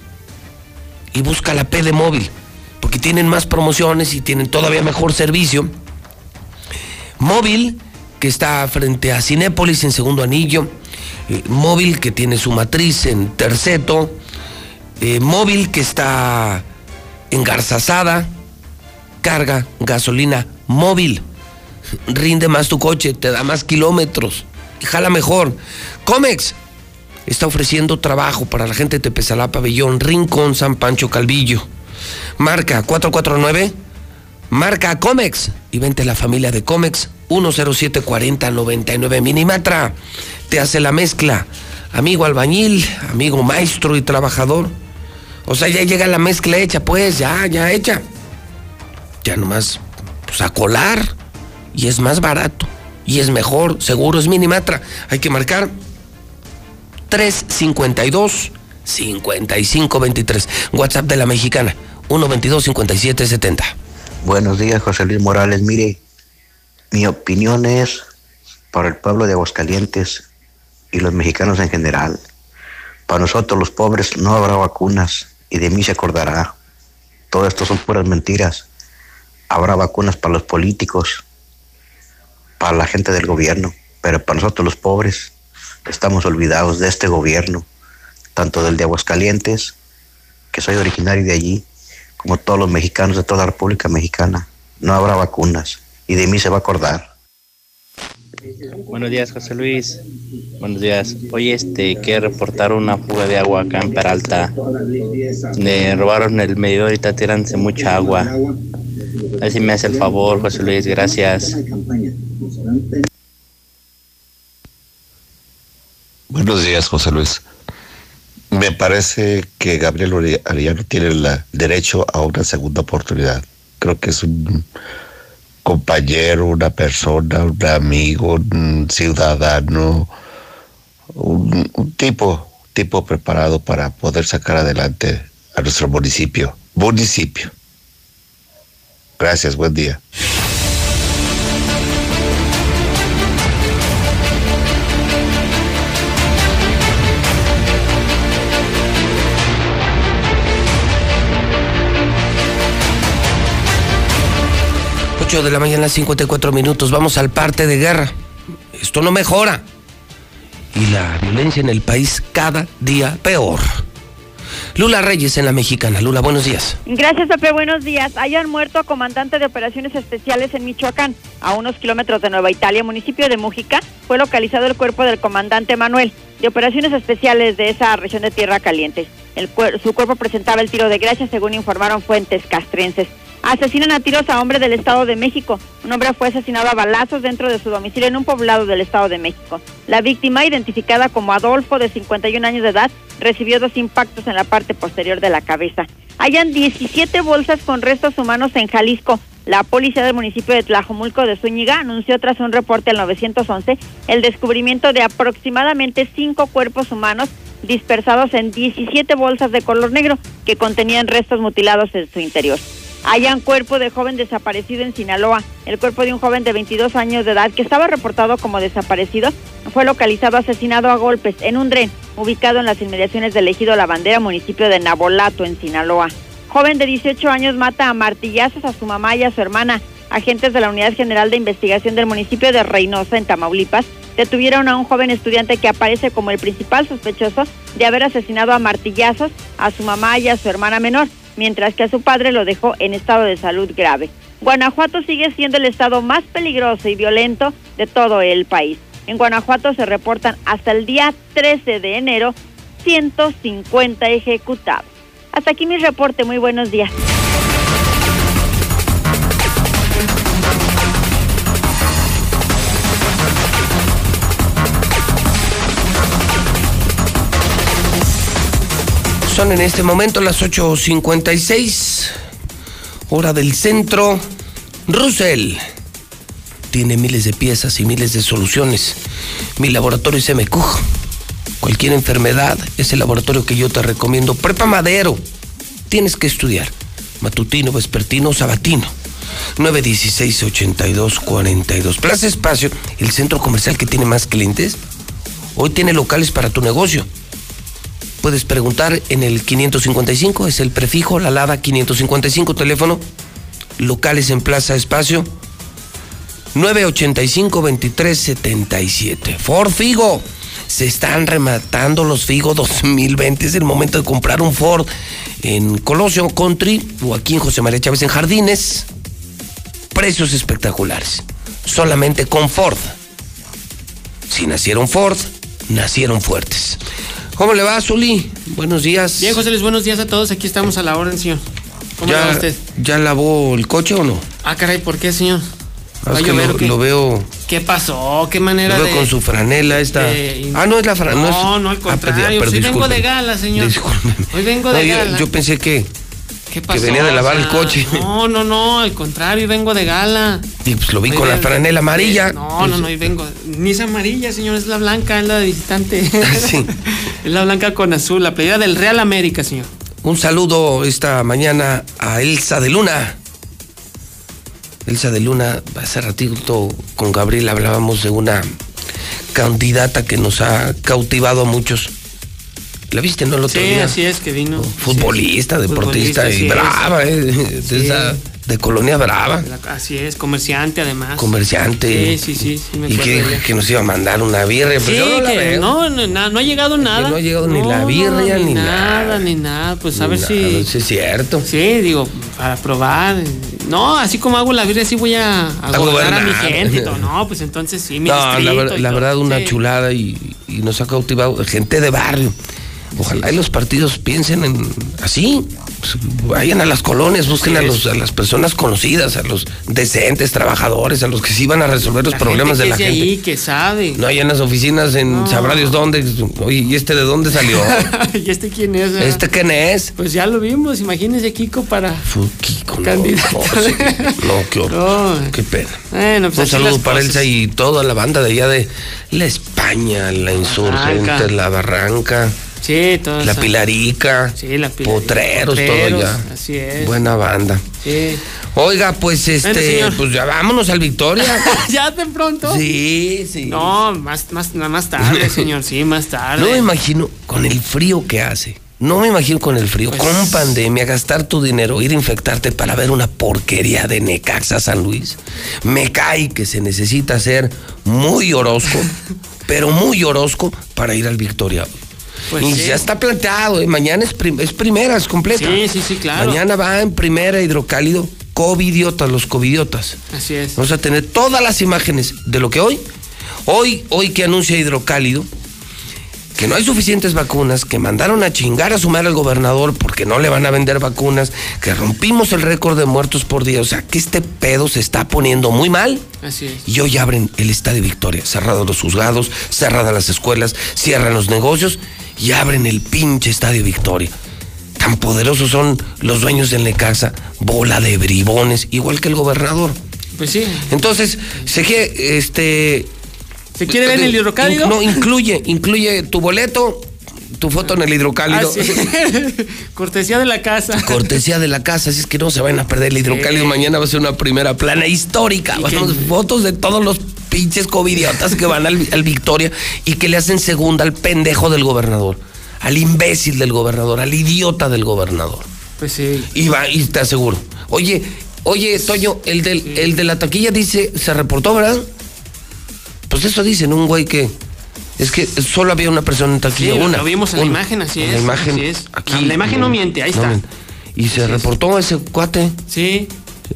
[1.13, 2.29] Y busca la P de móvil,
[2.79, 5.67] porque tienen más promociones y tienen todavía mejor servicio.
[7.17, 7.79] Móvil,
[8.19, 10.69] que está frente a Cinépolis en segundo anillo.
[11.29, 14.11] Eh, móvil, que tiene su matriz en terceto.
[15.01, 16.63] Eh, móvil, que está
[17.31, 18.27] en Garzazada.
[19.21, 21.21] Carga gasolina móvil.
[22.07, 24.45] Rinde más tu coche, te da más kilómetros
[24.85, 25.55] jala mejor.
[26.05, 26.53] Comex
[27.25, 31.65] está ofreciendo trabajo para la gente de Tepezalá, Pabellón, Rincón, San Pancho, Calvillo.
[32.37, 33.73] Marca 449,
[34.49, 39.93] marca Comex y vente la familia de Comex 1074099 Minimatra.
[40.49, 41.45] Te hace la mezcla.
[41.93, 44.69] Amigo albañil, amigo maestro y trabajador.
[45.45, 48.01] O sea, ya llega la mezcla hecha, pues, ya, ya hecha.
[49.23, 49.79] Ya nomás,
[50.25, 51.15] pues a colar.
[51.73, 52.67] Y es más barato.
[53.05, 54.81] Y es mejor, seguro es Minimatra.
[55.09, 55.69] Hay que marcar
[57.09, 58.51] 352
[58.83, 60.49] 5523.
[60.73, 61.75] WhatsApp de la mexicana
[62.07, 63.63] 122 5770.
[64.25, 65.61] Buenos días, José Luis Morales.
[65.61, 65.99] Mire,
[66.91, 68.01] mi opinión es
[68.71, 70.26] para el pueblo de Aguascalientes
[70.91, 72.19] y los mexicanos en general.
[73.05, 76.55] Para nosotros los pobres no habrá vacunas y de mí se acordará.
[77.29, 78.67] Todo esto son puras mentiras.
[79.49, 81.23] Habrá vacunas para los políticos,
[82.57, 85.33] para la gente del gobierno, pero para nosotros los pobres
[85.85, 87.65] estamos olvidados de este gobierno,
[88.33, 89.75] tanto del de Aguascalientes,
[90.51, 91.65] que soy originario de allí,
[92.17, 94.47] como todos los mexicanos de toda la República Mexicana.
[94.79, 97.16] No habrá vacunas y de mí se va a acordar.
[98.85, 99.99] Buenos días, José Luis.
[100.59, 101.15] Buenos días.
[101.31, 104.53] Hoy este quiero reportar una fuga de agua acá en Peralta.
[105.57, 108.21] Le robaron el medidor y está tirándose mucha agua.
[108.21, 110.85] A ver si me hace el favor, José Luis.
[110.85, 111.57] Gracias.
[116.29, 117.41] Buenos días, José Luis.
[118.51, 123.43] Me parece que Gabriel Arellano tiene el derecho a una segunda oportunidad.
[123.79, 124.63] Creo que es un
[125.67, 130.07] compañero, una persona, un amigo, un ciudadano,
[131.13, 135.21] un, un tipo, tipo preparado para poder sacar adelante
[135.57, 136.55] a nuestro municipio.
[136.73, 137.51] Municipio.
[139.19, 139.99] Gracias, buen día.
[155.27, 156.89] Ocho de la mañana, 54 minutos.
[156.89, 158.13] Vamos al parte de guerra.
[158.71, 159.61] Esto no mejora.
[160.73, 163.59] Y la violencia en el país cada día peor.
[164.75, 165.99] Lula Reyes en la mexicana.
[165.99, 166.77] Lula, buenos días.
[166.85, 167.51] Gracias, Pepe.
[167.51, 168.15] Buenos días.
[168.15, 173.27] Hayan muerto comandante de operaciones especiales en Michoacán, a unos kilómetros de Nueva Italia, municipio
[173.27, 178.21] de Mújica, fue localizado el cuerpo del comandante Manuel de operaciones especiales de esa región
[178.21, 179.07] de Tierra Caliente.
[179.35, 179.49] El
[179.83, 183.09] su cuerpo presentaba el tiro de gracia, según informaron fuentes castrenses.
[183.47, 185.57] Asesinan a tiros a hombre del Estado de México.
[185.85, 189.07] Un hombre fue asesinado a balazos dentro de su domicilio en un poblado del Estado
[189.07, 189.61] de México.
[189.87, 192.91] La víctima, identificada como Adolfo, de 51 años de edad,
[193.21, 195.87] recibió dos impactos en la parte posterior de la cabeza.
[196.17, 199.17] Hayan 17 bolsas con restos humanos en Jalisco.
[199.45, 203.77] La policía del municipio de Tlajomulco de Zúñiga anunció tras un reporte al 911
[204.09, 207.29] el descubrimiento de aproximadamente cinco cuerpos humanos
[207.63, 212.59] dispersados en 17 bolsas de color negro que contenían restos mutilados en su interior.
[213.03, 215.43] Hayan cuerpo de joven desaparecido en Sinaloa.
[215.65, 219.29] El cuerpo de un joven de 22 años de edad que estaba reportado como desaparecido
[219.73, 223.85] fue localizado asesinado a golpes en un dren ubicado en las inmediaciones del ejido La
[223.85, 226.09] Bandera, municipio de Nabolato, en Sinaloa.
[226.49, 229.81] Joven de 18 años mata a martillazos a su mamá y a su hermana.
[230.09, 234.77] Agentes de la Unidad General de Investigación del municipio de Reynosa, en Tamaulipas, detuvieron a
[234.77, 237.43] un joven estudiante que aparece como el principal sospechoso
[237.77, 241.07] de haber asesinado a martillazos a su mamá y a su hermana menor,
[241.37, 244.09] mientras que a su padre lo dejó en estado de salud grave.
[244.41, 248.77] Guanajuato sigue siendo el estado más peligroso y violento de todo el país.
[249.07, 252.33] En Guanajuato se reportan hasta el día 13 de enero
[252.83, 254.85] 150 ejecutados.
[255.31, 256.91] Hasta aquí mi reporte, muy buenos días.
[269.37, 272.07] Son en este momento las 8.56,
[273.11, 274.19] hora del centro.
[274.87, 275.53] Russell
[276.71, 278.95] tiene miles de piezas y miles de soluciones.
[279.59, 280.57] Mi laboratorio es MQ.
[281.59, 284.33] Cualquier enfermedad es el laboratorio que yo te recomiendo.
[284.33, 285.15] Prepa Madero.
[285.87, 286.67] Tienes que estudiar.
[287.21, 288.87] Matutino, vespertino, sabatino.
[289.57, 291.99] 916-8242.
[291.99, 294.77] Plaza Espacio, el centro comercial que tiene más clientes.
[295.53, 297.05] Hoy tiene locales para tu negocio.
[298.27, 302.99] Puedes preguntar en el 555, es el prefijo, la lada 555, teléfono,
[303.77, 305.23] locales en Plaza Espacio,
[306.55, 309.37] 985-2377.
[309.37, 310.21] Ford Figo,
[310.67, 314.85] se están rematando los Figo 2020, es el momento de comprar un Ford
[315.41, 318.87] en Colosio Country o aquí en José María Chávez en Jardines.
[319.93, 321.23] Precios espectaculares,
[321.63, 322.77] solamente con Ford.
[324.29, 325.17] Si nacieron Ford,
[325.69, 326.77] nacieron fuertes.
[327.37, 328.31] ¿Cómo le va, Zuli?
[328.55, 329.19] Buenos días.
[329.21, 330.31] Bien, José Luis, buenos días a todos.
[330.31, 331.37] Aquí estamos a la orden, señor.
[331.99, 332.55] ¿Cómo le va ¿Ya, usted?
[332.81, 334.19] ¿Ya lavó el coche o no?
[334.43, 335.39] Ah, caray, ¿por qué, señor?
[336.05, 338.27] Ah, ¿Va a es que lo, veo, ¿Qué pasó?
[338.31, 338.99] ¿Qué manera lo veo de...?
[338.99, 340.03] con su franela esta.
[340.03, 341.29] de- ah, no es la franela.
[341.29, 342.39] No, no, al contrario.
[342.39, 343.67] pero Hoy vengo de gala, señor.
[343.67, 344.15] Disculpe.
[344.33, 345.17] Hoy vengo No, de yo, gala.
[345.19, 345.85] yo pensé que,
[346.51, 346.81] ¿Qué pasó?
[346.81, 347.85] venía de lavar O el coche.
[347.93, 350.39] No, no, no, al contrario, vengo de gala.
[350.65, 352.33] y, pues, lo vi Hoy con la franela amarilla.
[352.33, 353.27] No, no, no, hoy vengo.
[353.45, 356.09] Ni es amarilla, señor, es la blanca, es la de visitante.
[356.47, 356.65] Sí.
[357.25, 359.65] es la blanca con azul, la playera del Real América, señor.
[360.03, 363.15] Un saludo esta mañana a Elsa de Luna.
[364.85, 368.41] Elsa de Luna, hace ratito con Gabriel hablábamos de una
[369.33, 371.89] candidata que nos ha cautivado a muchos.
[372.91, 373.35] ¿La viste, no?
[373.35, 373.83] El otro Sí, día.
[373.85, 374.61] así es que vino.
[374.63, 376.51] Futbolista, deportista Futbolista, y sí es.
[376.53, 377.15] brava, ¿eh?
[377.17, 377.75] De, Sí.
[377.85, 378.15] esa-
[378.47, 379.43] de Colonia Brava.
[379.67, 381.17] Así es, comerciante además.
[381.17, 382.17] Comerciante.
[382.17, 384.79] Sí, sí, sí, sí, me y que, nos iba a mandar una birria.
[384.79, 387.09] Sí, pero yo no que no, no, no ha llegado nada.
[387.09, 389.03] no ha llegado ni la birria, ni nada.
[389.03, 389.19] nada.
[389.19, 389.75] ni nada.
[389.75, 390.33] Pues a ver nada, si.
[390.45, 391.41] a ver si es cierto.
[391.45, 392.07] Sí, digo,
[392.37, 393.17] para probar.
[393.67, 396.83] No, así como hago la birria, sí voy a, a A gobernar a mi gente.
[397.01, 399.45] No, pues entonces sí, mi No, la, ver- verdad, una Sí.
[399.45, 402.31] chulada y, y nos ha cautivado gente de barrio.
[402.99, 404.67] Ojalá y los partidos piensen en
[405.03, 405.45] así.
[405.79, 405.95] Pues,
[406.27, 411.03] Vayan a las colonias, busquen a, los, a las personas conocidas, a los decentes, trabajadores,
[411.03, 413.01] a los que sí van a resolver los La problemas gente de la es gente.
[413.03, 413.93] ahí, que sabe.
[413.97, 416.03] No hay en las oficinas en sabrá Dios dónde.
[416.39, 417.59] Oye, ¿y este de dónde salió?
[418.13, 418.91] ¿Y este quién es?
[418.93, 419.07] eh?
[419.07, 419.93] ¿Este quién es?
[419.95, 421.95] Pues ya lo vimos, imagínese Kiko para
[422.41, 423.39] Kiko, candidato.
[423.55, 423.75] No, sí,
[424.25, 425.17] no, qué horror.
[425.21, 425.31] No.
[425.31, 425.69] Qué pena.
[425.91, 426.99] Bueno, pues Un saludo para.
[426.99, 428.67] Elsa y toda la banda de allá de
[429.11, 431.27] la España, la Insurgente, Barranca.
[431.31, 432.29] la Barranca,
[432.67, 433.39] Sí, todo la eso.
[433.41, 434.99] Pilarica, Sí, la Pilarica.
[434.99, 436.19] Potreros, todo allá.
[436.33, 436.85] Así es.
[436.85, 437.57] Buena banda.
[437.83, 438.17] Sí.
[438.55, 441.23] Oiga, pues este, pues ya vámonos al Victoria.
[441.69, 442.53] ¿Ya de pronto?
[442.57, 443.45] Sí, sí.
[443.45, 446.43] No, más, más, más tarde, señor, sí, más tarde.
[446.43, 448.59] No me imagino con el frío que hace.
[448.79, 452.51] No me imagino con el frío, Pues- con pandemia, gastar tu dinero, ir a infectarte
[452.51, 455.17] para ver una porquería de Necaxa San Luis.
[455.63, 457.49] Me cae que se necesita ser
[457.85, 458.77] muy Orozco,
[459.47, 461.65] pero muy Orozco para ir al Victoria.
[462.29, 462.67] Pues y sí.
[462.67, 463.67] ya está planteado, ¿eh?
[463.67, 464.53] mañana es, prim- es
[465.07, 465.47] completa.
[465.47, 466.25] Sí, sí, sí, claro.
[466.29, 469.97] Mañana va en primera hidrocálido, covidiotas, los covidiotas.
[470.13, 470.55] Así es.
[470.55, 472.79] Vamos a tener todas las imágenes de lo que hoy,
[473.45, 475.23] hoy, hoy que anuncia hidrocálido,
[476.37, 480.19] que no hay suficientes vacunas, que mandaron a chingar a sumar al gobernador porque no
[480.19, 481.31] le van a vender vacunas,
[481.63, 483.59] que rompimos el récord de muertos por día.
[483.59, 485.99] O sea, que este pedo se está poniendo muy mal.
[486.21, 486.67] Así es.
[486.67, 491.79] Y hoy abren el Estadio Victoria, cerrados los juzgados, cerradas las escuelas, cierran los negocios
[492.19, 494.09] y abren el pinche Estadio Victoria.
[494.77, 499.71] Tan poderosos son los dueños del Necaxa, bola de bribones, igual que el gobernador.
[500.17, 500.43] Pues sí.
[500.71, 502.85] Entonces, se quiere, este...
[503.57, 504.63] ¿Se quiere ver en el hidrocálido?
[504.65, 506.79] In- no, incluye, incluye tu boleto,
[507.39, 508.51] tu foto en el hidrocálido.
[508.55, 508.71] Ah, sí.
[509.73, 510.79] Cortesía de la casa.
[510.85, 513.43] Cortesía de la casa, así es que no se van a perder el hidrocálido.
[513.43, 513.49] Sí.
[513.49, 515.57] Mañana va a ser una primera plana histórica.
[515.59, 516.99] Vamos, que- fotos de todos los
[517.37, 519.51] pinches covidiotas que van al, al Victoria
[519.85, 522.17] y que le hacen segunda al pendejo del gobernador,
[522.61, 525.45] al imbécil del gobernador, al idiota del gobernador.
[525.77, 526.25] Pues sí.
[526.33, 527.37] Y va, y te aseguro.
[527.69, 528.01] Oye,
[528.41, 531.77] oye, Toño, el, del, el de la taquilla dice, se reportó, ¿verdad?
[533.07, 534.27] Pues eso dicen, un güey que.
[534.97, 536.97] Es que solo había una persona en taquilla, una.
[536.97, 538.13] lo vimos en la imagen, así es.
[538.13, 538.55] La imagen.
[538.55, 538.85] así es.
[538.93, 540.27] Aquí, la, la imagen no miente, ahí no está.
[540.29, 540.47] miente.
[540.95, 542.49] Y se reportó ese cuate.
[542.67, 543.07] Sí.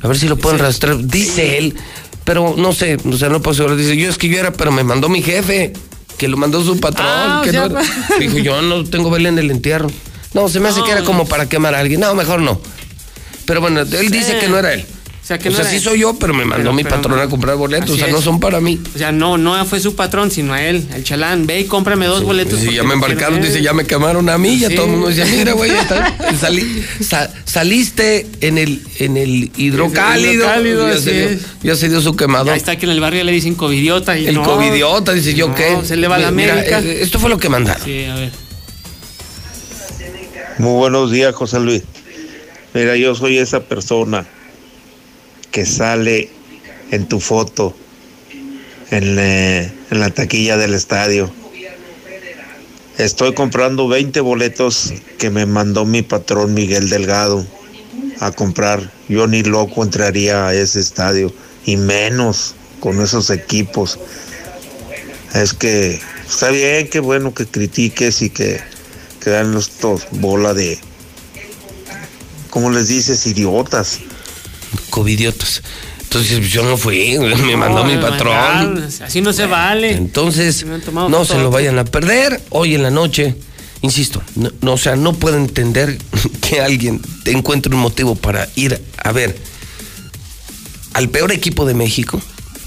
[0.03, 1.03] A ver si lo pueden rastrear.
[1.03, 1.75] Dice él,
[2.23, 3.77] pero no sé, o sea, no puedo asegurar.
[3.77, 5.73] Dice, yo es que yo era, pero me mandó mi jefe,
[6.17, 7.07] que lo mandó su patrón.
[7.07, 7.81] Ah, que no era.
[8.19, 9.89] Dijo, yo no tengo vela en el entierro.
[10.33, 11.99] No, se me hace que era como para quemar a alguien.
[11.99, 12.61] No, mejor no.
[13.45, 14.85] Pero bueno, él dice que no era él.
[15.31, 16.83] O sea, que o no sea, era sí soy yo, pero me mandó Pero- mi
[16.83, 17.91] pero- patrón a comprar boletos.
[17.91, 18.77] O sea, no son para mí.
[18.93, 21.47] O sea, no, no fue su patrón, sino a él, el chalán.
[21.47, 22.59] Ve y cómprame dos boletos.
[22.59, 24.75] Porque ya me no embarcaron, quiero dice, ya me quemaron a mí, ya Sí.
[24.75, 25.71] todo el mundo decía, mira, güey,
[27.45, 30.33] saliste en el, en el hidrocálido.
[30.33, 31.41] hidrocálido, ya, así se dio, es.
[31.63, 32.51] ya se dio su quemado.
[32.51, 34.17] Ahí está que en el barrio le dicen covidiota.
[34.17, 35.77] Y El no, covidiota, dice yo no, qué.
[35.85, 36.79] Se le va la América.
[36.81, 37.83] eh, esto fue lo que mandaron.
[37.85, 38.31] Sí, a ver.
[40.57, 41.83] Muy buenos días, José Luis.
[42.73, 44.25] Mira, yo soy esa persona
[45.51, 46.29] que sale
[46.91, 47.75] en tu foto
[48.89, 51.31] en, eh, en la taquilla del estadio.
[52.97, 57.45] Estoy comprando 20 boletos que me mandó mi patrón Miguel Delgado
[58.19, 58.91] a comprar.
[59.09, 61.33] Yo ni loco entraría a ese estadio
[61.65, 63.97] y menos con esos equipos.
[65.33, 68.59] Es que está bien, que bueno que critiques y que,
[69.21, 70.77] que dan estos bola de,
[72.49, 73.25] ¿cómo les dices?
[73.25, 73.99] Idiotas.
[74.89, 75.61] Covidiotas.
[76.01, 78.89] Entonces yo no fui, me mandó No, mi patrón.
[79.01, 79.91] Así no se vale.
[79.93, 83.35] Entonces, no se lo vayan a perder hoy en la noche.
[83.81, 85.97] Insisto, no, no, o sea, no puedo entender
[86.41, 89.35] que alguien te encuentre un motivo para ir a ver
[90.93, 92.21] al peor equipo de México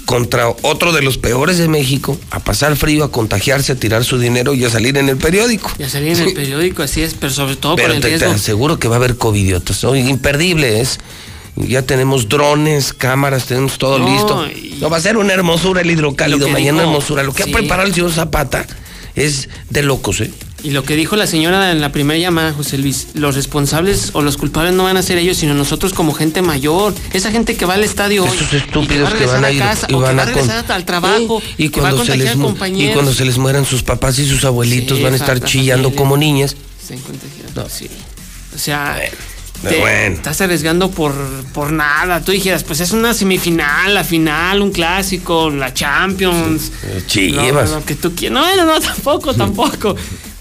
[0.05, 4.19] contra otro de los peores de México, a pasar frío, a contagiarse, a tirar su
[4.19, 5.71] dinero y a salir en el periódico.
[5.79, 8.79] Ya salí en el periódico, así es, pero sobre todo Pero por el te, aseguro
[8.79, 9.83] que va a haber covidiotas.
[9.83, 10.99] Imperdible es.
[11.57, 14.45] Ya tenemos drones, cámaras, tenemos todo No, listo.
[14.81, 16.49] No, va a ser una hermosura el hidrocálido.
[16.49, 17.23] Mañana dijo- hermosura.
[17.23, 17.49] Lo que sí.
[17.49, 18.65] ha preparado el señor Zapata
[19.15, 20.31] es de locos, ¿eh?
[20.63, 24.21] Y lo que dijo la señora en la primera llamada, José Luis, los responsables o
[24.23, 26.93] los culpables no van a ser ellos, sino nosotros como gente mayor.
[27.13, 28.35] Esa gente que va al estadio hoy.
[28.35, 30.23] Esos y estúpidos va a que van a ir casa, y o que van va
[30.23, 31.41] a con- al trabajo.
[31.57, 35.03] y cuando se les y cuando se les mueran sus papás y sus abuelitos Sí,
[35.03, 36.55] van a estar chillando como niñas.
[36.85, 37.87] Se contagiaron, sí.
[38.55, 38.99] O sea,
[39.69, 40.15] te- bueno.
[40.15, 41.13] estás arriesgando por,
[41.53, 42.21] por nada.
[42.21, 46.71] Tú dijeras, pues es una semifinal, la final, un clásico, la Champions.
[47.07, 47.69] Chivas.
[47.71, 48.33] Lo, lo que tú quieras.
[48.39, 49.95] No, no, no, tampoco, tampoco.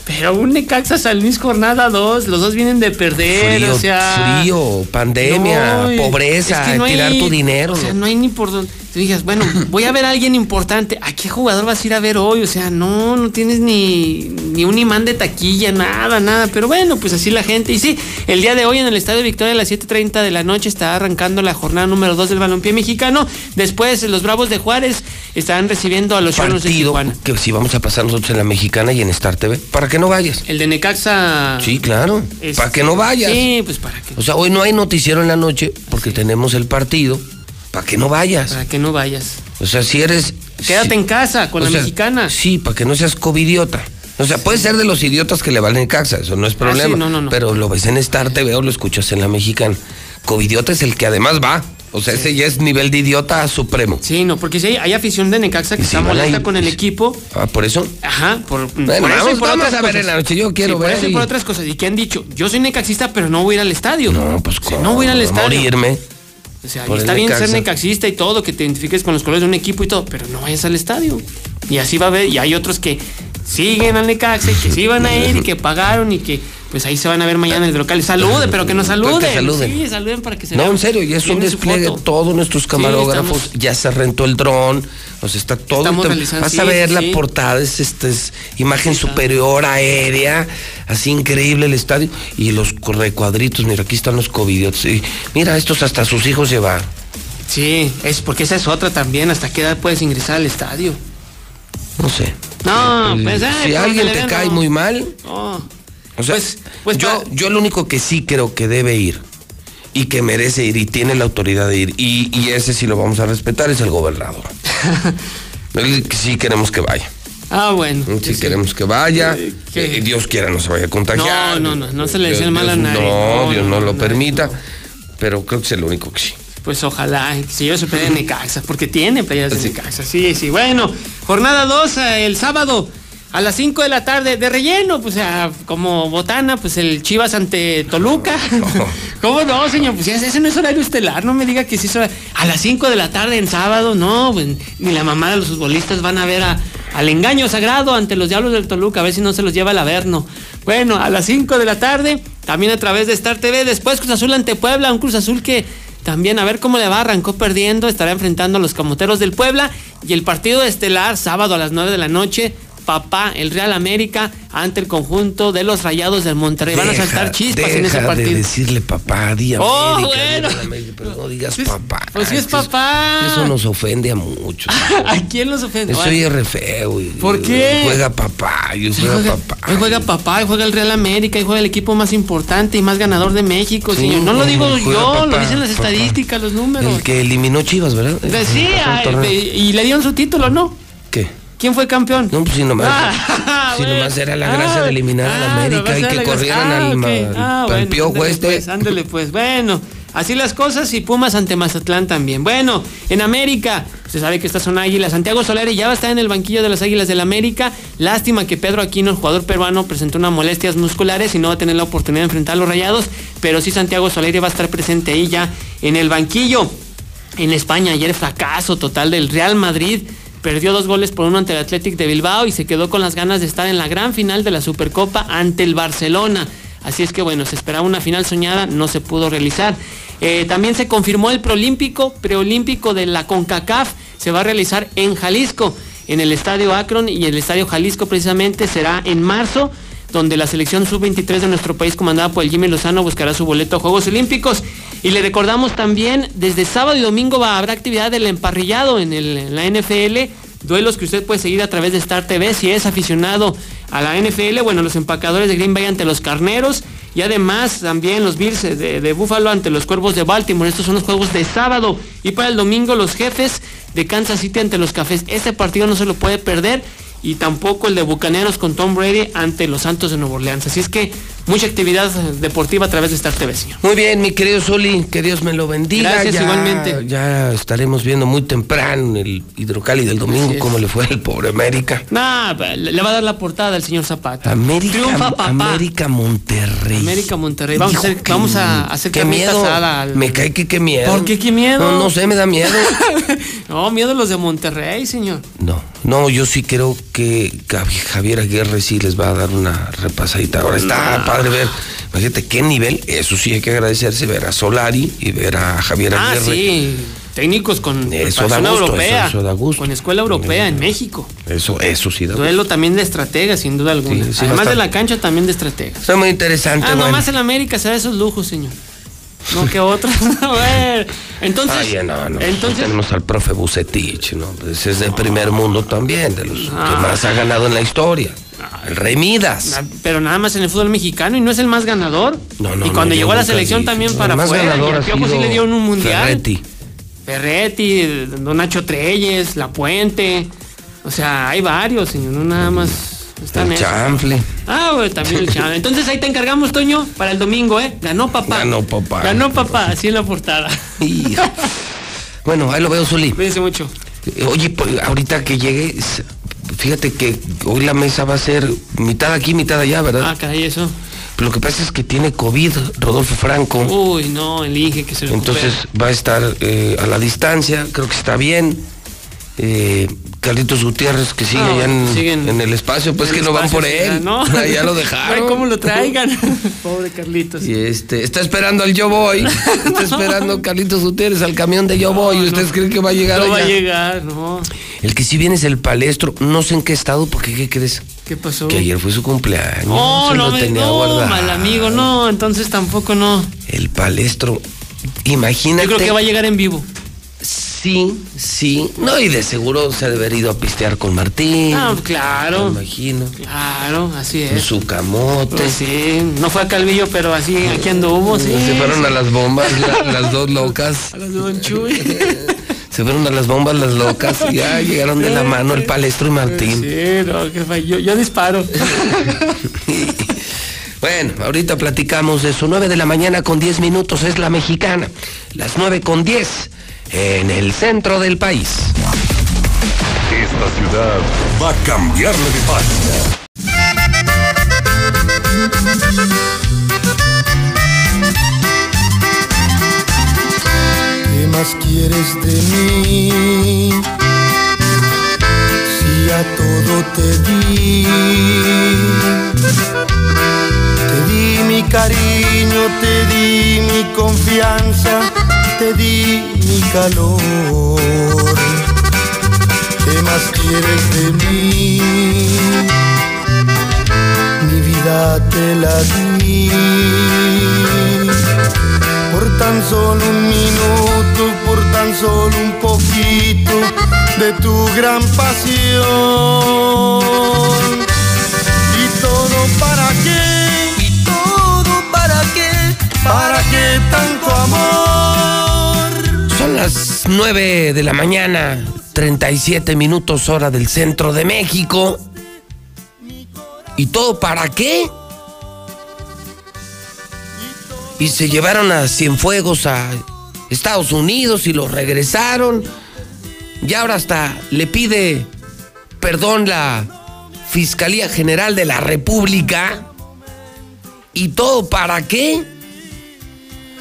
[0.07, 4.41] Pero un Necaxa San Luis jornada 2, los dos vienen de perder, Frío, o sea.
[4.43, 7.73] frío, pandemia, No, pobreza, es que no tirar hay- tu dinero.
[7.73, 8.71] O sea, no hay ni por dónde.
[8.95, 10.99] Tú digas, bueno, voy a ver a alguien importante.
[11.03, 12.43] ¿A qué jugador vas a ir a ver hoy?
[12.45, 16.47] O sea, no, no tienes ni, ni un imán de taquilla, nada, nada.
[16.47, 17.73] Pero bueno, pues así la gente.
[17.73, 17.99] Y sí,
[18.29, 20.95] el día de hoy en el Estadio Victoria a las 7:30 de la noche está
[20.95, 23.27] arrancando la jornada número 2 del balompié mexicano.
[23.57, 25.03] Después, los Bravos de Juárez
[25.35, 27.17] estarán recibiendo a los Cholos de Tijuana.
[27.25, 29.99] que si vamos a pasar nosotros en la mexicana y en Star TV, para que
[29.99, 30.45] no vayas.
[30.47, 31.59] El de Necaxa.
[31.61, 32.23] Sí, claro.
[32.41, 33.33] es- Para que no vayas.
[33.33, 36.55] Sí, pues para que, O sea, hoy no hay noticiero en la noche porque tenemos
[36.55, 37.19] el partido.
[37.75, 38.53] Para que no vayas.
[38.53, 39.35] para que no vayas.
[39.61, 40.33] O sea, si eres.
[40.67, 42.31] Quédate si- en casa con la sea, mexicana.
[42.31, 43.83] Sí, para que no seas covidiota.
[44.19, 46.55] O sea, puedes ser de los idiotas que le valen en casa, eso no es
[46.55, 46.85] problema.
[46.85, 47.31] Ah, sí, no, no, no.
[47.31, 49.75] Pero lo ves en Star TV o lo escuchas en la mexicana.
[50.25, 51.63] Covidiota es el que además va.
[51.91, 53.99] O sea, ese ya es nivel de idiota supremo.
[54.03, 56.75] Sí, no, porque si hay, hay afición de Necaxa que está molesta con el pues,
[56.75, 57.17] equipo.
[57.35, 57.87] Ah, por eso.
[58.03, 60.01] Ajá, por, Bueno, por eso y vamos- por vamos otras a ver cosas.
[60.01, 61.67] en la noche, yo quiero Sí, por ver eso y y- por otras cosas.
[61.67, 64.13] Y que han dicho, yo soy necaxista, pero no voy a ir al estadio.
[64.13, 65.43] No, pues O sea, no voy a ir al estadio.
[65.61, 65.99] morirme.
[66.65, 69.49] O sea, está bien ser necaxista y todo, que te identifiques con los colores de
[69.49, 71.21] un equipo y todo, pero no vayas al estadio.
[71.69, 72.99] Y así va a haber, y hay otros que
[73.45, 76.41] siguen al Necaxa y que se iban a ir y que pagaron y que
[76.75, 78.03] pues ahí se van a ver mañana en el local.
[78.03, 79.21] Saluden, pero que nos saluden.
[79.21, 79.73] Que saluden.
[79.79, 81.89] Sí, saluden para que se No, vean en serio, ya es un despliegue.
[82.03, 84.85] Todos nuestros camarógrafos, estamos- ya se rentó el dron,
[85.21, 85.85] o sea, está todo.
[85.85, 87.11] Vas sí, a ver sí, la sí.
[87.15, 90.49] portada, es, esta es imagen superior aérea,
[90.89, 92.09] así increíble el estadio.
[92.37, 94.85] Y los recuadritos, mira, aquí están los covidiotas.
[94.87, 95.01] y
[95.33, 96.83] mira, estos hasta sus hijos llevar.
[97.47, 99.31] Sí, es porque esa es otra también.
[99.31, 100.93] ¿Hasta qué edad puedes ingresar al estadio?
[102.03, 102.35] No sé.
[102.65, 104.53] No, El- pues, si alguien te cae no.
[104.55, 105.63] muy mal, No.
[106.17, 106.37] O sea,
[106.85, 109.21] pues yo, yo lo único que sí creo que debe ir
[109.93, 112.97] y que merece ir y tiene la autoridad de ir y, y ese sí lo
[112.97, 114.45] vamos a respetar es el gobernador.
[115.75, 117.09] Él sí queremos que vaya.
[117.51, 118.05] Ah, bueno.
[118.23, 119.37] Sí, queremos que vaya.
[119.75, 121.61] Eh, Dios quiera no se vaya a contagiar.
[121.61, 123.01] No, no, no, no se le desea mal a nadie.
[123.01, 124.51] No, No, Dios no, no, lo permita.
[125.19, 126.35] Pero creo que es el único que sí.
[126.65, 130.03] Pues ojalá, que se lleve su pelea de Necaxa, porque tiene peleas de Necaxa.
[130.05, 130.51] Sí, sí.
[130.51, 130.91] Bueno,
[131.27, 132.89] jornada 2 el sábado
[133.35, 137.35] a las 5 de la tarde de relleno, pues ah, como botana, pues el Chivas
[137.35, 138.37] ante Toluca.
[139.21, 139.97] ¿Cómo no, señor?
[139.97, 142.15] Pues ese no es horario estelar, no me diga que sí es horario.
[142.35, 144.47] A las 5 de la tarde en sábado, no, pues,
[144.79, 146.61] ni la mamá de los futbolistas van a ver a-
[146.95, 149.73] al engaño sagrado ante los diablos del Toluca, a ver si no se los lleva
[149.73, 150.25] el Averno.
[150.65, 154.13] Bueno, a las 5 de la tarde, también a través de Star TV, después Cruz
[154.13, 155.65] Azul ante Puebla, un Cruz Azul que
[156.05, 159.71] también a ver cómo le va, arrancó perdiendo, estará enfrentando a los camoteros del Puebla
[160.07, 162.55] y el partido estelar, sábado a las 9 de la noche,
[162.85, 166.77] papá, el Real América ante el conjunto de los Rayados del Monterrey.
[166.77, 168.31] Van a Deja- saltar chispas en ese deja partido.
[168.31, 170.49] de decirle papá, di Oh, América, bueno.
[170.49, 172.03] di América, pero no digas papá.
[172.13, 173.21] Pues sí es papá.
[173.27, 174.73] Eso nos ofende a muchos.
[175.07, 175.93] ¿A quién los ofende?
[175.93, 177.01] Eso Bueno, oye re feo.
[177.01, 177.81] y- ¿Por qué?
[177.85, 179.71] Juega papá, yo Sí, juega juega, papá.
[179.71, 182.83] hoy juega papá, hoy juega el Real América, hoy juega el equipo más importante y
[182.83, 184.23] más ganador de México, Sí, señor.
[184.23, 185.89] No lo digo yo, lo dicen las papá.
[185.91, 186.95] estadísticas, los números.
[186.97, 188.21] El que eliminó Chivas, ¿verdad?
[188.21, 189.33] Decía, El torneo.
[189.33, 190.77] y le dieron su título, ¿no?
[191.11, 191.29] ¿Qué?
[191.65, 192.29] ¿Quién fue campeón?
[192.31, 193.97] No, pues si nomás, Ah, si bueno.
[193.99, 196.71] nomás era la gracia Ah, de eliminar a la ah, América y que la corrieran
[196.71, 196.97] Ah, al, ok.
[196.99, 197.09] ma-
[197.39, 198.47] Ah, al bueno, piojo ándale, este.
[198.49, 199.81] Pues, ándale, pues, bueno.
[200.13, 202.45] Así las cosas y Pumas ante Mazatlán también.
[202.45, 205.13] Bueno, en América, se sabe que estas son águilas.
[205.13, 207.73] Santiago Solari ya va a estar en el banquillo de las águilas del América.
[207.97, 211.59] Lástima que Pedro Aquino, el jugador peruano, presentó unas molestias musculares y no va a
[211.59, 213.07] tener la oportunidad de enfrentar a los rayados.
[213.41, 215.49] Pero sí Santiago Solari va a estar presente ahí ya
[215.81, 216.71] en el banquillo.
[217.39, 220.03] En España, ayer fracaso total del Real Madrid.
[220.45, 223.15] Perdió dos goles por uno ante el Athletic de Bilbao y se quedó con las
[223.15, 226.47] ganas de estar en la gran final de la Supercopa ante el Barcelona.
[226.83, 229.75] Así es que bueno, se esperaba una final soñada, no se pudo realizar.
[230.21, 235.15] Eh, también se confirmó el preolímpico, preolímpico de la CONCACAF, se va a realizar en
[235.15, 235.75] Jalisco,
[236.09, 239.71] en el Estadio Akron y el Estadio Jalisco precisamente será en marzo
[240.13, 243.77] donde la selección sub-23 de nuestro país, comandada por el Jimmy Lozano, buscará su boleto
[243.77, 244.63] a Juegos Olímpicos.
[245.05, 249.69] Y le recordamos también, desde sábado y domingo va, habrá actividad del emparrillado en, la
[249.69, 250.33] NFL,
[250.63, 253.55] duelos que usted puede seguir a través de Star TV si es aficionado
[253.91, 258.25] a la NFL, bueno, los empacadores de Green Bay ante los Carneros y además también
[258.25, 260.71] los Bills de, de Buffalo ante los Cuervos de Baltimore.
[260.71, 261.99] Estos son los juegos de sábado.
[262.23, 263.61] Y para el domingo los jefes
[263.93, 265.25] de Kansas City ante los Cafés.
[265.27, 266.83] Este partido no se lo puede perder
[267.23, 270.67] y tampoco el de Bucaneros con Tom Brady ante los Santos de Nueva Orleans.
[270.67, 271.13] Así es que
[271.47, 273.79] mucha actividad deportiva a través de Star TV, señor.
[273.83, 276.11] Muy bien, mi querido Zuli, que Dios me lo bendiga.
[276.13, 277.05] Gracias, Ya- igualmente.
[277.07, 282.03] Ya estaremos viendo muy temprano el hidrocali del domingo cómo le fue al pobre América.
[282.11, 284.51] Nah, le va a dar la portada al señor Zapata.
[284.53, 285.47] América, Triunfa papá.
[285.47, 286.99] América Monterrey.
[286.99, 287.79] América Monterrey.
[287.79, 289.65] Vamos a hacer, qué- vamos a hacer qué miedo.
[289.67, 291.11] al- Me cae que qué miedo.
[291.11, 291.79] ¿Por qué qué miedo?
[291.79, 292.71] No, no sé, me da miedo.
[293.69, 295.41] No, miedo a los de Monterrey, señor.
[295.59, 297.51] No, no, yo sí creo que
[298.13, 300.61] Javier Aguirre sí les va a dar una repasadita.
[300.61, 301.25] Ahora está No.
[301.37, 301.69] Padre ver,
[302.13, 306.15] imagínate qué nivel, eso sí hay que agradecerse, ver a Solari y ver a Javier
[306.15, 306.55] Ah, Aguirre.
[306.55, 306.97] sí.
[307.35, 309.27] Técnicos con Eso da gusto, europea.
[309.27, 309.81] eso- eso da gusto.
[309.83, 311.29] Con escuela europea en México.
[311.49, 312.45] Eso, eso sí da gusto.
[312.45, 314.25] Duelo también de estrategas, sin duda alguna.
[314.27, 315.99] Sí, sí, Además de la cancha, también de estrategas.
[316.01, 317.07] Está muy interesante, Ah, bueno.
[317.07, 318.71] nomás en América se da esos lujos, señor.
[319.57, 320.13] No que otros.
[320.43, 321.09] A ver,
[321.41, 321.77] entonces.
[321.77, 322.41] Ay, no, no.
[322.41, 324.47] entonces- Tenemos al profe Bucetich, ¿no?
[324.61, 326.89] Pues es de primer mundo también, de los Ah.
[326.95, 328.31] que más ha ganado en la historia.
[328.87, 329.81] El Rey Midas.
[330.03, 332.39] Pero nada más en el fútbol mexicano y no es el más ganador.
[332.59, 333.91] No, no, y cuando no, llegó a la selección dije.
[333.93, 334.77] también para más afuera.
[334.77, 336.23] Y al Piojo sí le dio un mundial.
[336.27, 336.63] Ferretti.
[337.25, 340.47] Ferretti, Don Nacho Treyes, La Puente.
[341.05, 342.91] O sea, hay varios, señor, no nada más.
[343.45, 344.41] Están El chanfle.
[344.67, 345.77] Ah, bueno, también el chanfle.
[345.77, 347.97] Entonces ahí te encargamos, Toño, para el domingo, ¿eh?
[348.01, 348.59] Ganó papá.
[348.59, 349.23] Ganó papá.
[349.23, 350.69] Ganó papá, así en la portada.
[352.45, 353.33] Bueno, ahí lo veo, Zuli.
[353.33, 353.89] Cuídense mucho.
[354.49, 356.25] Oye, pues, ahorita que llegue, s-
[356.77, 358.69] fíjate que hoy la mesa va a ser
[358.99, 360.23] mitad aquí, mitad allá, ¿verdad?
[360.25, 360.89] Ah, caray, eso.
[361.37, 363.81] Pero lo que pasa es que tiene COVID, Rodolfo Franco.
[363.83, 365.59] Uy, no, elige que se recupere.
[365.59, 368.79] Entonces va a estar eh, a la distancia, creo que está bien.
[369.57, 370.09] Eh,
[370.41, 373.71] Carlitos Gutiérrez, que sigue No, allá en, siguen en el espacio, pues que no van
[373.71, 374.23] por él.
[374.25, 374.45] ¿no?
[374.67, 375.43] Ya lo No dejaron.
[375.43, 376.29] hay cómo lo traigan.
[376.83, 377.65] Pobre Carlitos.
[377.65, 379.47] Y este, está esperando al Yo Voy.
[379.87, 382.39] Está esperando Carlitos Gutiérrez al camión de Yo Voy.
[382.39, 383.69] ¿Y ustedes creen que va a llegar No va a allá?
[383.69, 384.61] llegar, no.
[385.03, 386.35] El que sí viene es el palestro.
[386.41, 388.03] No sé en qué estado, porque ¿qué crees?
[388.27, 388.69] ¿Qué pasó?
[388.69, 389.87] Que ayer fue su cumpleaños.
[389.87, 391.27] No, no, lo tenía no, guardado.
[391.29, 393.45] mal amigo, no, entonces tampoco no.
[393.69, 394.61] El palestro.
[395.25, 395.85] Imagínate.
[395.89, 396.83] Yo creo que va a llegar en vivo.
[397.85, 398.91] Sí, sí.
[398.97, 401.75] No, y de seguro se ha de haber ido a pistear con Martín.
[401.75, 402.71] Ah, claro.
[402.71, 403.27] Me imagino.
[403.27, 404.65] Claro, así Con es.
[404.65, 405.57] su camote.
[405.57, 408.47] Pues sí, no fue a Calvillo, pero así aquí anduvo, sí.
[408.47, 409.71] Se fueron a las bombas,
[410.07, 410.97] las dos locas.
[411.13, 411.93] A las de Don Chuy.
[412.89, 416.29] Se fueron a las bombas las locas y ya llegaron de la mano el palestro
[416.29, 416.81] y Martín.
[416.81, 418.65] Sí, no, que yo, yo disparo.
[421.01, 422.67] Bueno, ahorita platicamos de eso.
[422.67, 425.11] 9 de la mañana con 10 minutos es la mexicana.
[425.53, 426.71] Las 9 con 10
[427.11, 428.93] en el centro del país.
[430.31, 431.21] Esta ciudad
[431.63, 433.45] va a cambiarle de página.
[441.25, 443.91] ¿Qué más quieres de mí?
[445.99, 448.07] Si a todo te di,
[451.09, 455.21] te di mi cariño, te di mi confianza,
[455.79, 458.45] te di mi calor.
[460.05, 462.01] ¿Qué más quieres de mí?
[464.71, 466.03] Mi vida te la
[466.39, 466.71] di
[469.33, 473.73] por tan solo un minuto, por tan solo un poquito
[474.39, 476.05] de tu gran pasión.
[479.03, 480.95] ¿Y todo para qué?
[481.07, 482.71] ¿Y todo para qué?
[483.25, 485.64] ¿Para qué tanto amor?
[486.75, 492.19] Son las 9 de la mañana, 37 minutos hora del centro de México.
[493.97, 495.09] ¿Y todo para qué?
[498.19, 500.11] Y se llevaron a Cienfuegos a
[500.69, 502.83] Estados Unidos y los regresaron.
[503.87, 505.47] Y ahora hasta le pide
[506.19, 507.05] perdón la
[507.71, 510.09] Fiscalía General de la República.
[511.35, 512.74] ¿Y todo para qué?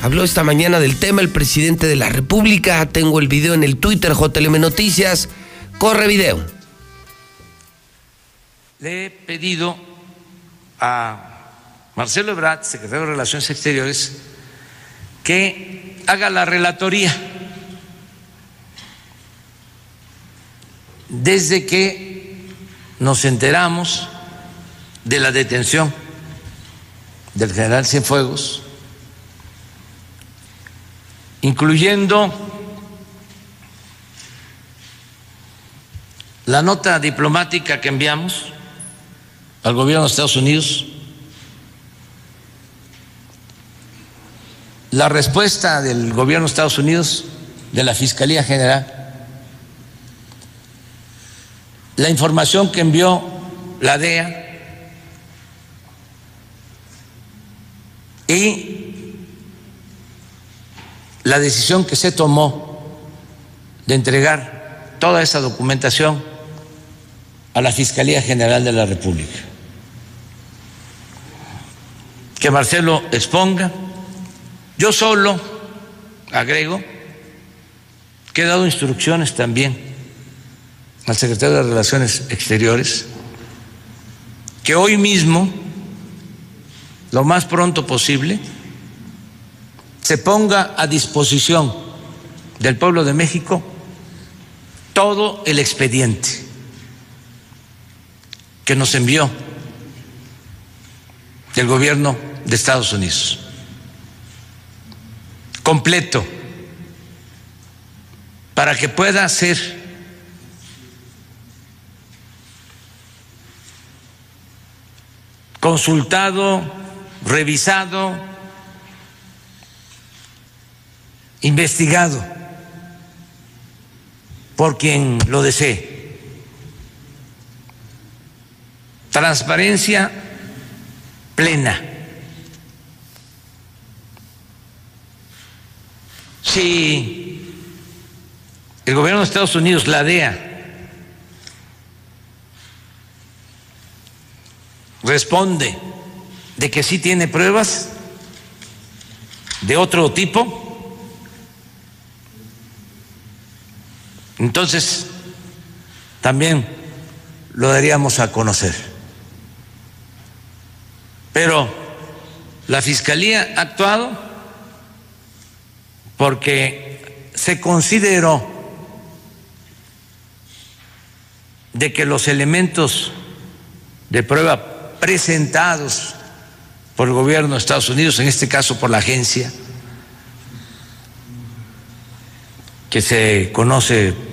[0.03, 2.85] Habló esta mañana del tema el presidente de la República.
[2.89, 5.29] Tengo el video en el Twitter, JLM Noticias.
[5.77, 6.45] Corre video.
[8.79, 9.77] Le he pedido
[10.77, 11.53] a
[11.95, 14.17] Marcelo Ebrard, secretario de Relaciones Exteriores,
[15.23, 17.15] que haga la relatoría
[21.07, 22.49] desde que
[22.99, 24.09] nos enteramos
[25.05, 25.93] de la detención
[27.35, 28.62] del general Cienfuegos,
[31.43, 32.33] incluyendo
[36.45, 38.45] la nota diplomática que enviamos
[39.63, 40.85] al gobierno de Estados Unidos,
[44.91, 47.25] la respuesta del gobierno de Estados Unidos,
[47.73, 49.17] de la Fiscalía General,
[51.97, 53.21] la información que envió
[53.81, 54.39] la DEA
[58.29, 58.92] y
[61.23, 62.81] la decisión que se tomó
[63.85, 66.23] de entregar toda esa documentación
[67.53, 69.39] a la Fiscalía General de la República.
[72.39, 73.71] Que Marcelo exponga.
[74.77, 75.39] Yo solo
[76.31, 76.81] agrego
[78.33, 79.77] que he dado instrucciones también
[81.05, 83.05] al secretario de Relaciones Exteriores
[84.63, 85.49] que hoy mismo,
[87.11, 88.39] lo más pronto posible,
[90.03, 91.73] se ponga a disposición
[92.59, 93.63] del pueblo de México
[94.93, 96.45] todo el expediente
[98.65, 99.29] que nos envió
[101.55, 103.39] el gobierno de Estados Unidos.
[105.61, 106.25] Completo,
[108.53, 109.81] para que pueda ser
[115.59, 116.61] consultado,
[117.25, 118.32] revisado,
[121.43, 122.23] investigado
[124.55, 126.17] por quien lo desee.
[129.11, 130.11] Transparencia
[131.35, 131.81] plena.
[136.41, 137.53] Si
[138.85, 140.49] el gobierno de Estados Unidos, la DEA,
[145.03, 145.77] responde
[146.57, 147.89] de que sí tiene pruebas
[149.61, 150.62] de otro tipo,
[154.43, 155.05] entonces
[156.19, 156.67] también
[157.53, 158.75] lo daríamos a conocer.
[161.31, 161.73] Pero
[162.67, 164.11] la Fiscalía ha actuado
[166.17, 168.45] porque se consideró
[171.71, 173.13] de que los elementos
[174.09, 176.15] de prueba presentados
[176.97, 179.49] por el gobierno de Estados Unidos, en este caso por la agencia,
[182.89, 184.32] que se conoce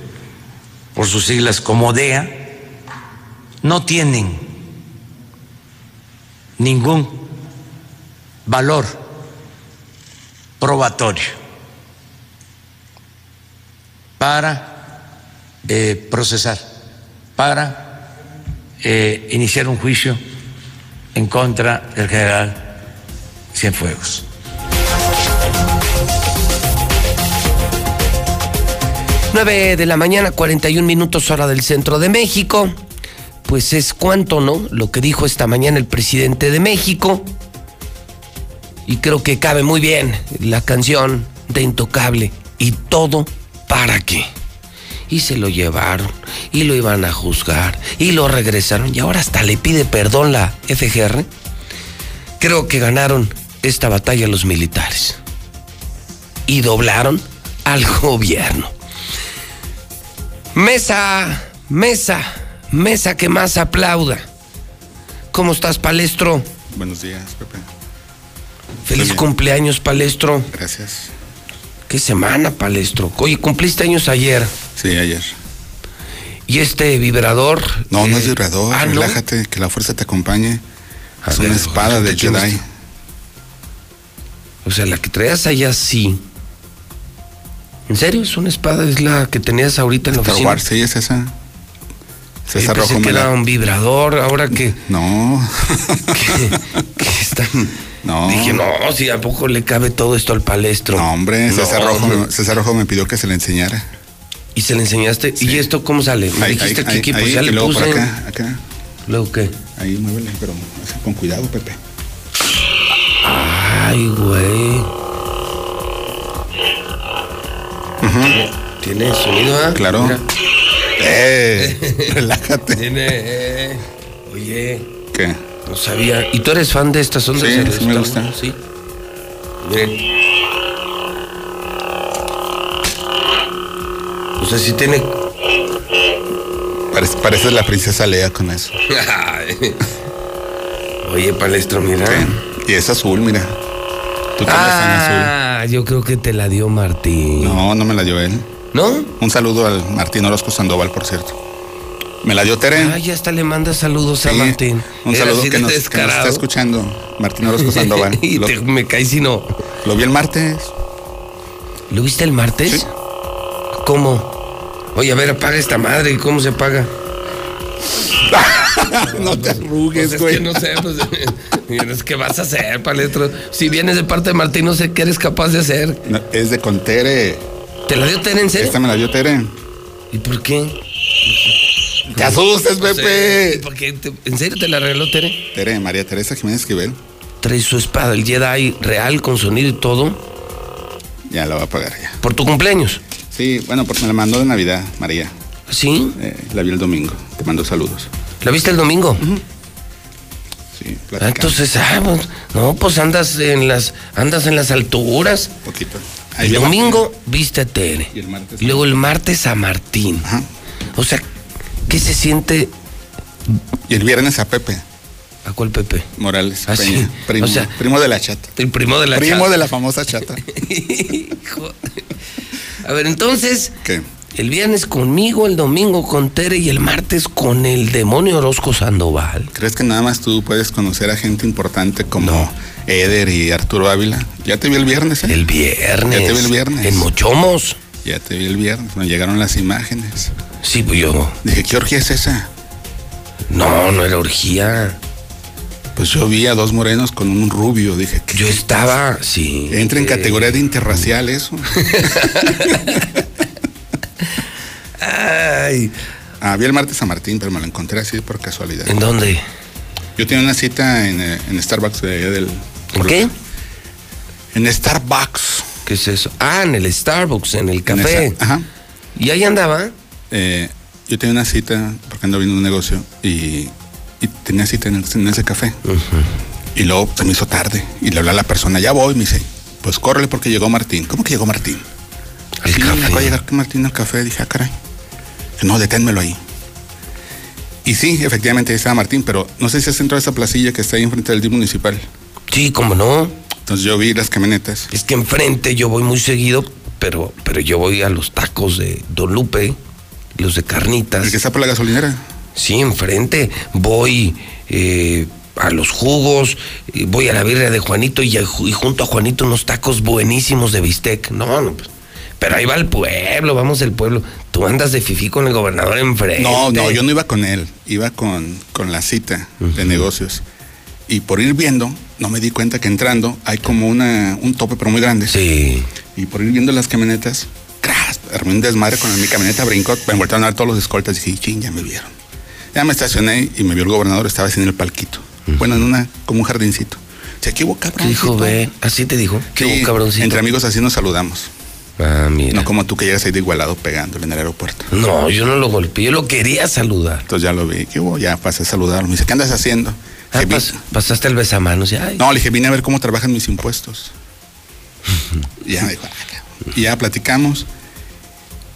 [1.00, 2.28] por sus siglas como DEA,
[3.62, 4.38] no tienen
[6.58, 7.08] ningún
[8.44, 8.84] valor
[10.58, 11.24] probatorio
[14.18, 15.00] para
[15.68, 16.58] eh, procesar,
[17.34, 18.10] para
[18.84, 20.18] eh, iniciar un juicio
[21.14, 22.82] en contra del general
[23.54, 24.29] Cienfuegos.
[29.32, 32.68] Nueve de la mañana, 41 minutos hora del centro de México.
[33.44, 34.66] Pues es cuanto, ¿no?
[34.70, 37.24] Lo que dijo esta mañana el presidente de México.
[38.88, 42.32] Y creo que cabe muy bien la canción de Intocable.
[42.58, 43.24] ¿Y todo
[43.68, 44.24] para qué?
[45.08, 46.10] Y se lo llevaron,
[46.52, 50.52] y lo iban a juzgar, y lo regresaron, y ahora hasta le pide perdón la
[50.68, 51.24] FGR.
[52.40, 53.32] Creo que ganaron
[53.62, 55.16] esta batalla los militares.
[56.46, 57.20] Y doblaron
[57.64, 58.79] al gobierno.
[60.60, 62.20] Mesa, mesa,
[62.70, 64.18] mesa que más aplauda.
[65.32, 66.44] ¿Cómo estás, Palestro?
[66.76, 67.56] Buenos días, Pepe.
[68.84, 69.16] Feliz bien.
[69.16, 70.44] cumpleaños, Palestro.
[70.52, 71.08] Gracias.
[71.88, 73.10] ¿Qué semana, Palestro?
[73.16, 74.46] Oye, cumpliste años ayer.
[74.76, 75.22] Sí, ayer.
[76.46, 77.62] ¿Y este vibrador?
[77.88, 78.74] No, no eh, es vibrador.
[78.74, 79.00] ah, ¿no?
[79.00, 80.60] Relájate, que la fuerza te acompañe.
[81.24, 82.60] A es ver, una espada de ¿qué tienes Jedi.
[84.66, 86.20] O sea, la que traías allá sí.
[87.90, 88.22] ¿En serio?
[88.22, 88.88] ¿Es una espada?
[88.88, 90.48] ¿Es la que tenías ahorita en la Star oficina?
[90.50, 91.26] Wars, sí, es esa.
[92.46, 94.72] César pensé Rojo que era un vibrador, ahora que...
[94.88, 95.42] No.
[96.96, 97.48] que están...
[98.02, 98.28] No.
[98.28, 98.64] Dije, no,
[98.96, 100.96] si a poco le cabe todo esto al palestro.
[100.96, 102.30] No, hombre, César, Rojo.
[102.30, 103.84] César Rojo me pidió que se le enseñara.
[104.54, 105.34] ¿Y se le enseñaste?
[105.40, 106.30] ¿Y esto cómo sale?
[106.38, 107.80] Me Ahí, dijiste ahí, que aquí, pues ya le luego puse.
[107.84, 108.58] por acá, acá.
[109.06, 109.50] ¿Luego qué?
[109.76, 110.54] Ahí muévele, pero
[111.04, 111.72] con cuidado, Pepe.
[113.22, 114.99] Ay, güey.
[118.82, 119.72] ¿Tiene sonido, ah?
[119.74, 120.02] Claro.
[120.02, 120.18] Mira.
[121.02, 122.76] Eh, relájate.
[122.76, 123.06] Tiene.
[123.10, 123.76] eh,
[124.34, 124.80] Oye,
[125.12, 125.34] ¿Qué?
[125.68, 126.28] no sabía.
[126.32, 127.48] ¿Y tú eres fan de estas ondas?
[127.48, 128.32] Sí, sí me gusta.
[128.38, 128.52] Sí.
[129.70, 129.90] Miren.
[134.42, 135.02] O sea, sí tiene.
[137.22, 138.72] Parece, la princesa Lea con eso.
[141.12, 142.04] Oye, palestro, mira.
[142.66, 143.46] Y es azul, mira.
[144.44, 145.14] Tú azul.
[145.16, 147.44] Ah, yo creo que te la dio Martín.
[147.44, 148.40] No, no me la dio él.
[148.72, 148.90] ¿No?
[149.20, 151.36] Un saludo al Martín Orozco Sandoval, por cierto.
[152.24, 152.82] Me la dio Tere.
[152.92, 154.82] Ah, ya hasta le manda saludos a Martín.
[155.04, 156.84] Un Era saludo que nos, que nos está escuchando.
[157.18, 158.18] Martín Orozco Sandoval.
[158.20, 159.42] y lo, te- me caí si no.
[159.86, 160.56] lo vi el martes.
[161.90, 162.86] ¿Lo viste el martes?
[163.86, 164.38] ¿Cómo?
[164.96, 166.12] Oye, a ver, apaga esta madre.
[166.12, 166.86] ¿Y cómo se paga?
[169.20, 170.96] no te arrugues, Pues es que no sé, pues.
[171.88, 173.30] es que vas a hacer, palestro.
[173.50, 175.98] Si vienes de parte de Martín, no sé qué eres capaz de hacer.
[176.08, 177.36] No, es de con Tere.
[177.88, 178.66] ¿Te la dio Tere en serio?
[178.66, 179.44] Esta me la dio Tere.
[180.12, 180.68] ¿Y por qué?
[182.16, 183.58] Te asustes, No sé, Pepe.
[183.62, 185.32] ¿por qué te- ¿En serio te la regaló Tere?
[185.54, 186.92] Tere, María Teresa Jiménez Esquivel.
[187.40, 190.16] Trae su espada, el Jedi real con sonido y todo.
[191.30, 192.12] Ya la va a pagar ya.
[192.20, 193.00] Por tu cumpleaños.
[193.30, 195.30] Sí, bueno, porque me la mandó de Navidad, María.
[195.70, 196.12] ¿Sí?
[196.20, 197.12] Eh, la vi el domingo.
[197.38, 198.08] Te mando saludos.
[198.42, 199.16] ¿La viste el domingo?
[200.78, 202.20] Sí, Ah, Entonces, ah, pues,
[202.54, 205.50] no, pues andas en las, andas en las alturas.
[205.58, 205.98] un poquito.
[206.38, 208.08] El domingo viste a Tere.
[208.14, 208.62] Y el martes.
[208.62, 210.20] Y luego el martes a Martín.
[210.24, 210.42] Ajá.
[210.96, 211.20] O sea,
[211.88, 212.68] ¿qué se siente?
[213.88, 214.78] Y el viernes a Pepe
[215.44, 216.02] ¿A cuál Pepe?
[216.18, 216.92] Morales Ah, sí.
[216.92, 217.10] Peña.
[217.26, 218.48] Primo, O sea, primo de la chata.
[218.56, 219.50] El primo de la primo chata.
[219.50, 220.34] de la famosa chata.
[220.68, 221.72] Hijo.
[222.86, 224.02] A ver, entonces, ¿Qué?
[224.36, 229.48] El viernes conmigo, el domingo con Tere y el martes con el demonio Orozco Sandoval.
[229.52, 232.50] ¿Crees que nada más tú puedes conocer a gente importante como
[232.86, 234.24] Eder y Arturo Ávila?
[234.44, 235.32] Ya te vi el viernes, ¿eh?
[235.32, 236.20] El viernes.
[236.20, 236.86] Ya te vi el viernes.
[236.86, 237.76] En Mochomos.
[238.04, 238.96] Ya te vi el viernes.
[238.96, 240.30] Me llegaron las imágenes.
[240.62, 241.30] Sí, pues yo.
[241.44, 242.48] Dije, ¿qué orgía es esa?
[243.50, 244.96] No, no era orgía.
[245.96, 247.96] Pues yo vi a dos morenos con un rubio.
[247.96, 248.38] Dije, ¿qué?
[248.38, 249.68] Yo estaba, sí.
[249.72, 251.56] Entra en eh, categoría de interracial eso.
[255.70, 255.90] Ay,
[256.42, 258.88] Ah, vi el martes a Martín, pero me lo encontré así por casualidad.
[258.88, 259.38] ¿en dónde?
[260.16, 262.48] Yo tenía una cita en, eh, en Starbucks de allá del.
[262.94, 263.28] ¿En qué?
[264.54, 265.62] En Starbucks.
[265.84, 266.30] ¿Qué es eso?
[266.38, 268.26] Ah, en el Starbucks, en el En café.
[268.26, 268.60] esa- ajá.
[269.18, 269.90] Y ahí andaba.
[270.30, 270.68] Eh,
[271.08, 273.68] yo tenía una cita, porque ando viendo un negocio, y,
[274.22, 275.74] y tenía cita en, el- en ese café.
[276.74, 277.84] Y luego se me hizo tarde.
[278.00, 279.42] Y le hablé a la persona, ya voy, me dice,
[279.82, 281.04] pues córrele porque llegó Martín.
[281.04, 281.78] ¿Cómo que llegó Martín?
[282.64, 284.24] sí, acaba de llegar Martín al café.
[284.24, 284.70] Dije, ah, caray.
[285.62, 286.36] No, deténmelo ahí.
[287.84, 290.72] Y sí, efectivamente ahí estaba Martín, pero no sé si has entrado a esa placilla
[290.72, 291.98] que está ahí enfrente del DIF municipal.
[292.52, 293.30] Sí, cómo no.
[293.60, 294.88] Entonces yo vi las camionetas.
[294.92, 296.64] Es que enfrente yo voy muy seguido,
[296.98, 299.74] pero, pero yo voy a los tacos de Don Lupe,
[300.36, 301.24] los de carnitas.
[301.24, 302.16] ¿El que está por la gasolinera?
[302.54, 303.50] Sí, enfrente.
[303.72, 304.34] Voy
[304.68, 306.56] eh, a los jugos,
[306.92, 310.02] eh, voy a la birria de Juanito y, a- y junto a Juanito unos tacos
[310.02, 311.30] buenísimos de bistec.
[311.30, 311.88] No, no, pues,
[312.40, 314.22] pero ahí va el pueblo, vamos del pueblo.
[314.50, 316.42] Tú andas de fifí con el gobernador enfrente.
[316.42, 320.42] No, no, yo no iba con él, iba con, con la cita de negocios.
[321.06, 324.76] Y por ir viendo, no me di cuenta que entrando hay como una, un tope,
[324.76, 325.28] pero muy grande.
[325.28, 325.84] Sí.
[326.16, 327.46] Y por ir viendo las camionetas,
[327.82, 328.20] ¡cras!
[328.32, 331.32] armé un desmadre con mi camioneta, brincó, me voltearon a ver todos los escoltas y
[331.32, 332.08] dije, ching, ya me vieron.
[332.74, 335.20] Ya me estacioné y me vio el gobernador, estaba así en el palquito.
[335.58, 336.96] Bueno, en una, como un jardincito.
[337.54, 338.08] ¿qué hubo, cabrón?
[338.08, 339.42] Dijo, ve, así te dijo.
[339.54, 340.24] ¿Qué hubo, cabroncito?
[340.24, 341.50] Entre amigos así nos saludamos.
[342.00, 342.54] Ah, mira.
[342.54, 344.84] No como tú que llegas ahí de igualado pegándole en el aeropuerto.
[344.92, 347.20] No, yo no lo golpeé, yo lo quería saludar.
[347.20, 347.86] Entonces ya lo vi.
[347.86, 348.16] ¿Qué hubo?
[348.18, 349.06] Ya pasé a saludarlo.
[349.08, 349.92] Me dice, ¿qué andas haciendo?
[350.32, 351.90] Ah, pas- pasaste el besamanos.
[351.90, 352.12] Ya.
[352.16, 354.12] No, le dije, vine a ver cómo trabajan mis impuestos.
[355.66, 356.74] ya me dijo, "Ah, cabrón".
[356.76, 357.66] y ya platicamos.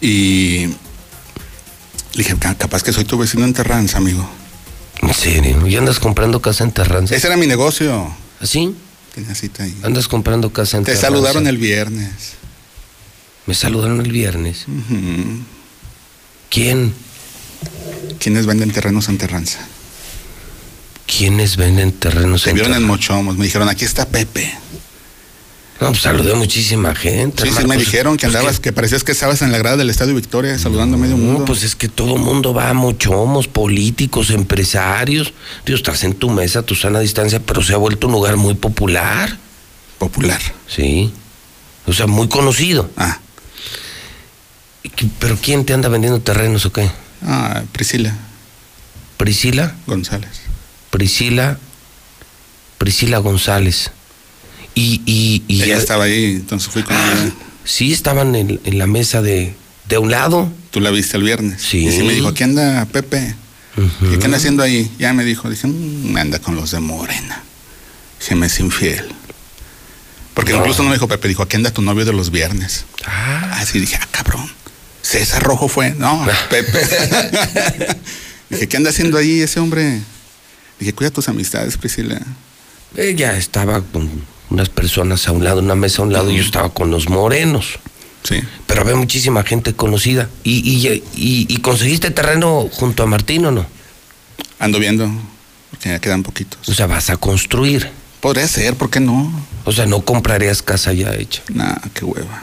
[0.01, 4.29] Y le dije, "Ca- capaz que soy tu vecino en Terranza, amigo.
[5.01, 7.15] En serio, ¿y andas comprando casa en Terranza?
[7.15, 8.13] Ese era mi negocio.
[8.39, 8.75] ¿Así?
[9.13, 9.75] Tenía cita ahí.
[9.83, 11.07] Andas comprando casa en Te Terranza.
[11.07, 12.09] saludaron el viernes.
[13.45, 14.65] Me saludaron el viernes.
[16.49, 16.93] ¿Quién?
[18.19, 19.59] ¿Quiénes venden terrenos en Terranza?
[21.05, 22.83] ¿Quiénes venden terrenos Se en vieron en?
[22.83, 23.37] Mochomos.
[23.37, 24.51] Me dijeron, aquí está Pepe.
[25.79, 27.43] No, pues saludé a muchísima gente.
[27.43, 29.75] Sí, sí, me pues, dijeron que pues, andabas, que parecías que estabas en la grada
[29.75, 31.39] del Estadio Victoria saludando a medio mundo.
[31.39, 35.33] No, pues es que todo mundo va a mochomos, políticos, empresarios.
[35.65, 38.53] Dios, estás en tu mesa, tu sana distancia, pero se ha vuelto un lugar muy
[38.53, 39.37] popular.
[39.97, 40.39] Popular.
[40.67, 41.11] Sí.
[41.85, 42.89] O sea, muy conocido.
[42.95, 43.19] Ah.
[44.97, 46.89] ¿Y qué- ¿Pero quién te anda vendiendo terrenos o qué?
[47.25, 48.15] Ah, Priscila
[49.17, 49.75] ¿Priscila?
[49.87, 50.29] González.
[50.89, 51.57] Priscila.
[52.77, 53.91] Priscila González.
[54.75, 57.31] Y, y, y Ella estaba ahí, entonces fui con ella.
[57.63, 59.55] Sí, estaban en, en la mesa de,
[59.89, 60.51] de un lado.
[60.69, 61.63] Tú la viste el viernes.
[61.63, 61.87] Sí.
[61.87, 63.33] Y sí me dijo, ¿qué anda Pepe?
[64.03, 64.91] ¿Y ¿Qué anda haciendo ahí?
[64.99, 67.41] Ya me dijo, dije, "Mm, anda con los de Morena.
[68.19, 69.05] Se me es infiel.
[70.35, 70.59] Porque No.
[70.59, 72.85] incluso no me dijo Pepe, dijo, ¿qué anda tu novio de los viernes?
[73.07, 73.57] Ah.
[73.59, 74.47] Así dije, ah, cabrón.
[75.05, 75.91] César Rojo fue.
[75.91, 76.79] No, Pepe.
[78.49, 80.01] dije, ¿qué anda haciendo ahí ese hombre?
[80.79, 82.19] Dije, cuida tus amistades, Priscila.
[82.97, 84.09] Ella estaba con
[84.49, 87.07] unas personas a un lado, una mesa a un lado, y yo estaba con los
[87.07, 87.77] morenos.
[88.23, 88.41] Sí.
[88.65, 90.27] Pero había muchísima gente conocida.
[90.43, 93.67] ¿Y, y, y, y conseguiste terreno junto a Martín o no?
[94.57, 95.07] Ando viendo,
[95.69, 96.67] porque ya quedan poquitos.
[96.67, 97.91] O sea, vas a construir.
[98.21, 99.31] Podría ser, ¿por qué no?
[99.65, 101.43] O sea, no comprarías casa ya hecha.
[101.53, 102.41] Nah, qué hueva.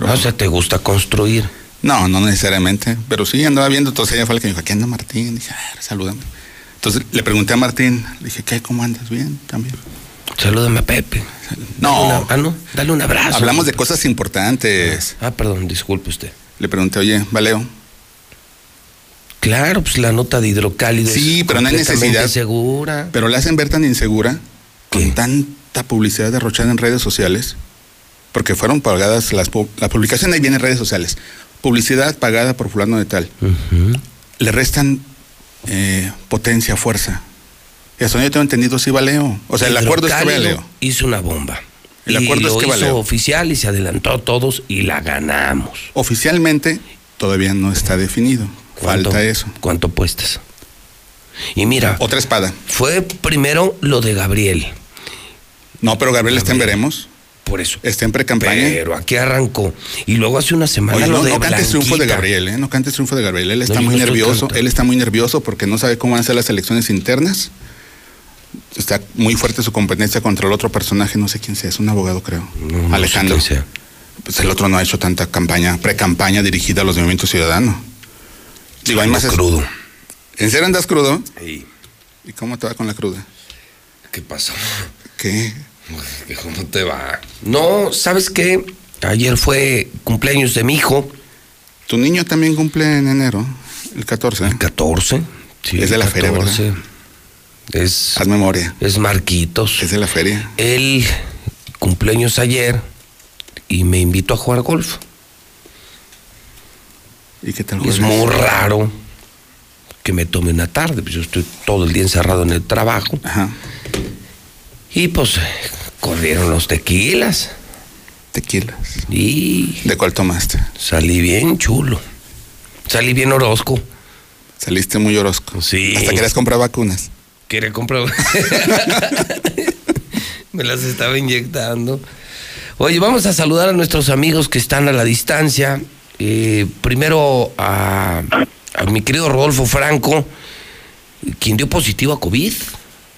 [0.00, 1.48] O sea, ¿te gusta construir?
[1.82, 4.72] No, no necesariamente, pero sí andaba viendo, entonces ella fue la que me dijo, ¿aquí
[4.72, 5.34] anda Martín?
[5.34, 6.20] Dije, a ver, salúdame.
[6.76, 8.60] Entonces le pregunté a Martín, le dije, ¿qué?
[8.62, 9.08] ¿Cómo andas?
[9.10, 9.74] Bien, también.
[10.38, 11.22] Salúdame a Pepe.
[11.78, 11.90] No.
[11.92, 13.36] Dale una- ah, no, dale un abrazo.
[13.36, 15.16] Hablamos de cosas importantes.
[15.20, 16.32] Ah, perdón, disculpe usted.
[16.58, 17.64] Le pregunté, oye, Valeo.
[19.40, 21.12] Claro, pues la nota de hidrocálido.
[21.12, 22.26] Sí, es pero no hay necesidad.
[22.28, 23.08] segura.
[23.12, 24.38] Pero la hacen ver tan insegura,
[24.88, 27.56] con tanta publicidad derrochada en redes sociales,
[28.34, 29.48] porque fueron pagadas las
[29.78, 31.16] la publicación ahí viene en redes sociales.
[31.60, 33.30] Publicidad pagada por fulano de tal.
[34.40, 34.98] Le restan
[35.68, 37.22] eh, potencia, fuerza.
[38.00, 39.38] Y hasta yo tengo entendido, sí valeo.
[39.46, 40.66] O sea, el acuerdo es que valeo.
[40.80, 41.60] Hizo una bomba.
[42.06, 42.96] El Y acuerdo es que hizo valeo.
[42.96, 45.78] oficial y se adelantó a todos y la ganamos.
[45.92, 46.80] Oficialmente
[47.18, 48.48] todavía no está definido.
[48.82, 49.46] Falta eso.
[49.60, 50.40] ¿Cuánto puestas?
[51.54, 51.94] Y mira.
[52.00, 52.52] Otra espada.
[52.66, 54.66] Fue primero lo de Gabriel.
[55.80, 57.08] No, pero Gabriel está en veremos.
[57.44, 57.78] Por eso.
[57.82, 58.68] Está en pre-campaña.
[58.68, 59.72] Pero aquí arrancó.
[60.06, 62.06] Y luego hace una semana Oye, lo no, de no cantes triunfo de.
[62.06, 62.58] Gabriel, ¿eh?
[62.58, 63.50] No cantes triunfo de Gabriel.
[63.50, 64.48] Él está No, muy nervioso.
[64.54, 67.50] Él está muy nervioso porque no sabe cómo van a ser las elecciones internas.
[68.76, 71.88] Está muy fuerte su competencia contra el otro personaje, no sé quién sea, es un
[71.88, 72.48] abogado, creo.
[72.60, 73.40] No, Alejandro.
[73.40, 73.64] sé sea.
[74.22, 77.76] Pues el otro no ha hecho tanta campaña, pre-campaña dirigida a los movimientos ciudadanos.
[78.84, 79.24] Digo, hay más.
[79.26, 79.62] crudo.
[80.38, 81.22] ¿En serio andas crudo?
[81.40, 81.66] Sí.
[82.24, 83.24] ¿Y cómo te va con la cruda?
[84.10, 84.52] ¿Qué pasó?
[85.18, 85.52] ¿Qué?
[86.42, 87.20] ¿Cómo te va?
[87.42, 88.64] No, ¿sabes qué?
[89.02, 91.10] Ayer fue cumpleaños de mi hijo.
[91.86, 93.46] Tu niño también cumple en enero,
[93.94, 94.46] el 14.
[94.46, 95.22] El 14.
[95.62, 96.62] Sí, es de la el feria, 14.
[96.62, 96.78] ¿verdad?
[97.72, 98.74] Es, Haz memoria.
[98.80, 99.82] es Marquitos.
[99.82, 100.50] Es de la feria.
[100.56, 101.04] Él
[101.78, 102.80] cumpleaños ayer
[103.68, 104.96] y me invitó a jugar golf.
[107.42, 108.90] ¿Y qué tal Es muy raro
[110.02, 113.18] que me tome una tarde, pues yo estoy todo el día encerrado en el trabajo.
[114.94, 115.40] Y pues
[116.00, 117.50] corrieron los tequilas.
[118.32, 118.76] Tequilas.
[119.10, 119.80] Y.
[119.84, 120.60] ¿De cuál tomaste?
[120.78, 122.00] Salí bien chulo.
[122.86, 123.80] Salí bien Orozco.
[124.56, 125.60] Saliste muy Orozco.
[125.60, 125.94] Sí.
[125.96, 127.10] Hasta querías comprar vacunas.
[127.48, 128.04] Quería comprar.
[130.52, 132.00] Me las estaba inyectando.
[132.78, 135.80] Oye, vamos a saludar a nuestros amigos que están a la distancia.
[136.20, 138.22] Eh, primero a,
[138.74, 140.24] a mi querido Rodolfo Franco,
[141.40, 142.52] quien dio positivo a COVID.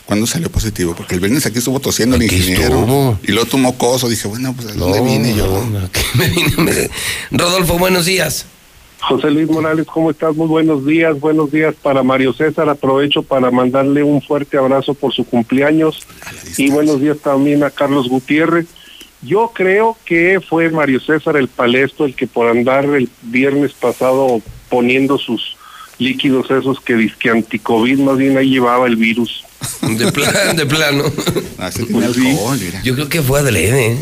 [0.07, 0.95] ¿Cuándo salió positivo?
[0.97, 2.63] Porque el viernes aquí estuvo tosiendo el ingeniero.
[2.81, 3.19] estuvo.
[3.25, 4.09] Y luego tu mocoso.
[4.09, 5.65] Dije, bueno, pues ¿a dónde No, vine yo?
[5.71, 6.91] no, aquí me vine, me-
[7.33, 8.47] Rodolfo, buenos días.
[9.01, 10.35] José Luis Morales, ¿cómo estás?
[10.35, 12.69] Muy buenos días, buenos días para Mario César.
[12.69, 16.01] Aprovecho para mandarle un fuerte abrazo por su cumpleaños
[16.57, 18.67] y buenos días también a Carlos Gutiérrez.
[19.23, 24.41] Yo creo que fue Mario César el Palesto el que por andar el viernes pasado
[24.71, 25.56] poniendo sus
[25.99, 29.45] líquidos esos que disque anticovid, más bien ahí llevaba el virus.
[29.83, 31.05] De, plan, de plano.
[31.59, 32.83] Ah, sí tiene alcohol, mira.
[32.83, 33.93] Yo creo que fue adrede.
[33.93, 33.99] ¿eh?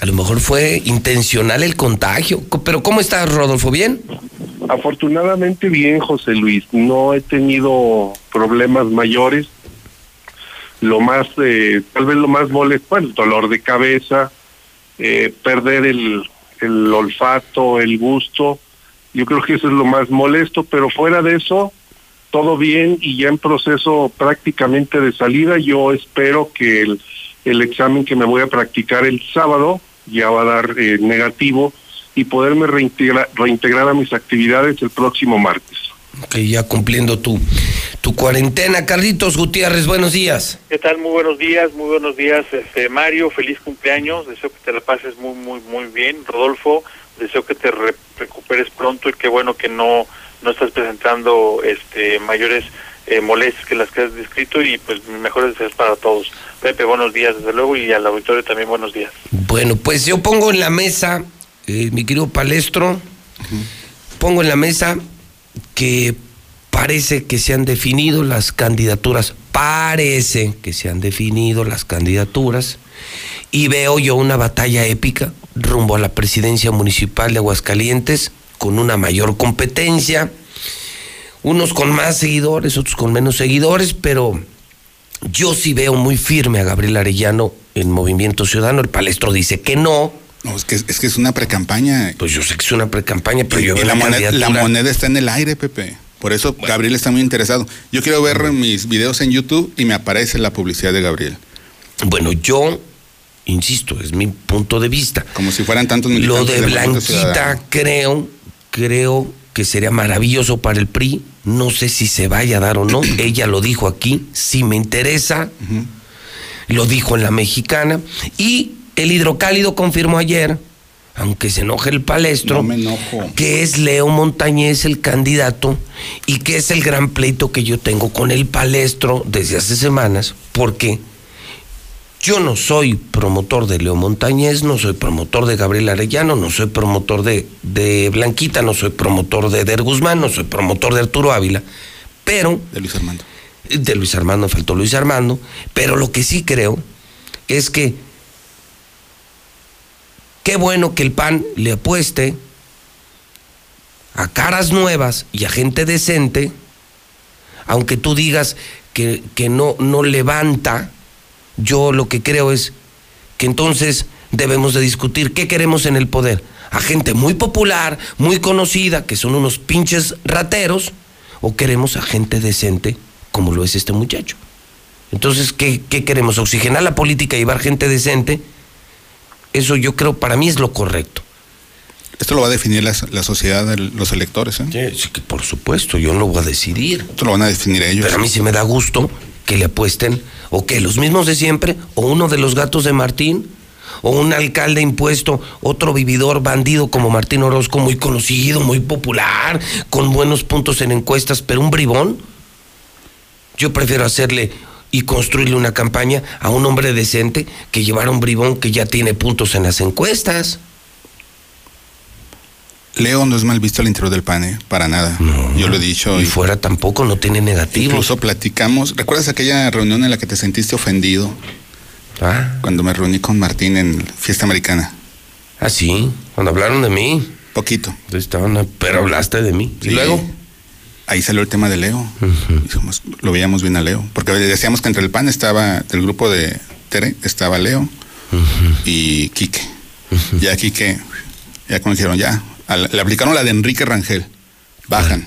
[0.00, 2.42] A lo mejor fue intencional el contagio.
[2.48, 3.70] Co- Pero ¿cómo estás, Rodolfo?
[3.70, 4.00] ¿Bien?
[4.68, 6.64] Afortunadamente bien, José Luis.
[6.72, 9.48] No he tenido problemas mayores.
[10.80, 14.30] Lo más, eh, tal vez lo más molesto, bueno, el dolor de cabeza,
[14.98, 16.22] eh, perder el,
[16.60, 18.58] el olfato, el gusto.
[19.12, 21.72] Yo creo que eso es lo más molesto, pero fuera de eso,
[22.30, 25.58] todo bien y ya en proceso prácticamente de salida.
[25.58, 27.00] Yo espero que el,
[27.44, 31.72] el examen que me voy a practicar el sábado ya va a dar eh, negativo
[32.14, 35.78] y poderme reintegrar, reintegrar a mis actividades el próximo martes.
[36.28, 37.40] Que ya cumpliendo tu,
[38.00, 38.84] tu cuarentena.
[38.84, 40.58] Carlitos Gutiérrez, buenos días.
[40.68, 40.98] ¿Qué tal?
[40.98, 45.16] Muy buenos días, muy buenos días, este Mario, feliz cumpleaños, deseo que te la pases
[45.18, 46.18] muy, muy, muy bien.
[46.26, 46.82] Rodolfo,
[47.20, 50.06] deseo que te re- recuperes pronto y qué bueno que no,
[50.42, 52.64] no estás presentando este mayores
[53.06, 56.30] eh, molestias que las que has descrito y pues mejores deseos para todos.
[56.60, 59.10] Pepe, buenos días desde luego y al auditorio también buenos días.
[59.30, 61.24] Bueno, pues yo pongo en la mesa,
[61.66, 63.00] eh, mi querido Palestro,
[64.18, 64.96] pongo en la mesa
[65.74, 66.14] que
[66.70, 72.78] parece que se han definido las candidaturas, parece que se han definido las candidaturas
[73.50, 78.96] y veo yo una batalla épica rumbo a la presidencia municipal de Aguascalientes con una
[78.96, 80.30] mayor competencia,
[81.42, 84.40] unos con más seguidores, otros con menos seguidores, pero
[85.30, 88.80] yo sí veo muy firme a Gabriel Arellano en Movimiento Ciudadano.
[88.80, 90.12] El palestro dice que no.
[90.42, 92.14] No, es que es, que es una precampaña.
[92.18, 94.48] Pues yo sé que es una precampaña, pero Y, yo y veo la, moneda, la
[94.48, 95.96] moneda está en el aire, Pepe.
[96.18, 97.66] Por eso Gabriel está muy interesado.
[97.92, 101.38] Yo quiero ver mis videos en YouTube y me aparece la publicidad de Gabriel.
[102.06, 102.78] Bueno, yo
[103.46, 105.24] insisto, es mi punto de vista.
[105.32, 108.28] Como si fueran tantos Lo de Blanquita creo,
[108.70, 111.22] creo que sería maravilloso para el PRI.
[111.44, 113.00] No sé si se vaya a dar o no.
[113.18, 115.50] Ella lo dijo aquí, si me interesa.
[116.68, 118.00] Lo dijo en la mexicana.
[118.38, 120.58] Y el hidrocálido confirmó ayer,
[121.16, 122.96] aunque se enoje el palestro, No
[123.34, 125.78] que es Leo Montañez el candidato
[126.26, 130.34] y que es el gran pleito que yo tengo con el palestro desde hace semanas,
[130.52, 131.00] porque
[132.20, 136.66] yo no soy promotor de Leo Montañez, no soy promotor de Gabriel Arellano, no soy
[136.66, 141.32] promotor de, de Blanquita, no soy promotor de Der Guzmán, no soy promotor de Arturo
[141.32, 141.62] Ávila,
[142.24, 142.60] pero...
[142.72, 143.24] De Luis Armando.
[143.70, 145.38] De Luis Armando, faltó Luis Armando,
[145.72, 146.78] pero lo que sí creo
[147.48, 147.94] es que
[150.42, 152.34] qué bueno que el PAN le apueste
[154.14, 156.52] a caras nuevas y a gente decente,
[157.66, 158.56] aunque tú digas
[158.92, 160.90] que, que no, no levanta,
[161.62, 162.72] yo lo que creo es
[163.36, 166.42] que entonces debemos de discutir qué queremos en el poder.
[166.70, 170.92] A gente muy popular, muy conocida, que son unos pinches rateros,
[171.40, 172.96] o queremos a gente decente
[173.32, 174.36] como lo es este muchacho.
[175.12, 176.38] Entonces, ¿qué, qué queremos?
[176.38, 178.40] ¿Oxigenar la política y llevar gente decente?
[179.52, 181.22] Eso yo creo para mí es lo correcto.
[182.18, 184.60] Esto lo va a definir la, la sociedad, de los electores.
[184.60, 184.92] ¿eh?
[184.94, 187.06] Sí, que por supuesto, yo no lo voy a decidir.
[187.08, 188.04] Esto lo van a definir ellos.
[188.04, 189.10] Pero a mí sí me da gusto
[189.46, 192.92] que le apuesten, o que los mismos de siempre, o uno de los gatos de
[192.92, 193.48] Martín,
[194.02, 200.12] o un alcalde impuesto, otro vividor bandido como Martín Orozco, muy conocido, muy popular, con
[200.12, 202.18] buenos puntos en encuestas, pero un bribón.
[203.56, 204.52] Yo prefiero hacerle
[204.90, 209.14] y construirle una campaña a un hombre decente que llevar un bribón que ya tiene
[209.14, 210.58] puntos en las encuestas.
[212.96, 214.58] Leo no es mal visto al interior del PAN, ¿eh?
[214.68, 215.16] para nada.
[215.56, 216.20] Yo lo he dicho.
[216.20, 217.92] Y fuera tampoco, no tiene negativo.
[217.92, 218.96] Incluso platicamos.
[218.96, 221.32] ¿Recuerdas aquella reunión en la que te sentiste ofendido?
[222.20, 222.58] Ah.
[222.60, 224.92] Cuando me reuní con Martín en Fiesta Americana.
[225.60, 227.26] Ah, sí, cuando hablaron de mí.
[227.52, 227.94] Poquito.
[228.12, 229.74] Estaban, pero hablaste de mí.
[229.80, 229.88] Sí.
[229.88, 230.22] ¿Y luego?
[231.06, 232.06] Ahí salió el tema de Leo.
[232.62, 234.04] Dijimos, lo veíamos bien a Leo.
[234.12, 237.88] Porque decíamos que entre el PAN estaba, del grupo de Tere, estaba Leo
[238.84, 239.60] y Quique.
[240.40, 240.98] Ya Quique,
[241.68, 242.42] ya como dijeron, ya.
[242.76, 244.26] Le aplicaron la de Enrique Rangel.
[244.88, 245.26] Bajan.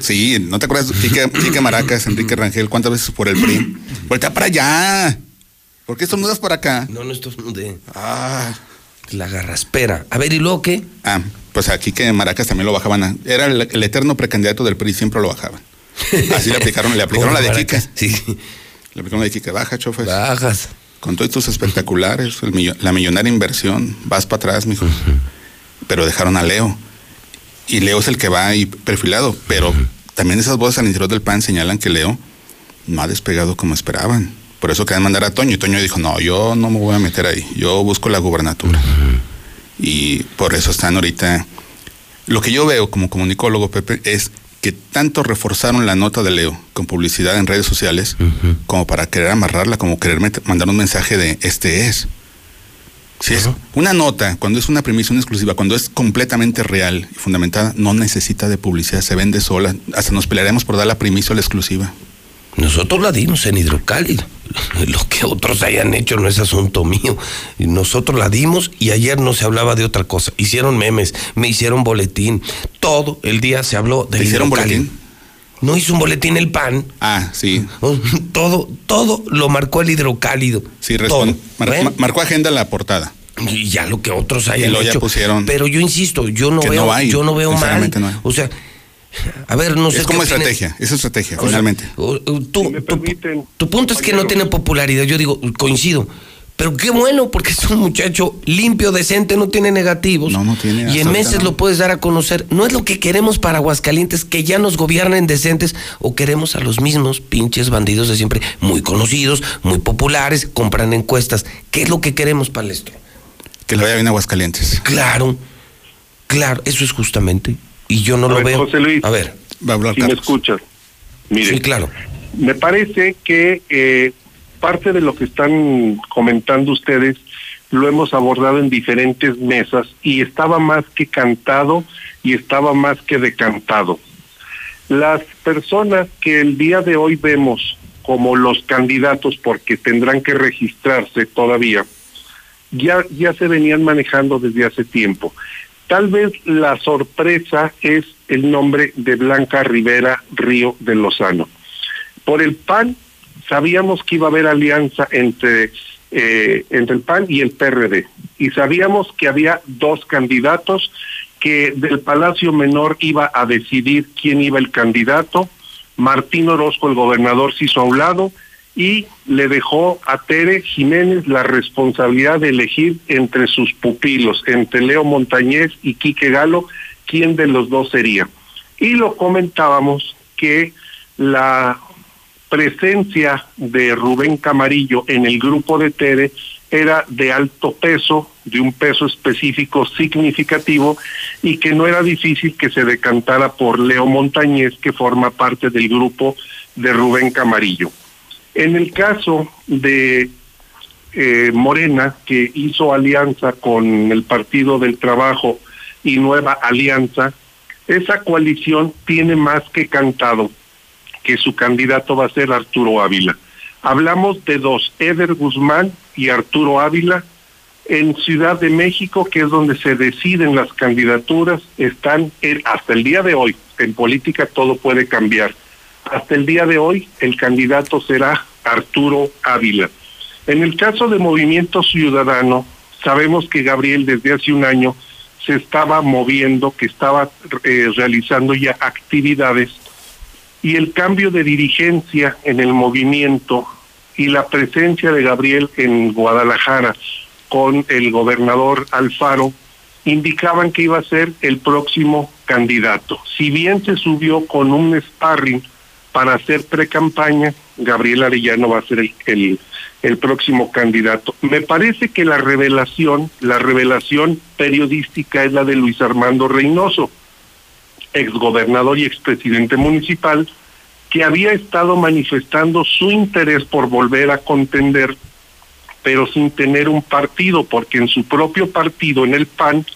[0.00, 0.90] Sí, ¿no te acuerdas?
[1.00, 3.76] Quique, Quique Maracas, Enrique Rangel, ¿cuántas veces por el PRI?
[4.08, 5.18] Voltea para allá.
[5.86, 6.86] ¿Por qué estornudas para acá?
[6.90, 7.78] No, no estornudé.
[7.94, 8.52] Ah.
[9.10, 10.04] La garraspera.
[10.10, 10.84] A ver, ¿y luego qué?
[11.04, 11.20] Ah,
[11.52, 13.02] pues aquí que Maracas también lo bajaban.
[13.04, 15.60] a- era el, el eterno precandidato del PRI, siempre lo bajaban.
[16.36, 17.48] Así le aplicaron, le aplicaron la de.
[17.48, 18.08] Maracas, Sí.
[18.94, 19.50] Le aplicaron la de Kike.
[19.52, 20.06] Baja, chofes.
[20.06, 20.68] Bajas.
[21.00, 24.84] Con todos estos espectaculares, el millo- la millonaria inversión, vas para atrás, mijo.
[25.88, 26.78] Pero dejaron a Leo.
[27.66, 29.36] Y Leo es el que va ahí perfilado.
[29.48, 29.74] Pero
[30.14, 32.16] también esas voces al interior del PAN señalan que Leo
[32.86, 34.32] no ha despegado como esperaban.
[34.60, 35.54] Por eso querían mandar a Toño.
[35.54, 37.44] Y Toño dijo, no, yo no me voy a meter ahí.
[37.56, 38.80] Yo busco la gubernatura.
[39.78, 41.46] Y por eso están ahorita...
[42.26, 46.60] Lo que yo veo como comunicólogo, Pepe, es que tanto reforzaron la nota de Leo
[46.72, 48.16] con publicidad en redes sociales
[48.66, 52.08] como para querer amarrarla, como querer mandar un mensaje de este es.
[53.20, 57.14] Si es una nota, cuando es una premisa, una exclusiva, cuando es completamente real y
[57.14, 59.74] fundamentada, no necesita de publicidad, se vende sola.
[59.94, 61.92] Hasta nos pelearemos por dar la premisa o la exclusiva.
[62.56, 64.24] Nosotros la dimos en hidrocálido.
[64.86, 67.16] Lo que otros hayan hecho no es asunto mío.
[67.58, 70.32] Nosotros la dimos y ayer no se hablaba de otra cosa.
[70.36, 72.42] Hicieron memes, me hicieron boletín.
[72.80, 74.90] Todo el día se habló de ¿Te hicieron boletín?
[75.60, 76.84] No hizo un boletín el PAN.
[77.00, 77.64] Ah, sí.
[78.32, 80.62] Todo, todo lo marcó el hidrocálido.
[80.80, 81.34] Sí, responde.
[81.34, 81.42] Todo.
[81.58, 83.12] Mar- ma- marcó agenda en la portada.
[83.50, 85.00] Y ya lo que otros hayan ya hecho.
[85.00, 87.90] pusieron Pero yo insisto, yo no veo, no hay, yo no veo mal.
[88.00, 88.14] no hay.
[88.24, 88.50] O sea,
[89.46, 91.84] a ver, no sé es como estrategia, es estrategia, O sea, finalmente.
[91.96, 92.20] tú-
[92.50, 92.72] tu,
[93.56, 95.04] tu punto es que no tiene popularidad.
[95.04, 96.08] Yo digo, coincido.
[96.58, 100.32] Pero qué bueno, porque es un muchacho limpio, decente, no tiene negativos.
[100.32, 100.92] No, no tiene.
[100.92, 102.46] Y en meses lo puedes dar a conocer.
[102.50, 106.60] No es lo que queremos para Aguascalientes, que ya nos gobiernen decentes, o queremos a
[106.60, 111.46] los mismos pinches bandidos de siempre, muy conocidos, muy populares, compran encuestas.
[111.70, 112.92] ¿Qué es lo que queremos, Palestro?
[113.68, 114.80] Que le vaya bien a Aguascalientes.
[114.82, 115.36] Claro,
[116.26, 117.54] claro, eso es justamente.
[117.86, 118.58] Y yo no A lo ver, veo.
[118.64, 119.36] José Luis, a ver.
[119.66, 120.60] Va a hablar si me escuchas.
[121.30, 121.88] Mire, Sí, claro.
[122.36, 124.12] me parece que eh,
[124.58, 127.16] parte de lo que están comentando ustedes
[127.70, 131.84] lo hemos abordado en diferentes mesas y estaba más que cantado
[132.22, 133.98] y estaba más que decantado.
[134.88, 141.26] Las personas que el día de hoy vemos como los candidatos porque tendrán que registrarse
[141.26, 141.84] todavía,
[142.70, 145.34] ya, ya se venían manejando desde hace tiempo.
[145.88, 151.48] Tal vez la sorpresa es el nombre de Blanca Rivera Río de Lozano.
[152.24, 152.96] Por el PAN
[153.48, 155.72] sabíamos que iba a haber alianza entre,
[156.10, 158.06] eh, entre el PAN y el PRD
[158.38, 160.90] y sabíamos que había dos candidatos
[161.40, 165.48] que del Palacio Menor iba a decidir quién iba el candidato.
[165.96, 168.32] Martín Orozco, el gobernador, se hizo a un lado
[168.74, 175.02] y le dejó a Tere Jiménez la responsabilidad de elegir entre sus pupilos, entre Leo
[175.04, 176.66] Montañez y Quique Galo,
[177.06, 178.28] quién de los dos sería.
[178.78, 180.72] Y lo comentábamos que
[181.16, 181.80] la
[182.48, 186.32] presencia de Rubén Camarillo en el grupo de Tere
[186.70, 190.98] era de alto peso, de un peso específico significativo
[191.42, 195.88] y que no era difícil que se decantara por Leo Montañez, que forma parte del
[195.88, 196.36] grupo
[196.76, 197.90] de Rubén Camarillo.
[198.54, 200.30] En el caso de
[201.12, 205.58] eh, Morena, que hizo alianza con el Partido del Trabajo
[206.04, 207.32] y Nueva Alianza,
[207.86, 210.50] esa coalición tiene más que cantado
[211.28, 213.36] que su candidato va a ser Arturo Ávila.
[213.82, 217.22] Hablamos de dos, Eder Guzmán y Arturo Ávila.
[217.84, 222.32] En Ciudad de México, que es donde se deciden las candidaturas, están
[222.64, 223.54] hasta el día de hoy.
[223.78, 225.54] En política todo puede cambiar.
[226.10, 229.90] Hasta el día de hoy, el candidato será Arturo Ávila.
[230.46, 232.64] En el caso de Movimiento Ciudadano,
[233.04, 234.96] sabemos que Gabriel desde hace un año
[235.44, 237.28] se estaba moviendo, que estaba
[237.64, 239.87] eh, realizando ya actividades
[240.62, 243.66] y el cambio de dirigencia en el movimiento
[244.16, 246.94] y la presencia de Gabriel en Guadalajara
[247.48, 249.52] con el gobernador Alfaro
[250.04, 253.18] indicaban que iba a ser el próximo candidato.
[253.36, 255.62] Si bien se subió con un sparring
[256.12, 259.58] para hacer pre-campaña, Gabriel Arellano va a ser el,
[260.02, 261.34] el, próximo candidato.
[261.42, 267.10] Me parece que la revelación, la revelación periodística es la de Luis Armando Reynoso
[268.12, 270.48] exgobernador y expresidente municipal,
[271.10, 275.16] que había estado manifestando su interés por volver a contender,
[276.02, 279.86] pero sin tener un partido, porque en su propio partido, en el PAN,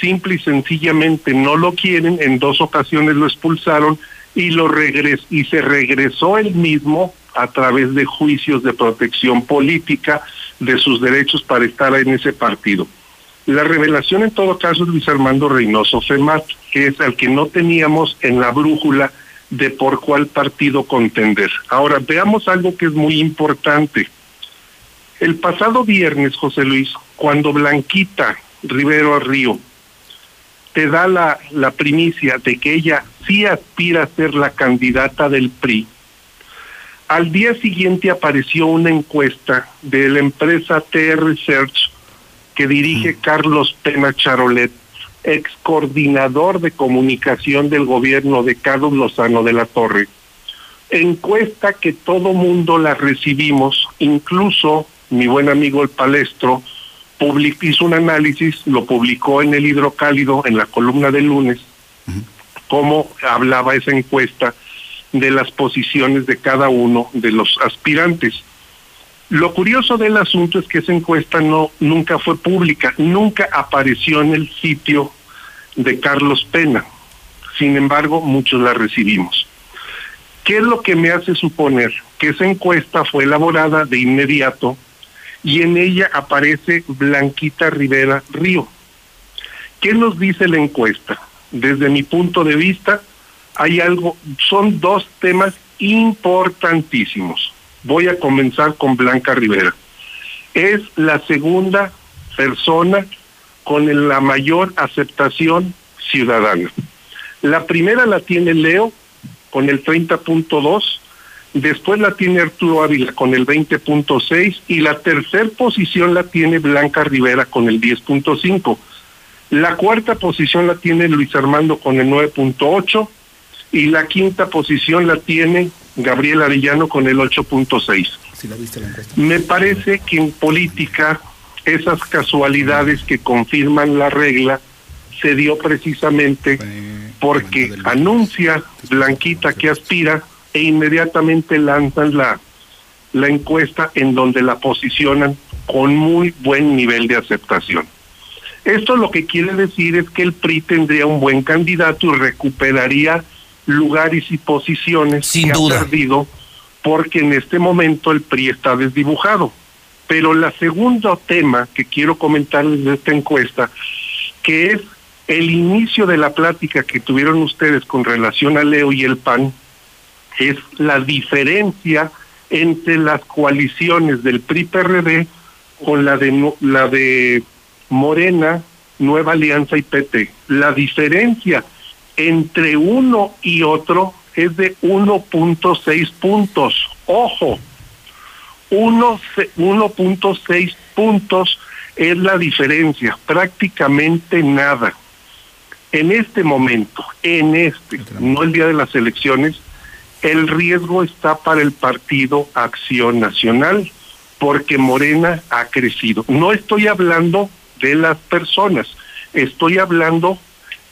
[0.00, 3.98] simple y sencillamente no lo quieren, en dos ocasiones lo expulsaron
[4.34, 10.22] y lo regres y se regresó él mismo a través de juicios de protección política
[10.60, 12.86] de sus derechos para estar en ese partido.
[13.46, 17.46] La revelación en todo caso es Luis Armando Reynoso Femat, que es el que no
[17.46, 19.12] teníamos en la brújula
[19.50, 21.50] de por cuál partido contender.
[21.68, 24.08] Ahora, veamos algo que es muy importante.
[25.20, 29.58] El pasado viernes, José Luis, cuando Blanquita Rivero Río
[30.72, 35.50] te da la, la primicia de que ella sí aspira a ser la candidata del
[35.50, 35.86] PRI,
[37.06, 41.93] al día siguiente apareció una encuesta de la empresa TR Research
[42.54, 44.70] que dirige Carlos Pena Charolet,
[45.22, 50.08] ex coordinador de comunicación del gobierno de Carlos Lozano de la Torre.
[50.90, 56.62] Encuesta que todo mundo la recibimos, incluso mi buen amigo el Palestro
[57.62, 61.60] hizo un análisis, lo publicó en el Hidrocálido en la columna del lunes,
[62.68, 64.54] cómo hablaba esa encuesta
[65.12, 68.42] de las posiciones de cada uno de los aspirantes.
[69.30, 74.34] Lo curioso del asunto es que esa encuesta no nunca fue pública, nunca apareció en
[74.34, 75.10] el sitio
[75.76, 76.84] de Carlos Pena.
[77.58, 79.46] Sin embargo, muchos la recibimos.
[80.44, 81.92] ¿Qué es lo que me hace suponer?
[82.18, 84.76] Que esa encuesta fue elaborada de inmediato
[85.42, 88.68] y en ella aparece Blanquita Rivera Río.
[89.80, 91.20] ¿Qué nos dice la encuesta?
[91.50, 93.00] Desde mi punto de vista,
[93.54, 97.53] hay algo, son dos temas importantísimos.
[97.84, 99.74] Voy a comenzar con Blanca Rivera.
[100.54, 101.92] Es la segunda
[102.36, 103.06] persona
[103.62, 105.74] con la mayor aceptación
[106.10, 106.70] ciudadana.
[107.42, 108.92] La primera la tiene Leo
[109.50, 110.98] con el 30.2,
[111.54, 117.04] después la tiene Arturo Ávila con el 20.6 y la tercera posición la tiene Blanca
[117.04, 118.78] Rivera con el 10.5.
[119.50, 123.08] La cuarta posición la tiene Luis Armando con el 9.8
[123.72, 128.08] y la quinta posición la tiene Gabriel Arellano con el 8.6.
[129.16, 131.20] Me parece que en política
[131.64, 134.60] esas casualidades que confirman la regla
[135.20, 136.58] se dio precisamente
[137.20, 142.38] porque anuncia Blanquita que aspira e inmediatamente lanzan la,
[143.12, 147.86] la encuesta en donde la posicionan con muy buen nivel de aceptación.
[148.64, 153.24] Esto lo que quiere decir es que el PRI tendría un buen candidato y recuperaría
[153.66, 155.76] lugares y posiciones Sin que duda.
[155.76, 156.26] ha perdido
[156.82, 159.52] porque en este momento el PRI está desdibujado.
[160.06, 163.70] Pero la segundo tema que quiero comentar de esta encuesta,
[164.42, 164.80] que es
[165.26, 169.54] el inicio de la plática que tuvieron ustedes con relación a Leo y el PAN,
[170.38, 172.10] es la diferencia
[172.50, 175.26] entre las coaliciones del PRI-PRD
[175.84, 177.42] con la de la de
[177.88, 178.62] Morena,
[178.98, 180.30] Nueva Alianza y PT.
[180.48, 181.64] La diferencia
[182.16, 186.74] entre uno y otro es de 1.6 puntos.
[187.06, 187.58] Ojo,
[188.70, 191.58] uno se- 1.6 puntos
[191.96, 194.94] es la diferencia, prácticamente nada.
[195.92, 199.60] En este momento, en este, no el día de las elecciones,
[200.22, 203.90] el riesgo está para el partido Acción Nacional,
[204.38, 206.24] porque Morena ha crecido.
[206.26, 207.48] No estoy hablando
[207.80, 208.88] de las personas,
[209.32, 210.38] estoy hablando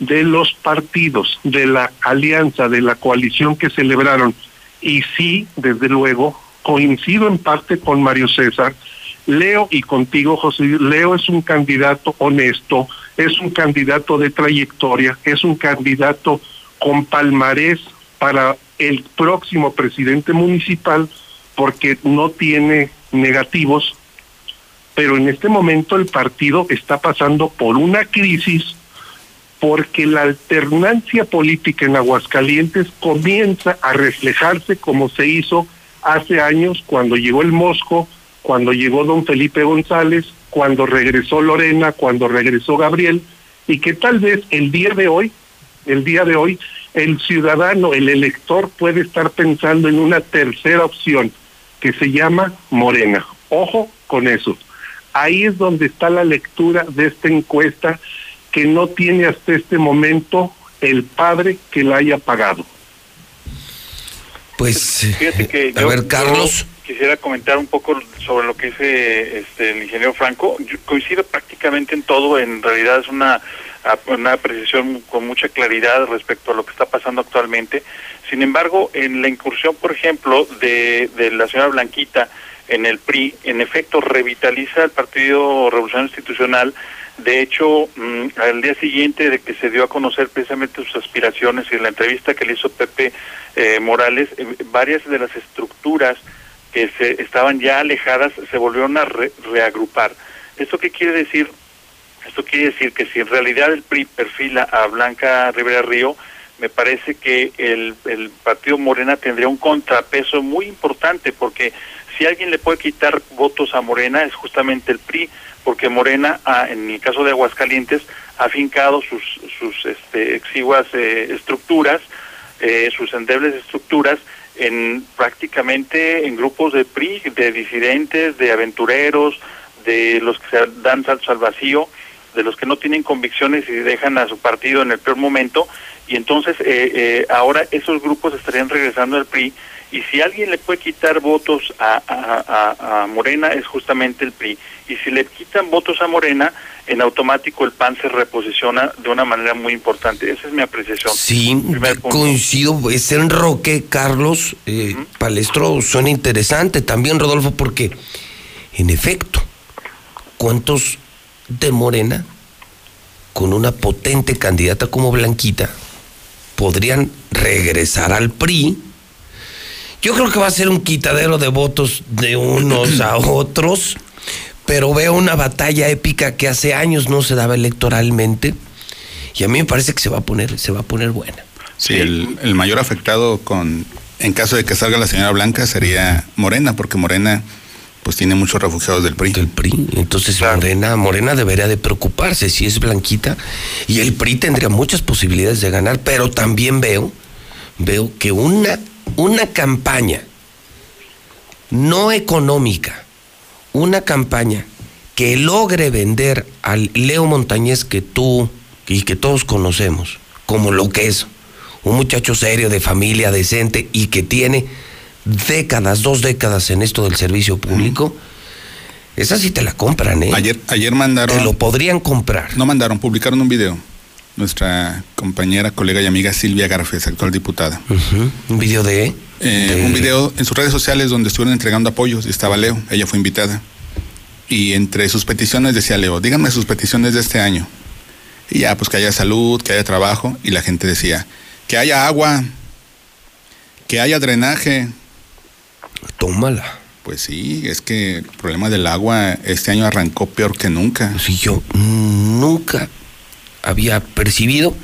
[0.02, 4.34] de los partidos, de la alianza, de la coalición que celebraron.
[4.80, 8.74] Y sí, desde luego, coincido en parte con Mario César,
[9.26, 15.44] Leo y contigo, José, Leo es un candidato honesto, es un candidato de trayectoria, es
[15.44, 16.40] un candidato
[16.80, 17.78] con palmarés
[18.18, 21.08] para el próximo presidente municipal
[21.54, 23.94] porque no tiene negativos,
[24.96, 28.74] pero en este momento el partido está pasando por una crisis
[29.62, 35.68] porque la alternancia política en Aguascalientes comienza a reflejarse como se hizo
[36.02, 38.08] hace años cuando llegó el Mosco,
[38.42, 43.22] cuando llegó don Felipe González, cuando regresó Lorena, cuando regresó Gabriel,
[43.68, 45.30] y que tal vez el día de hoy,
[45.86, 46.58] el día de hoy,
[46.92, 51.30] el ciudadano, el elector puede estar pensando en una tercera opción
[51.78, 53.24] que se llama Morena.
[53.48, 54.58] Ojo con eso.
[55.12, 58.00] Ahí es donde está la lectura de esta encuesta
[58.52, 62.64] que no tiene hasta este momento el padre que la haya pagado.
[64.58, 66.60] Pues, Fíjate que a yo- ver, Carlos.
[66.60, 70.56] yo quisiera comentar un poco sobre lo que dice este, el ingeniero Franco.
[70.60, 72.38] Yo coincido prácticamente en todo.
[72.38, 73.40] En realidad es una,
[74.06, 77.82] una precisión con mucha claridad respecto a lo que está pasando actualmente.
[78.30, 82.28] Sin embargo, en la incursión, por ejemplo, de, de la señora Blanquita
[82.68, 86.72] en el PRI, en efecto revitaliza el Partido Revolucionario Institucional
[87.18, 91.66] De hecho, mm, al día siguiente de que se dio a conocer precisamente sus aspiraciones
[91.70, 93.12] y la entrevista que le hizo Pepe
[93.54, 96.16] eh, Morales, eh, varias de las estructuras
[96.72, 100.12] que se estaban ya alejadas se volvieron a re- reagrupar.
[100.56, 101.50] ¿Esto qué quiere decir?
[102.26, 106.16] Esto quiere decir que si en realidad el PRI perfila a Blanca Rivera Río,
[106.60, 111.72] me parece que el, el partido Morena tendría un contrapeso muy importante, porque
[112.16, 115.28] si alguien le puede quitar votos a Morena es justamente el PRI,
[115.64, 118.02] porque Morena, ah, en el caso de Aguascalientes,
[118.38, 119.22] ha fincado sus,
[119.58, 122.00] sus este, exiguas eh, estructuras,
[122.60, 124.18] eh, sus endebles estructuras,
[124.56, 129.38] en prácticamente en grupos de PRI, de disidentes, de aventureros,
[129.84, 131.88] de los que se dan saltos al vacío,
[132.34, 135.66] de los que no tienen convicciones y dejan a su partido en el peor momento,
[136.06, 139.52] y entonces eh, eh, ahora esos grupos estarían regresando al PRI,
[139.92, 144.32] y si alguien le puede quitar votos a, a- a- a Morena es justamente el
[144.32, 146.52] PRI, y si le quitan votos a Morena,
[146.86, 150.30] en automático el PAN se reposiciona de una manera muy importante.
[150.30, 151.12] Esa es mi apreciación.
[151.14, 151.56] Sí,
[152.00, 152.90] coincido.
[152.90, 157.92] Ese enroque, Carlos, eh, Palestro, suena interesante también, Rodolfo, porque,
[158.74, 159.40] en efecto,
[160.38, 160.98] ¿cuántos
[161.48, 162.24] de Morena,
[163.32, 165.70] con una potente candidata como Blanquita,
[166.56, 168.76] podrían regresar al PRI?
[170.02, 173.96] Yo creo que va a ser un quitadero de votos de unos a otros,
[174.66, 178.54] pero veo una batalla épica que hace años no se daba electoralmente.
[179.34, 181.38] Y a mí me parece que se va a poner, se va a poner buena.
[181.78, 183.86] Sí, el, el mayor afectado con,
[184.18, 187.42] en caso de que salga la señora Blanca sería Morena, porque Morena
[188.02, 189.32] pues tiene muchos refugiados del PRI.
[189.32, 189.88] Del PRI.
[189.96, 193.36] Entonces Morena, Morena debería de preocuparse si es blanquita
[193.86, 197.12] y el PRI tendría muchas posibilidades de ganar, pero también veo,
[197.78, 198.78] veo que una,
[199.16, 200.22] una campaña
[201.70, 203.04] no económica,
[203.72, 204.66] una campaña
[205.14, 208.48] que logre vender al Leo Montañez que tú
[208.86, 211.26] y que todos conocemos como lo que es
[211.82, 214.66] un muchacho serio de familia decente y que tiene
[215.24, 218.14] décadas, dos décadas en esto del servicio público,
[219.16, 220.30] esa sí te la compran, ¿eh?
[220.34, 221.36] Ayer, ayer mandaron.
[221.36, 222.56] Te lo podrían comprar.
[222.56, 223.78] No mandaron, publicaron un video.
[224.36, 227.80] Nuestra compañera, colega y amiga Silvia Garfes, actual diputada.
[228.48, 232.26] Un video de, Eh, de- Un video en sus redes sociales donde estuvieron entregando apoyos
[232.26, 233.60] y estaba Leo, ella fue invitada.
[234.48, 237.66] Y entre sus peticiones decía Leo, díganme sus peticiones de este año.
[238.50, 240.36] Y ya, pues que haya salud, que haya trabajo.
[240.44, 241.26] Y la gente decía,
[241.68, 242.44] que haya agua,
[243.88, 244.88] que haya drenaje.
[246.18, 246.78] Tómala.
[247.02, 251.12] Pues sí, es que el problema del agua este año arrancó peor que nunca.
[251.18, 252.88] Sí, yo nunca
[253.62, 254.74] había percibido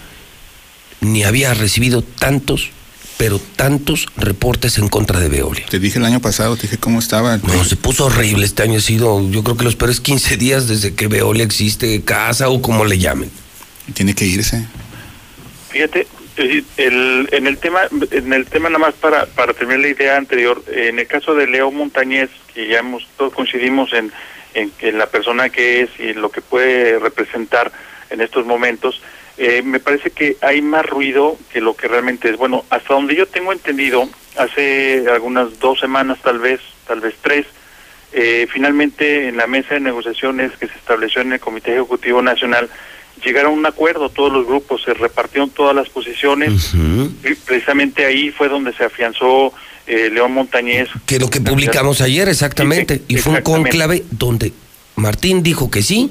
[1.00, 2.70] ni había recibido tantos,
[3.16, 5.66] pero tantos reportes en contra de Veolia.
[5.68, 7.36] Te dije el año pasado, te dije cómo estaba.
[7.38, 8.44] No, se puso horrible.
[8.44, 12.02] Este año ha sido, yo creo que los peores 15 días desde que Veolia existe,
[12.02, 13.30] casa o como le llamen.
[13.94, 14.66] Tiene que irse.
[15.70, 19.88] Fíjate, eh, el, en el tema, en el tema nada más para, para terminar la
[19.88, 24.12] idea anterior, en el caso de Leo Montañez, que ya hemos, todos coincidimos en,
[24.54, 27.72] en la persona que es y lo que puede representar
[28.10, 29.00] en estos momentos,
[29.36, 32.36] eh, me parece que hay más ruido que lo que realmente es.
[32.36, 37.46] Bueno, hasta donde yo tengo entendido, hace algunas dos semanas tal vez, tal vez tres,
[38.12, 42.68] eh, finalmente en la mesa de negociaciones que se estableció en el Comité Ejecutivo Nacional,
[43.24, 48.30] llegaron a un acuerdo, todos los grupos se repartieron todas las posiciones, y precisamente ahí
[48.30, 49.52] fue donde se afianzó
[49.86, 50.88] eh, León Montañez.
[51.06, 53.02] Que lo que publicamos ayer, exactamente.
[53.08, 54.52] y fue un conclave donde
[54.96, 56.10] Martín dijo que sí,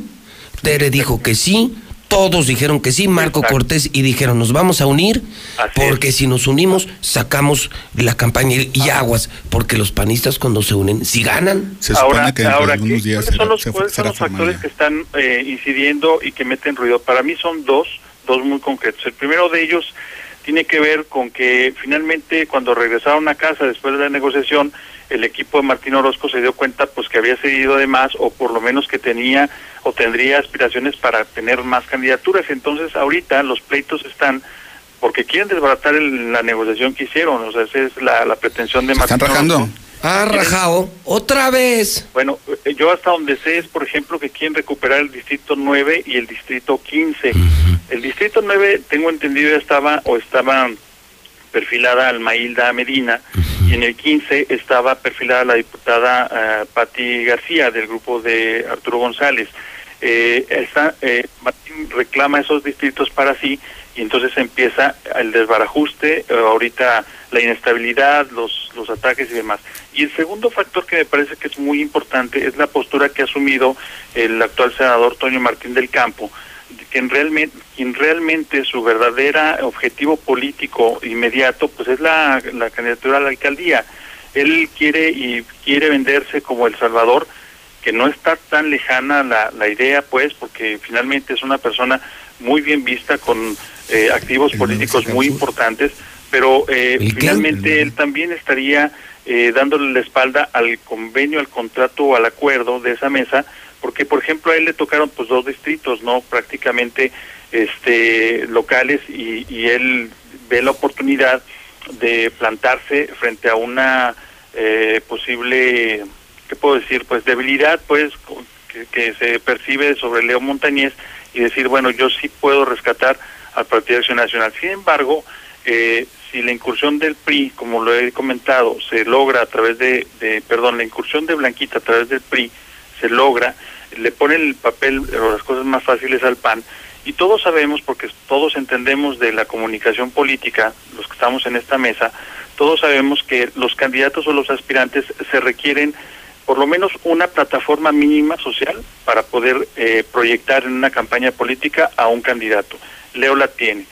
[0.62, 1.76] Tere dijo que sí,
[2.08, 5.22] todos dijeron que sí, Marco Cortés y dijeron nos vamos a unir
[5.76, 11.04] porque si nos unimos sacamos la campaña y- aguas, porque los panistas cuando se unen,
[11.06, 11.78] si ganan.
[12.00, 16.32] ahora, ahora ¿qué- ¿cuáles son los, cuáles son los factores que están eh, incidiendo y
[16.32, 17.00] que meten ruido?
[17.00, 17.88] Para mí son dos,
[18.26, 19.06] dos muy concretos.
[19.06, 19.94] El primero de ellos
[20.48, 24.72] tiene que ver con que finalmente cuando regresaron a casa después de la negociación,
[25.10, 28.30] el equipo de Martín Orozco se dio cuenta pues que había cedido de más o
[28.30, 29.50] por lo menos que tenía
[29.84, 32.46] o tendría aspiraciones para tener más candidaturas.
[32.50, 34.42] Entonces ahorita los pleitos están
[35.02, 38.88] porque quieren desbaratar el- la negociación que hicieron, o sea, esa es la, la pretensión
[38.88, 39.18] de Martín
[39.58, 39.78] Orozco.
[40.10, 42.08] Ah, rajao, otra vez.
[42.14, 46.04] Bueno, eh, yo hasta donde sé es, por ejemplo, que quieren recuperar el distrito 9
[46.06, 47.34] y el distrito 15.
[47.90, 50.70] El distrito 9, tengo entendido, ya estaba o estaba
[51.52, 53.20] perfilada Almailda Medina
[53.68, 59.00] y en el 15 estaba perfilada la diputada eh, Patti García del grupo de Arturo
[59.00, 59.50] González.
[60.00, 63.60] eh, está, eh, Martín reclama esos distritos para sí
[63.98, 69.60] y entonces empieza el desbarajuste, eh, ahorita la inestabilidad, los, los ataques y demás.
[69.92, 73.24] Y el segundo factor que me parece que es muy importante es la postura que
[73.24, 73.76] ha asumido
[74.14, 76.32] el actual senador Toño Martín del Campo,
[76.92, 83.22] quien realmente, quien realmente su verdadera objetivo político inmediato pues es la, la candidatura a
[83.22, 83.84] la alcaldía.
[84.36, 87.28] Él quiere y quiere venderse como el Salvador,
[87.82, 92.00] que no está tan lejana la, la idea, pues, porque finalmente es una persona
[92.40, 93.58] muy bien vista con
[93.90, 95.92] eh, activos políticos muy importantes,
[96.30, 98.92] pero eh, finalmente él también estaría
[99.26, 103.46] eh, dándole la espalda al convenio, al contrato o al acuerdo de esa mesa,
[103.82, 107.12] porque por ejemplo a él le tocaron pues dos distritos, no prácticamente
[107.52, 110.10] este locales y, y él
[110.50, 111.42] ve la oportunidad
[112.00, 114.16] de plantarse frente a una
[114.54, 116.04] eh, posible,
[116.48, 117.06] ¿qué puedo decir?
[117.06, 118.14] Pues debilidad, pues
[118.72, 120.94] que, que se percibe sobre Leo Montañez
[121.34, 123.20] y decir, bueno, yo sí puedo rescatar
[123.58, 124.54] al Partido Acción Nacional.
[124.60, 125.26] Sin embargo,
[125.66, 130.06] eh, si la incursión del PRI, como lo he comentado, se logra a través de,
[130.20, 132.52] de, perdón, la incursión de Blanquita a través del PRI
[133.00, 133.56] se logra,
[133.98, 136.64] le pone el papel o las cosas más fáciles al PAN,
[137.04, 141.78] y todos sabemos, porque todos entendemos de la comunicación política, los que estamos en esta
[141.78, 142.12] mesa,
[142.58, 145.96] todos sabemos que los candidatos o los aspirantes se requieren
[146.46, 151.92] por lo menos una plataforma mínima social para poder eh, proyectar en una campaña política
[151.98, 152.78] a un candidato.
[153.18, 153.86] Leo la tiene.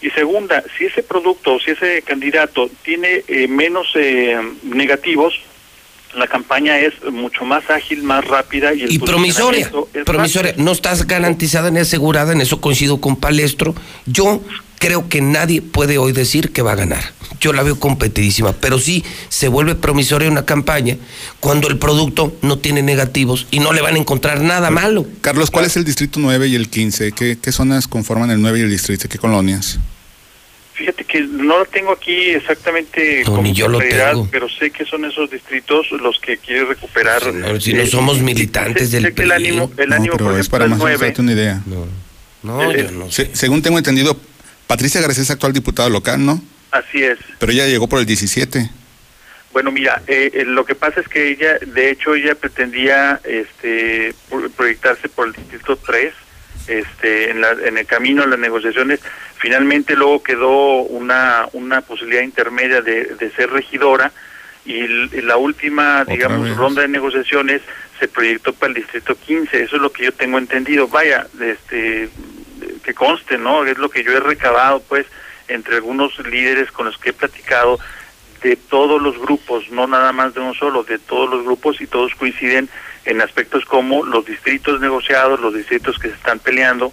[0.00, 5.40] Y segunda, si ese producto o si ese candidato tiene eh, menos eh, negativos,
[6.14, 9.70] la campaña es mucho más ágil, más rápida y el Y promisoria,
[10.04, 13.74] promisoria, no estás garantizada ni asegurada, en eso coincido con Palestro.
[14.06, 14.42] Yo
[14.78, 17.02] creo que nadie puede hoy decir que va a ganar.
[17.40, 20.96] Yo la veo competidísima, pero sí se vuelve promisoria una campaña
[21.40, 25.06] cuando el producto no tiene negativos y no le van a encontrar nada malo.
[25.20, 27.12] Carlos, ¿cuál es el distrito 9 y el 15?
[27.12, 29.08] ¿Qué, qué zonas conforman el 9 y el distrito?
[29.08, 29.78] ¿Qué colonias?
[30.82, 34.26] Fíjate que no lo tengo aquí exactamente No, como yo lo tengo.
[34.32, 37.22] pero sé que son esos distritos los que quiere recuperar.
[37.22, 40.14] Señor, si no Eh, somos militantes sé- del sé que el ánimo, el No, ánimo
[40.16, 41.62] pero por es para más o menos 9, darte una idea.
[42.42, 44.18] No, Eh, yo no Se- según tengo entendido,
[44.66, 46.42] Patricia García es actual diputada local, ¿no?
[46.72, 47.18] así es.
[47.38, 48.68] Pero ella llegó por el 17.
[49.52, 54.14] Bueno, mira, eh, eh, lo que pasa es que ella, de hecho, ella pretendía este,
[54.28, 56.12] pro- proyectarse por el distrito 3,
[56.66, 59.00] este, en, la, en el camino de las negociaciones.
[59.36, 64.12] Finalmente luego quedó una, una posibilidad intermedia de, de ser regidora
[64.64, 64.86] y,
[65.22, 66.56] la última, digamos, vez.
[66.56, 67.62] ronda de negociaciones
[67.98, 69.62] se proyectó para el distrito 15.
[69.62, 70.86] Eso es lo que yo tengo entendido.
[70.88, 72.08] Vaya, este,
[72.84, 73.64] que conste, ¿no?
[73.64, 75.06] Es lo que yo he recabado, pues,
[75.48, 77.78] entre algunos líderes con los que he platicado
[78.42, 81.86] de todos los grupos, no nada más de uno solo, de todos los grupos y
[81.86, 82.68] todos coinciden
[83.04, 86.92] en aspectos como los distritos negociados, los distritos que se están peleando,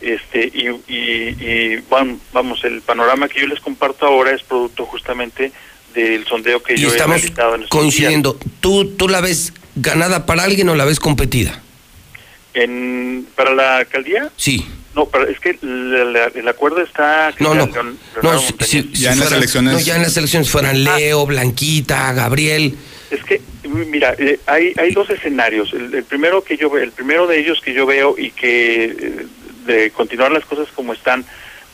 [0.00, 4.84] este y, y, y, bueno, vamos, el panorama que yo les comparto ahora es producto
[4.86, 5.52] justamente
[5.94, 7.82] del sondeo que Y yo he estamos realizado en estos días.
[7.82, 8.38] coincidiendo.
[8.60, 11.62] ¿Tú, ¿Tú la ves ganada para alguien o la ves competida?
[12.54, 14.30] En, ¿Para la alcaldía?
[14.36, 14.66] Sí.
[14.94, 17.34] No, pero es que la- la- el acuerdo está...
[17.38, 17.66] No, no.
[17.66, 18.70] Leon- No, Leonardo si- Montañez.
[18.70, 19.04] si- si
[19.50, 22.76] fueran- No, ya en las elecciones fueran Leo, Blanquita, Gabriel.
[23.10, 23.40] Es que,
[23.84, 25.72] mira, eh, hay, hay dos escenarios.
[25.72, 29.26] El, primero que yo el primero de ellos que yo veo y que eh,
[29.66, 31.24] de continuar las cosas como están,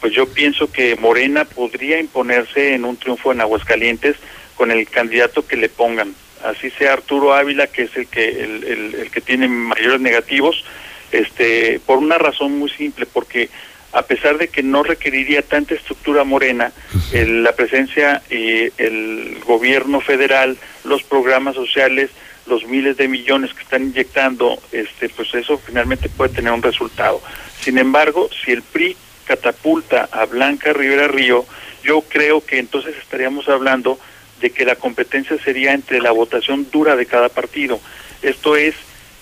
[0.00, 4.16] pues yo pienso que Morena podría imponerse en un triunfo en Aguascalientes
[4.56, 6.14] con el candidato que le pongan.
[6.44, 10.64] Así sea Arturo Ávila, que es el que el que tiene mayores negativos,
[11.12, 13.48] este, por una razón muy simple, porque
[13.92, 16.72] a pesar de que no requeriría tanta estructura morena,
[17.12, 22.10] el- la presencia y el gobierno federal, los programas sociales,
[22.46, 27.20] los miles de millones que están inyectando, este, pues eso finalmente puede tener un resultado.
[27.60, 28.96] Sin embargo, si el PRI
[29.26, 31.44] catapulta a Blanca Rivera Río,
[31.84, 33.98] yo creo que entonces estaríamos hablando
[34.40, 37.80] de que la competencia sería entre la votación dura de cada partido.
[38.22, 38.74] Esto es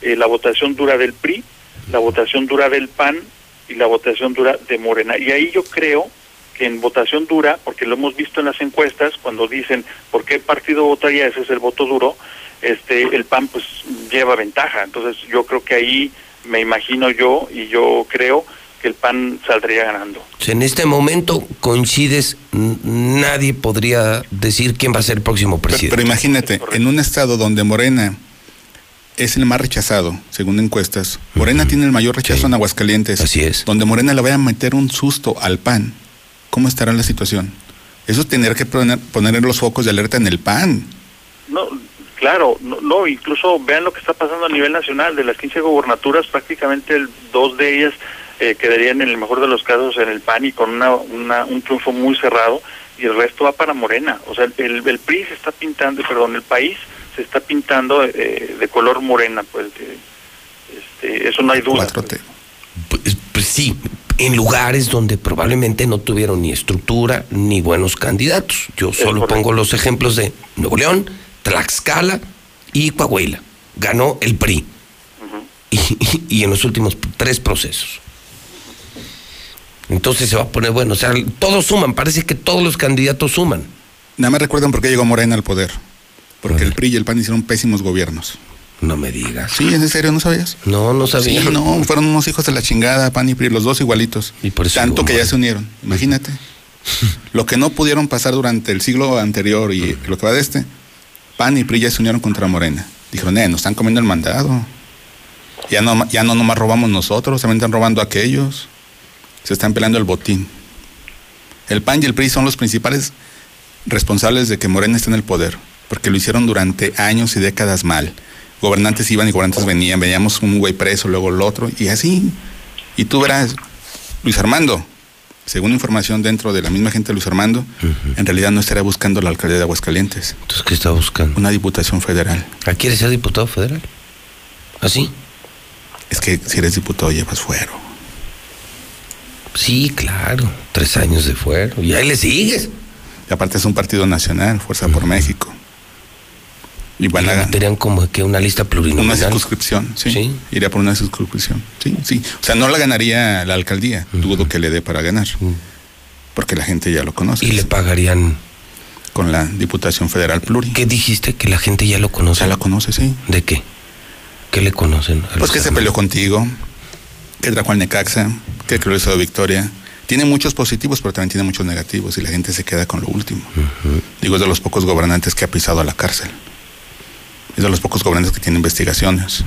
[0.03, 1.45] eh, la votación dura del PRI,
[1.93, 3.19] la votación dura del PAN
[3.71, 5.17] y la votación dura de Morena.
[5.17, 6.11] Y ahí yo creo
[6.55, 10.39] que en votación dura, porque lo hemos visto en las encuestas, cuando dicen por qué
[10.39, 12.17] partido votaría, ese es el voto duro,
[12.61, 13.65] este el PAN pues
[14.11, 14.83] lleva ventaja.
[14.83, 16.11] Entonces yo creo que ahí
[16.45, 18.45] me imagino yo y yo creo
[18.83, 20.23] que el PAN saldría ganando.
[20.47, 25.97] En este momento coincides, nadie podría decir quién va a ser el próximo presidente.
[25.97, 28.17] Pero imagínate, en un estado donde Morena
[29.17, 33.21] es el más rechazado, según encuestas, Morena tiene el mayor rechazo en Aguascalientes.
[33.21, 33.65] Así es.
[33.65, 35.93] Donde Morena le vaya a meter un susto al PAN.
[36.51, 37.53] ¿Cómo estará la situación?
[38.07, 40.85] Eso es tener que poner, poner los focos de alerta en el PAN.
[41.49, 41.69] No,
[42.17, 45.17] Claro, no, no, incluso vean lo que está pasando a nivel nacional.
[45.17, 47.95] De las 15 gobernaturas, prácticamente el- dos de ellas
[48.41, 51.47] eh, quedarían en el mejor de los casos en el PAN y con una, una-
[51.47, 52.61] un triunfo muy cerrado
[52.99, 54.19] y el resto va para Morena.
[54.27, 56.77] O sea, el, el PRI se está pintando, perdón, el país
[57.17, 59.99] se está pintando eh, de color morena, pues de-
[60.79, 61.83] este, eso no hay duda.
[63.33, 63.75] Pues sí,
[64.19, 68.67] en lugares donde probablemente no tuvieron ni estructura ni buenos candidatos.
[68.77, 71.09] Yo solo pongo los ejemplos de Nuevo León,
[71.43, 72.21] Tlaxcala
[72.73, 73.41] y Coahuila.
[73.77, 74.65] Ganó el PRI.
[75.71, 78.01] y, y- y en los últimos tres procesos.
[79.89, 80.93] Entonces se va a poner bueno.
[80.93, 81.95] O sea, todos suman.
[81.95, 83.65] Parece que todos los candidatos suman.
[84.17, 85.71] Nada más recuerdan por qué llegó Morena al poder.
[86.41, 88.39] Porque el PRI y el PAN hicieron pésimos gobiernos.
[88.81, 89.53] No me digas.
[89.53, 90.11] Sí, ¿es en serio?
[90.11, 90.57] ¿No sabías?
[90.65, 91.43] No, no sabía.
[91.43, 94.33] Sí, no, fueron unos hijos de la chingada, PAN y PRI, los dos igualitos.
[94.75, 95.69] Tanto que ya se unieron.
[95.83, 96.31] Imagínate.
[97.33, 100.65] lo que no pudieron pasar durante el siglo anterior y lo que va de este,
[101.37, 102.87] PAN y PRI ya se unieron contra Morena.
[103.13, 104.65] Dijeron, eh, nos están comiendo el mandado.
[105.71, 108.69] Ya no, ya no nomás robamos nosotros, también están robando aquellos.
[109.45, 110.47] Se están peleando el botín.
[111.69, 113.13] El PAN y el PRI son los principales
[113.87, 115.57] responsables de que Morena esté en el poder,
[115.91, 118.13] porque lo hicieron durante años y décadas mal.
[118.63, 122.31] Gobernantes iban y gobernantes venían, veníamos un güey preso, luego el otro, y así.
[122.97, 123.57] Y tú verás,
[124.23, 124.87] Luis Armando,
[125.47, 127.67] según información dentro de la misma gente de Luis Armando,
[128.17, 130.37] en realidad no estaría buscando la alcaldía de Aguascalientes.
[130.41, 131.37] Entonces, ¿qué está buscando?
[131.37, 132.47] Una diputación federal.
[132.67, 133.83] ¿Ah, ¿Quiere ser diputado federal?
[134.81, 135.11] ¿Así?
[136.09, 137.73] Es que si eres diputado llevas fuero.
[139.57, 140.49] Sí, claro.
[140.71, 141.83] Tres años de fuero.
[141.83, 142.69] Y ahí le sigues.
[143.29, 145.53] Y aparte es un partido nacional, Fuerza por México.
[147.01, 149.17] Y van a Tenían como que una lista una plurinominal.
[149.17, 150.33] circunscripción, sí.
[150.53, 151.63] Iría por una circunscripción.
[151.83, 152.23] Sí, sí.
[152.41, 154.07] O sea, no la ganaría la alcaldía.
[154.13, 155.27] Dudo que le dé para ganar.
[156.35, 157.47] Porque la gente ya lo conoce.
[157.47, 158.37] Y le pagarían.
[159.13, 160.73] Con la Diputación Federal Pluri.
[160.73, 161.35] ¿Qué dijiste?
[161.35, 162.43] Que la gente ya lo conoce.
[162.43, 163.13] Ya la conoce, sí.
[163.27, 163.61] ¿De qué?
[164.53, 165.25] ¿Qué le conocen?
[165.25, 166.47] a Pues que se peleó contigo,
[167.41, 168.31] que trajo al Necaxa,
[168.69, 169.69] que creó el Estado de Victoria.
[170.07, 173.09] Tiene muchos positivos, pero también tiene muchos negativos y la gente se queda con lo
[173.09, 173.43] último.
[174.21, 176.31] Digo, es de los pocos gobernantes que ha pisado a la cárcel.
[177.57, 179.45] Es de los pocos gobernantes que tienen investigaciones.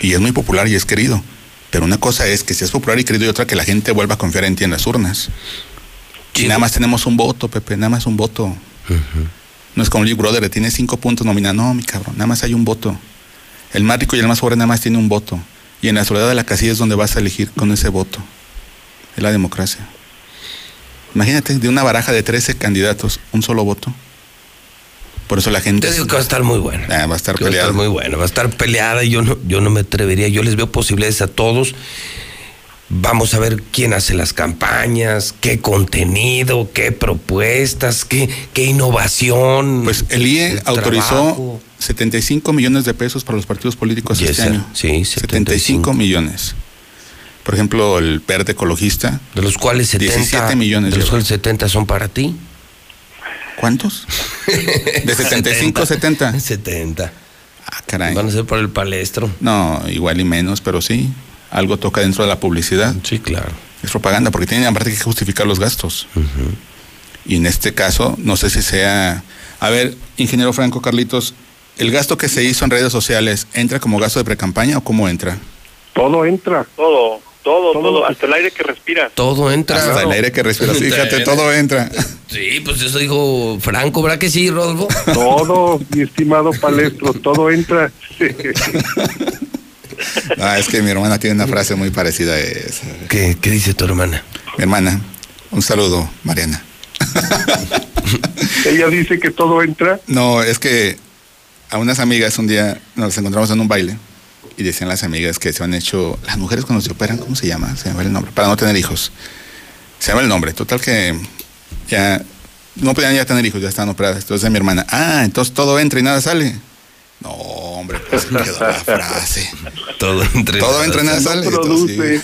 [0.00, 1.22] Y es muy popular y es querido.
[1.70, 3.92] Pero una cosa es que si es popular y querido y otra que la gente
[3.92, 5.28] vuelva a confiar en ti en las urnas.
[6.34, 8.56] Y nada más tenemos un voto, Pepe, nada más un voto.
[9.76, 11.56] No es como Big Brother, que tiene cinco puntos nominados.
[11.56, 12.98] No, mi cabrón, nada más hay un voto.
[13.72, 15.38] El más rico y el más pobre nada más tiene un voto.
[15.82, 18.18] Y en la soledad de la casilla es donde vas a elegir con ese voto.
[19.16, 19.86] Es la democracia.
[21.14, 23.92] Imagínate, de una baraja de 13 candidatos, un solo voto.
[25.30, 25.86] Por eso la gente...
[25.86, 26.88] Te digo que va a estar muy buena.
[26.90, 29.10] Ah, va a estar Que va a estar muy buena, va a estar peleada y
[29.10, 31.76] yo no, yo no me atrevería, yo les veo posibilidades a todos.
[32.88, 39.82] Vamos a ver quién hace las campañas, qué contenido, qué propuestas, qué, qué innovación.
[39.84, 41.60] Pues el IE el autorizó trabajo.
[41.78, 44.66] 75 millones de pesos para los partidos políticos Y este año.
[44.72, 46.56] sí, 75 millones.
[47.44, 49.20] Por ejemplo, el verde ecologista.
[49.36, 50.90] De los cuales 70, 17 millones.
[50.90, 52.34] de los cuales 70 son para ti.
[53.60, 54.06] ¿Cuántos?
[54.46, 56.40] De 75 a 70.
[56.40, 57.12] 70.
[57.66, 58.14] Ah, caray.
[58.14, 59.30] Van a ser para el palestro.
[59.40, 61.10] No, igual y menos, pero sí.
[61.50, 62.94] Algo toca dentro de la publicidad.
[63.02, 63.50] Sí, claro.
[63.82, 66.06] Es propaganda, porque tienen aparte que justificar los gastos.
[67.26, 69.22] Y en este caso, no sé si sea.
[69.58, 71.34] A ver, ingeniero Franco Carlitos,
[71.76, 75.06] ¿el gasto que se hizo en redes sociales entra como gasto de precampaña o cómo
[75.06, 75.36] entra?
[75.92, 76.66] Todo entra.
[76.76, 79.12] Todo, todo, todo, hasta el aire que respiras.
[79.14, 79.76] Todo entra.
[79.76, 80.76] Hasta el aire que respiras.
[80.78, 81.90] Fíjate, todo entra.
[82.28, 84.88] Sí, pues eso dijo Franco, ¿verdad que sí, Rodolfo?
[85.12, 87.90] Todo, mi estimado palestro, todo entra.
[90.38, 92.86] Ah, es que mi hermana tiene una frase muy parecida a esa.
[93.10, 94.24] ¿Qué, qué dice tu hermana?
[94.56, 94.98] Mi hermana,
[95.50, 96.64] un saludo, Mariana.
[98.64, 100.00] Ella dice que todo entra.
[100.06, 100.96] No, es que
[101.70, 103.98] a unas amigas un día nos encontramos en un baile
[104.60, 107.46] y decían las amigas que se han hecho, las mujeres cuando se operan, ¿cómo se
[107.46, 107.74] llama?
[107.76, 109.10] Se me va el nombre, para no tener hijos.
[109.98, 111.18] Se llama el nombre, total que
[111.88, 112.22] ya
[112.76, 114.22] no podían ya tener hijos, ya estaban operadas.
[114.22, 116.56] Entonces mi hermana, ah, entonces todo entra y nada sale.
[117.20, 119.50] No, hombre, pues se quedó la frase.
[119.98, 121.44] Todo entra y Todo nada entra y nada sale.
[121.44, 121.56] sale.
[121.56, 122.22] entonces, sí.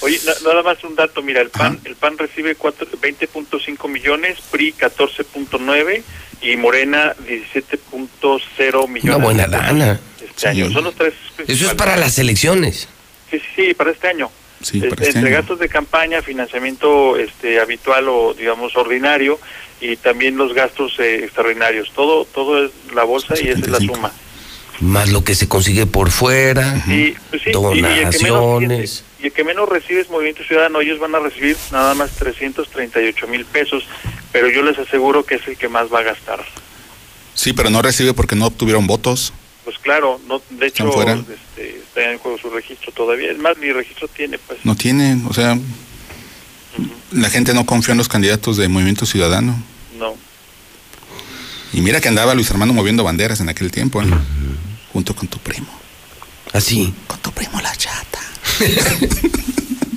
[0.00, 4.38] Oye, na- nada más un dato, mira, el PAN, el PAN recibe cuatro- 20.5 millones,
[4.50, 6.02] PRI 14.9
[6.42, 9.16] y Morena 17.0 millones.
[9.16, 10.00] Una buena lana.
[10.24, 11.14] Este año, son los tres
[11.46, 12.88] Eso es para las elecciones.
[13.30, 14.30] Sí, sí, sí, para este año.
[14.62, 15.36] Sí, para este entre año.
[15.36, 19.38] gastos de campaña, financiamiento este habitual o digamos ordinario
[19.80, 21.92] y también los gastos eh, extraordinarios.
[21.92, 24.12] Todo todo es la bolsa y esa es la suma.
[24.80, 26.84] Más lo que se consigue por fuera.
[26.86, 29.04] Y, pues sí, y- y, el que menos, donaciones.
[29.20, 33.26] y el que menos recibe es Movimiento Ciudadano, ellos van a recibir nada más 338
[33.26, 33.84] mil pesos,
[34.30, 36.44] pero yo les aseguro que es el que más va a gastar.
[37.34, 39.32] Sí, pero no recibe porque no obtuvieron votos.
[39.64, 41.12] Pues claro, no, de hecho Están fuera.
[41.34, 43.30] este, está en juego su registro todavía.
[43.32, 44.60] Es más, ni registro tiene, pues.
[44.64, 45.58] No tienen, o sea,
[47.10, 49.60] la gente no confía en los candidatos de Movimiento Ciudadano.
[49.98, 50.14] No.
[51.72, 54.06] Y mira que andaba Luis Armando moviendo banderas en aquel tiempo, ¿eh?
[54.92, 55.68] Junto con tu primo.
[56.52, 56.92] Así.
[57.06, 58.18] Con tu primo la chata.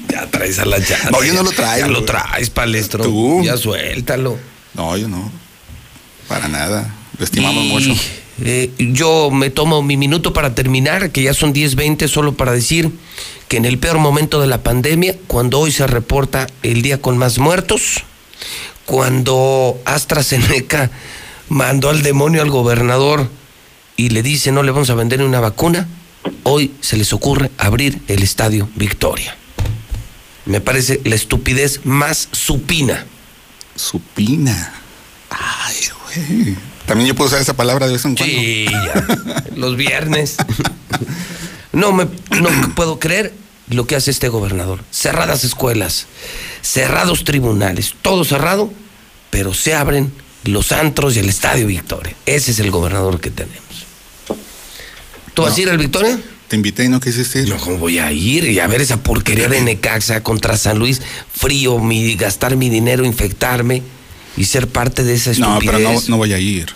[0.10, 1.10] Ya traes a la chata.
[1.10, 3.02] No, yo no lo traigo, Ya lo traes, palestro.
[3.06, 3.42] Tú.
[3.45, 4.38] Ya suéltalo.
[4.74, 5.32] No, yo no.
[6.28, 6.94] Para nada.
[7.18, 8.02] Lo estimamos Y, mucho.
[8.44, 12.92] eh, yo me tomo mi minuto para terminar, que ya son 10.20, solo para decir
[13.48, 17.18] que en el peor momento de la pandemia, cuando hoy se reporta el día con
[17.18, 18.03] más muertos,
[18.86, 20.92] cuando AstraZeneca
[21.50, 23.30] mandó al demonio al gobernador
[23.98, 25.88] y le dice no le vamos a vender una vacuna,
[26.44, 29.36] hoy se les ocurre abrir el estadio Victoria.
[30.45, 33.06] Me parece la estupidez más supina.
[33.76, 34.74] Supina.
[35.30, 36.56] Ay, güey.
[36.86, 38.36] También yo puedo usar esa palabra de vez en cuando.
[38.36, 39.45] Sí, ya.
[39.56, 40.38] Los viernes.
[41.72, 42.06] No me
[42.42, 43.34] no puedo creer
[43.70, 44.84] lo que hace este gobernador.
[44.92, 46.08] Cerradas escuelas,
[46.61, 48.72] cerrados tribunales, todo cerrado,
[49.30, 50.11] pero se abren
[50.44, 52.16] los antros y el Estadio Victoria.
[52.26, 53.61] Ese es el gobernador que tenemos.
[55.34, 56.19] ¿Tú vas a ir al Victoria?
[56.48, 57.50] Te invité y no quisiste ir.
[57.50, 58.43] No, ¿cómo voy a ir?
[58.45, 61.01] Y a ver esa porquería de Necaxa contra San Luis,
[61.34, 63.82] frío, mi, gastar mi dinero, infectarme
[64.38, 65.76] y ser parte de esa No, estupidez.
[65.77, 66.68] pero no, no voy a ir.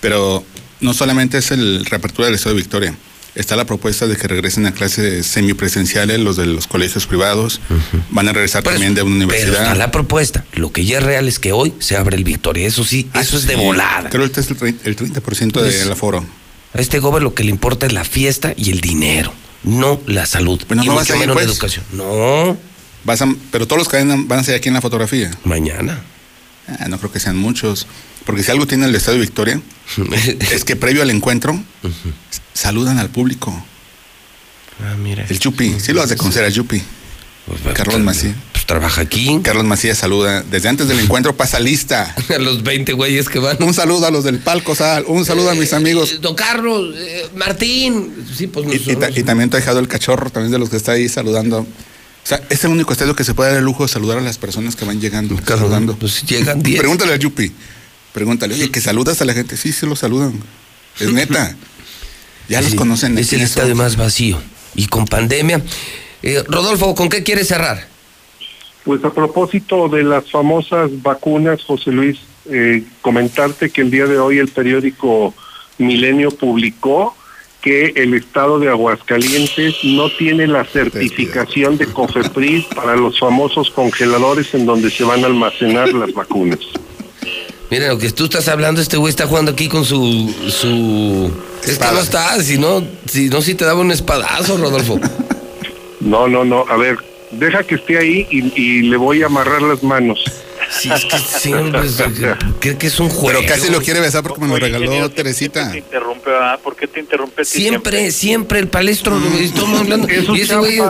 [0.00, 0.44] Pero
[0.80, 2.94] no solamente es el reapertura del Estado de Victoria.
[3.34, 7.60] Está la propuesta de que regresen a clases semipresenciales los de los colegios privados.
[8.10, 9.76] Van a regresar también de una Pero está universidad.
[9.76, 10.44] la propuesta.
[10.54, 12.66] Lo que ya es real es que hoy se abre el Victoria.
[12.66, 14.10] Eso sí, eso es de volada.
[14.10, 16.26] Creo que este es el trein- el 30% Pues- del aforo.
[16.74, 19.32] A este gobierno lo que le importa es la fiesta y el dinero,
[19.64, 20.62] no la salud.
[20.68, 21.46] Pero y no mucho menos la pues.
[21.46, 21.84] educación.
[21.92, 22.56] No.
[23.04, 25.30] Vas a- pero todos los que van, a ser aquí en la fotografía.
[25.44, 26.00] Mañana.
[26.68, 27.86] Ah, no creo que sean muchos.
[28.24, 29.60] Porque si algo tiene el Estado de Victoria,
[30.52, 31.58] es que previo al encuentro,
[32.54, 33.50] saludan al público.
[34.82, 35.26] Ah, mira.
[35.28, 36.82] El Chupi, sí lo has de conocer al Chupi.
[37.74, 38.34] Carlos Macías.
[38.52, 39.40] Pues trabaja aquí.
[39.42, 40.42] Carlos Macías saluda.
[40.42, 42.14] Desde antes del encuentro pasa lista.
[42.34, 43.60] A los 20 güeyes que van.
[43.62, 45.04] Un saludo a los del palco, Sal.
[45.08, 46.20] Un saludo a mis amigos.
[46.20, 48.12] Don Carlos, eh, Martín.
[48.36, 49.18] Sí, pues Y, y ta- nosotros.
[49.18, 51.60] y también te ha dejado el cachorro, también de los que está ahí saludando.
[51.60, 51.66] O
[52.26, 54.38] sea, es el único estadio que se puede dar el lujo de saludar a las
[54.38, 55.36] personas que van llegando.
[55.46, 55.96] saludando.
[55.96, 56.78] Pues llegan 10.
[56.80, 57.50] Pregúntale al Yupi.
[58.12, 59.56] Pregúntale, oye, que saludas a la gente.
[59.56, 60.40] Sí, sí lo saludan.
[61.00, 61.56] Es neta.
[62.48, 63.16] Ya los conocen.
[63.16, 64.40] Es el estadio más vacío.
[64.74, 65.62] Y con pandemia.
[66.22, 67.86] Eh, Rodolfo, ¿con qué quieres cerrar?
[68.84, 72.18] Pues a propósito de las famosas vacunas, José Luis,
[72.50, 75.34] eh, comentarte que el día de hoy el periódico
[75.78, 77.14] Milenio publicó
[77.60, 84.54] que el estado de Aguascalientes no tiene la certificación de COFEPRIS para los famosos congeladores
[84.54, 86.60] en donde se van a almacenar las vacunas.
[87.70, 90.34] Mira, lo que tú estás hablando, este güey está jugando aquí con su.
[90.48, 91.30] su...
[91.62, 94.98] Es que no está, si no, si no, si te daba un espadazo, Rodolfo.
[96.00, 96.96] No, no, no, a ver,
[97.30, 100.22] deja que esté ahí y, y le voy a amarrar las manos.
[100.70, 102.00] Sí, es que siempre es-
[102.60, 103.40] cree que es un juego.
[103.40, 105.76] Pero casi lo quiere besar porque me lo regaló Teresita.
[105.76, 106.60] Interrumpe, ¿verdad?
[106.60, 107.44] ¿Por qué te interrumpe?
[107.44, 110.06] Siempre, siempre el palestro, estamos hablando.
[110.08, 110.80] Es su y ese güey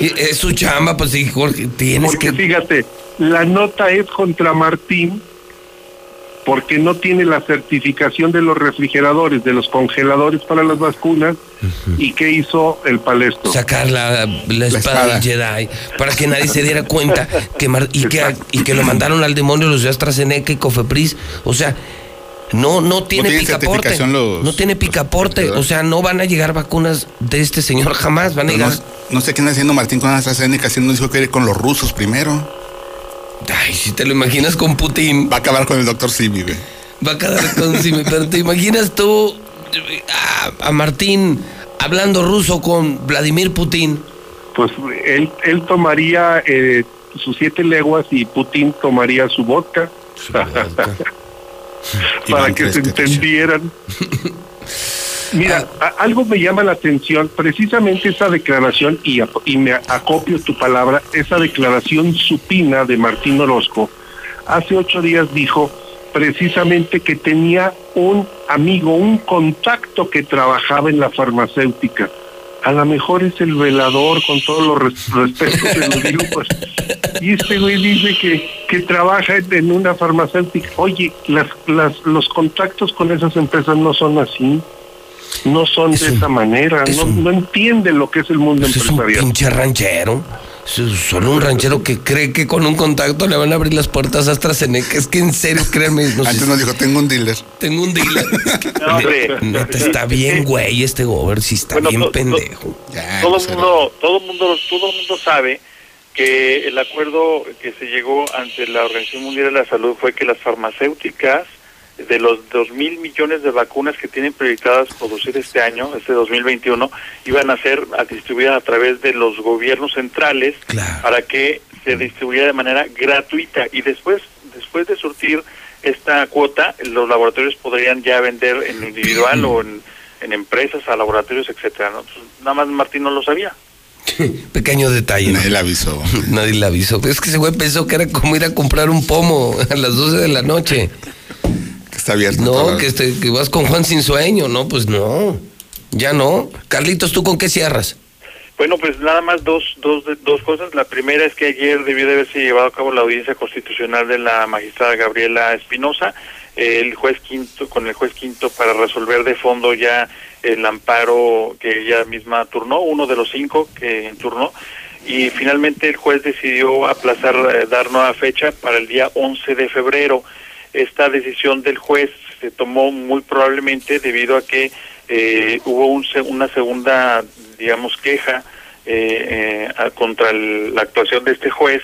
[0.00, 2.32] es su chamba, pues sí, Jorge, tienes Porque que.
[2.32, 2.84] fíjate,
[3.18, 5.22] la nota es contra Martín
[6.50, 11.36] porque no tiene la certificación de los refrigeradores, de los congeladores para las vacunas.
[11.96, 13.52] ¿Y qué hizo el palestro?
[13.52, 18.04] sacar la, la espada del Jedi para que nadie se diera cuenta que Mar- y,
[18.06, 21.16] que, y que lo mandaron al demonio los de AstraZeneca y Cofepris.
[21.44, 21.76] O sea,
[22.52, 23.96] no, no tiene picaporte.
[24.08, 25.50] los- no tiene picaporte.
[25.50, 28.34] O sea, no van a llegar vacunas de este señor jamás.
[28.34, 28.70] Van a llegar.
[28.70, 31.56] no, no sé qué anda haciendo Martín con AstraZeneca, haciendo dijo que ir con los
[31.56, 32.58] rusos primero.
[33.48, 35.28] Ay, si te lo imaginas con Putin.
[35.30, 36.56] Va a acabar con el doctor Simi, güey.
[37.06, 39.34] Va a quedar con Simi, pero te imaginas tú
[40.08, 41.42] a, a Martín
[41.78, 44.02] hablando ruso con Vladimir Putin.
[44.54, 44.70] Pues
[45.04, 46.84] él, él tomaría eh,
[47.16, 49.90] sus siete leguas y Putin tomaría su vodka.
[50.32, 50.48] Para
[52.26, 53.70] Iván que se entendieran.
[55.32, 60.56] Mira, a- algo me llama la atención, precisamente esa declaración, y, y me acopio tu
[60.58, 63.88] palabra, esa declaración supina de Martín Orozco,
[64.46, 65.70] hace ocho días dijo
[66.12, 72.10] precisamente que tenía un amigo, un contacto que trabajaba en la farmacéutica.
[72.64, 76.46] A lo mejor es el velador, con todos los res- respetos de los grupos.
[77.22, 80.68] Y este güey dice que, que trabaja en- en una farmacéutica.
[80.76, 84.60] Oye, las, las, los contactos con esas empresas no son así.
[85.44, 86.84] No son de esa manera.
[86.96, 89.24] No, no entienden lo que es el mundo Pues es un empresarial.
[89.24, 90.22] pinche ranchero.
[90.66, 94.28] Solo un ranchero que cree que con un contacto le van a abrir las puertas
[94.28, 94.96] a AstraZeneca.
[94.96, 96.04] Es que en serio, créanme.
[96.14, 97.36] No sé Antes nos dijo, tengo un dealer.
[97.58, 98.24] Tengo un dealer.
[98.80, 99.36] No, hombre.
[99.40, 102.78] Neta, está bien, güey, este gober, sí está Bueno, bien to- to- pendejo.
[103.22, 105.60] todo el mundo, todo el mundo, todo el mundo sabe
[106.14, 110.24] que el acuerdo que se llegó ante la Organización Mundial de la Salud fue que
[110.24, 111.44] las farmacéuticas
[112.08, 116.90] de los dos mil millones de vacunas que tienen proyectadas producir este año, este 2021,
[117.26, 120.54] iban a ser distribuidas a través de los gobiernos centrales
[121.02, 124.22] para que se distribuyera de manera gratuita y después,
[124.54, 125.42] después de surtir
[125.82, 129.82] esta cuota, los laboratorios podrían ya vender en individual o en,
[130.20, 131.90] en empresas a laboratorios, etcétera.
[131.90, 132.02] ¿no?
[132.02, 133.54] Pues, nada más Martín no lo sabía.
[134.52, 135.32] Pequeño detalle.
[135.32, 136.02] Nadie le avisó.
[136.28, 137.00] Nadie le avisó.
[137.06, 139.94] Es que ese güey pensó que era como ir a comprar un pomo a las
[139.94, 140.90] 12 de la noche.
[141.90, 142.42] Que está abierto.
[142.42, 144.48] No, que, este- que vas con Juan sin sueño.
[144.48, 145.38] No, pues no.
[145.90, 146.50] Ya no.
[146.68, 147.96] Carlitos, ¿tú con qué cierras?
[148.56, 150.74] Bueno, pues nada más dos, dos, dos cosas.
[150.74, 154.18] La primera es que ayer debió de haberse llevado a cabo la audiencia constitucional de
[154.18, 156.14] la magistrada Gabriela Espinosa,
[156.56, 160.08] eh, el juez quinto, con el juez quinto para resolver de fondo ya
[160.42, 164.52] el amparo que ella misma turnó, uno de los cinco que turnó,
[165.06, 169.68] y finalmente el juez decidió aplazar, eh, dar nueva fecha para el día 11 de
[169.70, 170.22] febrero.
[170.72, 174.70] Esta decisión del juez se tomó muy probablemente debido a que
[175.08, 177.24] eh, hubo un una segunda,
[177.58, 178.44] digamos, queja
[178.86, 181.82] eh, eh, contra el- la actuación de este juez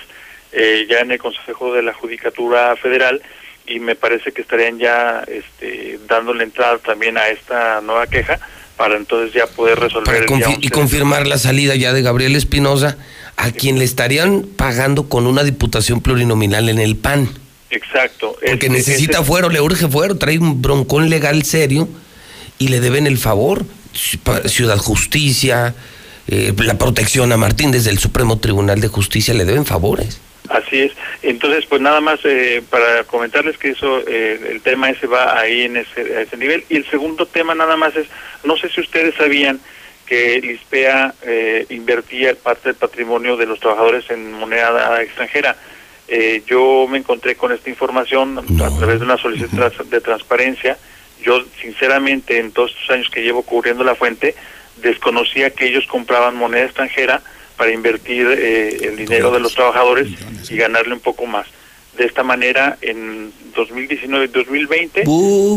[0.53, 3.21] eh, ya en el Consejo de la Judicatura Federal
[3.67, 8.39] y me parece que estarían ya este, dándole entrada también a esta nueva queja
[8.77, 12.01] para entonces ya poder resolver el día Confi- 11 y confirmar la salida ya de
[12.01, 12.97] Gabriel Espinosa,
[13.35, 17.27] a quien le estarían pagando con una diputación plurinominal en el PAN.
[17.69, 18.33] Exacto.
[18.33, 21.87] Porque Este, necesita ese- fuero, le urge fuero, trae un broncón legal serio
[22.59, 23.65] y le deben el favor.
[24.45, 25.73] Ciudad Justicia,
[26.27, 30.21] eh, la protección a Martín desde el Supremo Tribunal de Justicia le deben favores.
[30.49, 30.91] Así es.
[31.23, 35.63] Entonces, pues nada más eh, para comentarles que eso, eh, el tema ese va ahí
[35.63, 36.63] en ese, a ese nivel.
[36.69, 38.07] Y el segundo tema nada más es,
[38.45, 39.59] no sé si ustedes sabían
[40.05, 45.57] que Lispea eh, invertía parte del patrimonio de los trabajadores en moneda extranjera.
[46.07, 50.77] Eh, yo me encontré con esta información a través de una solicitud de transparencia.
[51.21, 54.35] Yo, sinceramente, en todos estos años que llevo cubriendo la fuente,
[54.81, 57.21] desconocía que ellos compraban moneda extranjera
[57.57, 60.07] para invertir eh, el dinero de los trabajadores
[60.49, 61.47] y ganarle un poco más.
[61.97, 65.03] De esta manera, en 2019 y 2020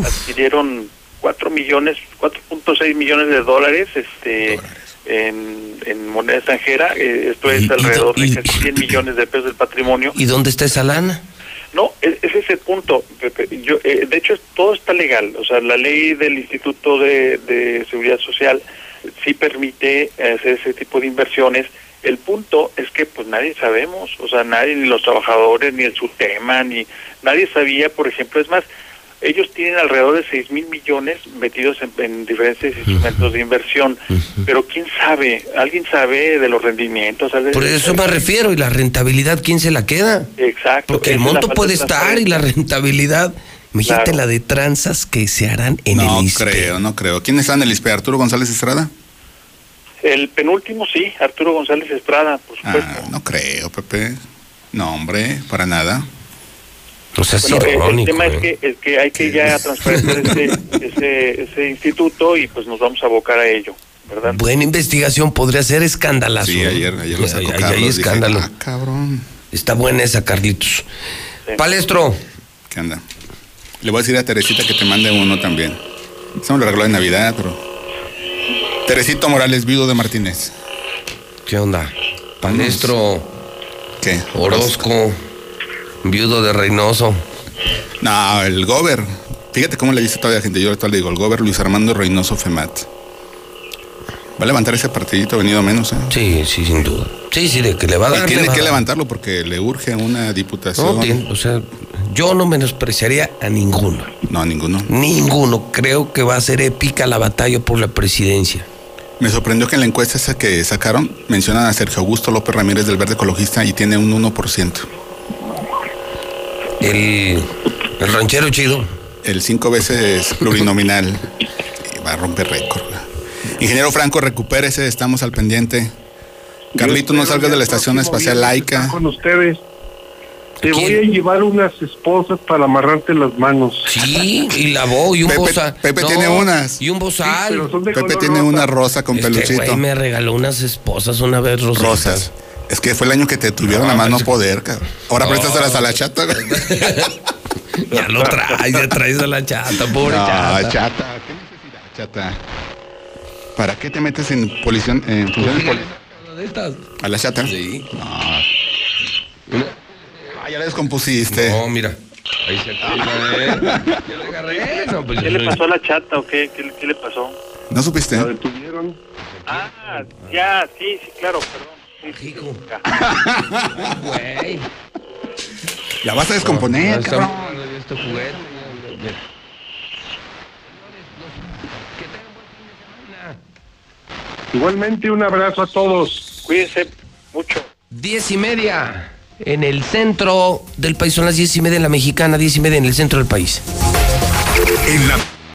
[0.03, 0.89] adquirieron
[1.21, 4.59] 4 millones, 4.6 millones de dólares este
[5.05, 6.93] en, en moneda extranjera.
[6.95, 10.11] eh, esto es alrededor de casi 100 millones de pesos del patrimonio.
[10.15, 11.21] ¿Y dónde está esa lana?
[11.73, 13.03] No, e- ese es el punto.
[13.63, 15.33] Yo, eh, de hecho, todo está legal.
[15.37, 18.61] O sea, la ley del Instituto de, de Seguridad Social
[19.23, 21.65] sí permite hacer ese tipo de inversiones.
[22.03, 25.93] El punto es que pues nadie sabemos, o sea, nadie, ni los trabajadores, ni el
[25.95, 26.85] SUTEMA, ni
[27.21, 28.63] nadie sabía, por ejemplo, es más,
[29.21, 33.97] ellos tienen alrededor de 6 mil millones metidos en, en diferentes instrumentos de inversión,
[34.45, 37.31] pero quién sabe, alguien sabe de los rendimientos.
[37.53, 40.25] Por eso me refiero, y la rentabilidad, ¿quién se la queda?
[40.37, 40.93] Exacto.
[40.93, 43.33] Porque el monto puede de estar y la rentabilidad.
[43.73, 44.17] Imagínate Claro.
[44.17, 46.43] la de tranzas que se harán en no el ISPE.
[46.43, 47.23] creo, no creo.
[47.23, 47.91] ¿Quién está en el ISPE?
[47.91, 48.89] ¿Arturo González Estrada?
[50.03, 52.89] El penúltimo sí, Arturo González Estrada, por supuesto.
[52.97, 54.15] Ah, no creo, Pepe.
[54.73, 56.03] No, hombre, para nada.
[57.17, 60.49] O sea, Bueno, eh, el tema es que, es que hay que ya transparentar ese,
[60.85, 63.75] ese, ese instituto y pues nos vamos a abocar a ello,
[64.09, 64.33] ¿verdad?
[64.37, 66.51] Buena investigación, podría ser escandalazo.
[66.51, 66.67] Sí, ¿eh?
[66.67, 68.01] ayer- ayer lo sacó dije.
[68.39, 69.21] "Ah, cabrón.
[69.51, 70.85] Está buena esa, Carlitos.
[71.57, 72.15] Palestro.
[72.69, 73.01] ¿Qué anda?
[73.81, 75.77] Le voy a decir a Teresita que te mande uno también.
[76.41, 77.71] Eso me lo regaló de Navidad, pero.
[78.87, 80.51] Teresito Morales, viudo de Martínez.
[81.45, 81.91] ¿Qué onda?
[82.39, 83.21] Palestro.
[84.01, 84.21] ¿Qué?
[84.35, 85.11] Orozco.
[86.03, 87.13] Viudo de Reynoso.
[88.01, 89.03] No, el Gober.
[89.53, 90.61] Fíjate cómo le dice todavía la gente.
[90.61, 92.71] Yo ahorita le digo, el Gober Luis Armando Reynoso Femat.
[94.39, 95.97] Va a levantar ese partidito venido menos, ¿eh?
[96.09, 97.05] Sí, sí, sin duda.
[97.31, 98.21] Sí, sí, de que le va a Y dar.
[98.21, 100.95] le tiene a que levantarlo porque le urge una diputación.
[100.95, 101.61] No, tiene- o sea,
[102.15, 104.03] yo no menospreciaría a ninguno.
[104.29, 104.81] No, ninguno.
[104.89, 105.71] Ninguno.
[105.71, 108.65] Creo que va a ser épica la batalla por la presidencia.
[109.19, 112.87] Me sorprendió que en la encuesta esa que sacaron mencionan a Sergio Augusto López Ramírez
[112.87, 114.71] del Verde Ecologista y tiene un 1%.
[116.81, 117.43] El,
[117.99, 118.83] el ranchero chido.
[119.23, 121.15] El cinco veces plurinominal.
[121.39, 122.81] Y va a romper récord.
[123.59, 125.91] Ingeniero Franco, recupérese, estamos al pendiente.
[126.75, 128.87] Carlito, no salgas de la estación espacial laica.
[128.87, 129.57] Con ustedes.
[130.61, 133.73] Te voy a llevar unas esposas para amarrarte las manos.
[133.87, 135.75] Sí, y la voz y un Pepe- bozal.
[135.81, 136.79] Pepe No, tiene unas.
[136.81, 137.47] Y un bozal.
[137.49, 138.47] pero son de Pepe color tiene rosa.
[138.49, 139.75] una rosa con Este peluchito.
[139.77, 141.83] me regaló unas esposas una vez rositas.
[141.89, 142.31] Rosas.
[142.71, 144.87] Es que fue el año que te tuvieron a más no poder, cabrón.
[145.09, 145.31] Ahora No.
[145.31, 146.37] préstaselas a la chata, güey.
[147.91, 150.69] Ya lo traes, ya traes a la chata, pobre No, chata.
[150.69, 152.33] chata, ¿qué necesidad, chata?
[153.57, 155.79] ¿Para qué te metes en policía, en función de poli-
[156.27, 156.73] ¿Dónde estás?
[157.01, 157.45] ¿A la chata?
[157.47, 157.85] Sí.
[157.93, 159.65] No.
[160.43, 161.49] Ah, ya la descompusiste.
[161.49, 161.95] No, mira.
[162.47, 162.77] Ahí se ¿eh?
[163.61, 164.85] Ya la agarré.
[164.91, 166.49] No, pues ¿Qué le pasó a la chata o qué?
[166.55, 167.29] ¿Qué, qué le pasó?
[167.69, 168.17] ¿No supiste?
[168.17, 168.97] ¿La detuvieron?
[169.47, 171.80] Ah, ya, sí, sí, claro, perdón.
[172.03, 172.81] Ya.
[174.03, 174.59] Güey.
[176.03, 177.29] La vas a descomponer, No, cabrón.
[177.77, 178.35] este juguete.
[184.53, 186.41] Igualmente un abrazo a todos.
[186.45, 186.87] Cuídense
[187.33, 187.63] mucho.
[187.89, 191.13] Diez y media en el centro del país.
[191.13, 193.27] Son las diez y media en la mexicana, diez y media en el centro del
[193.27, 193.61] país.
[194.87, 195.17] En la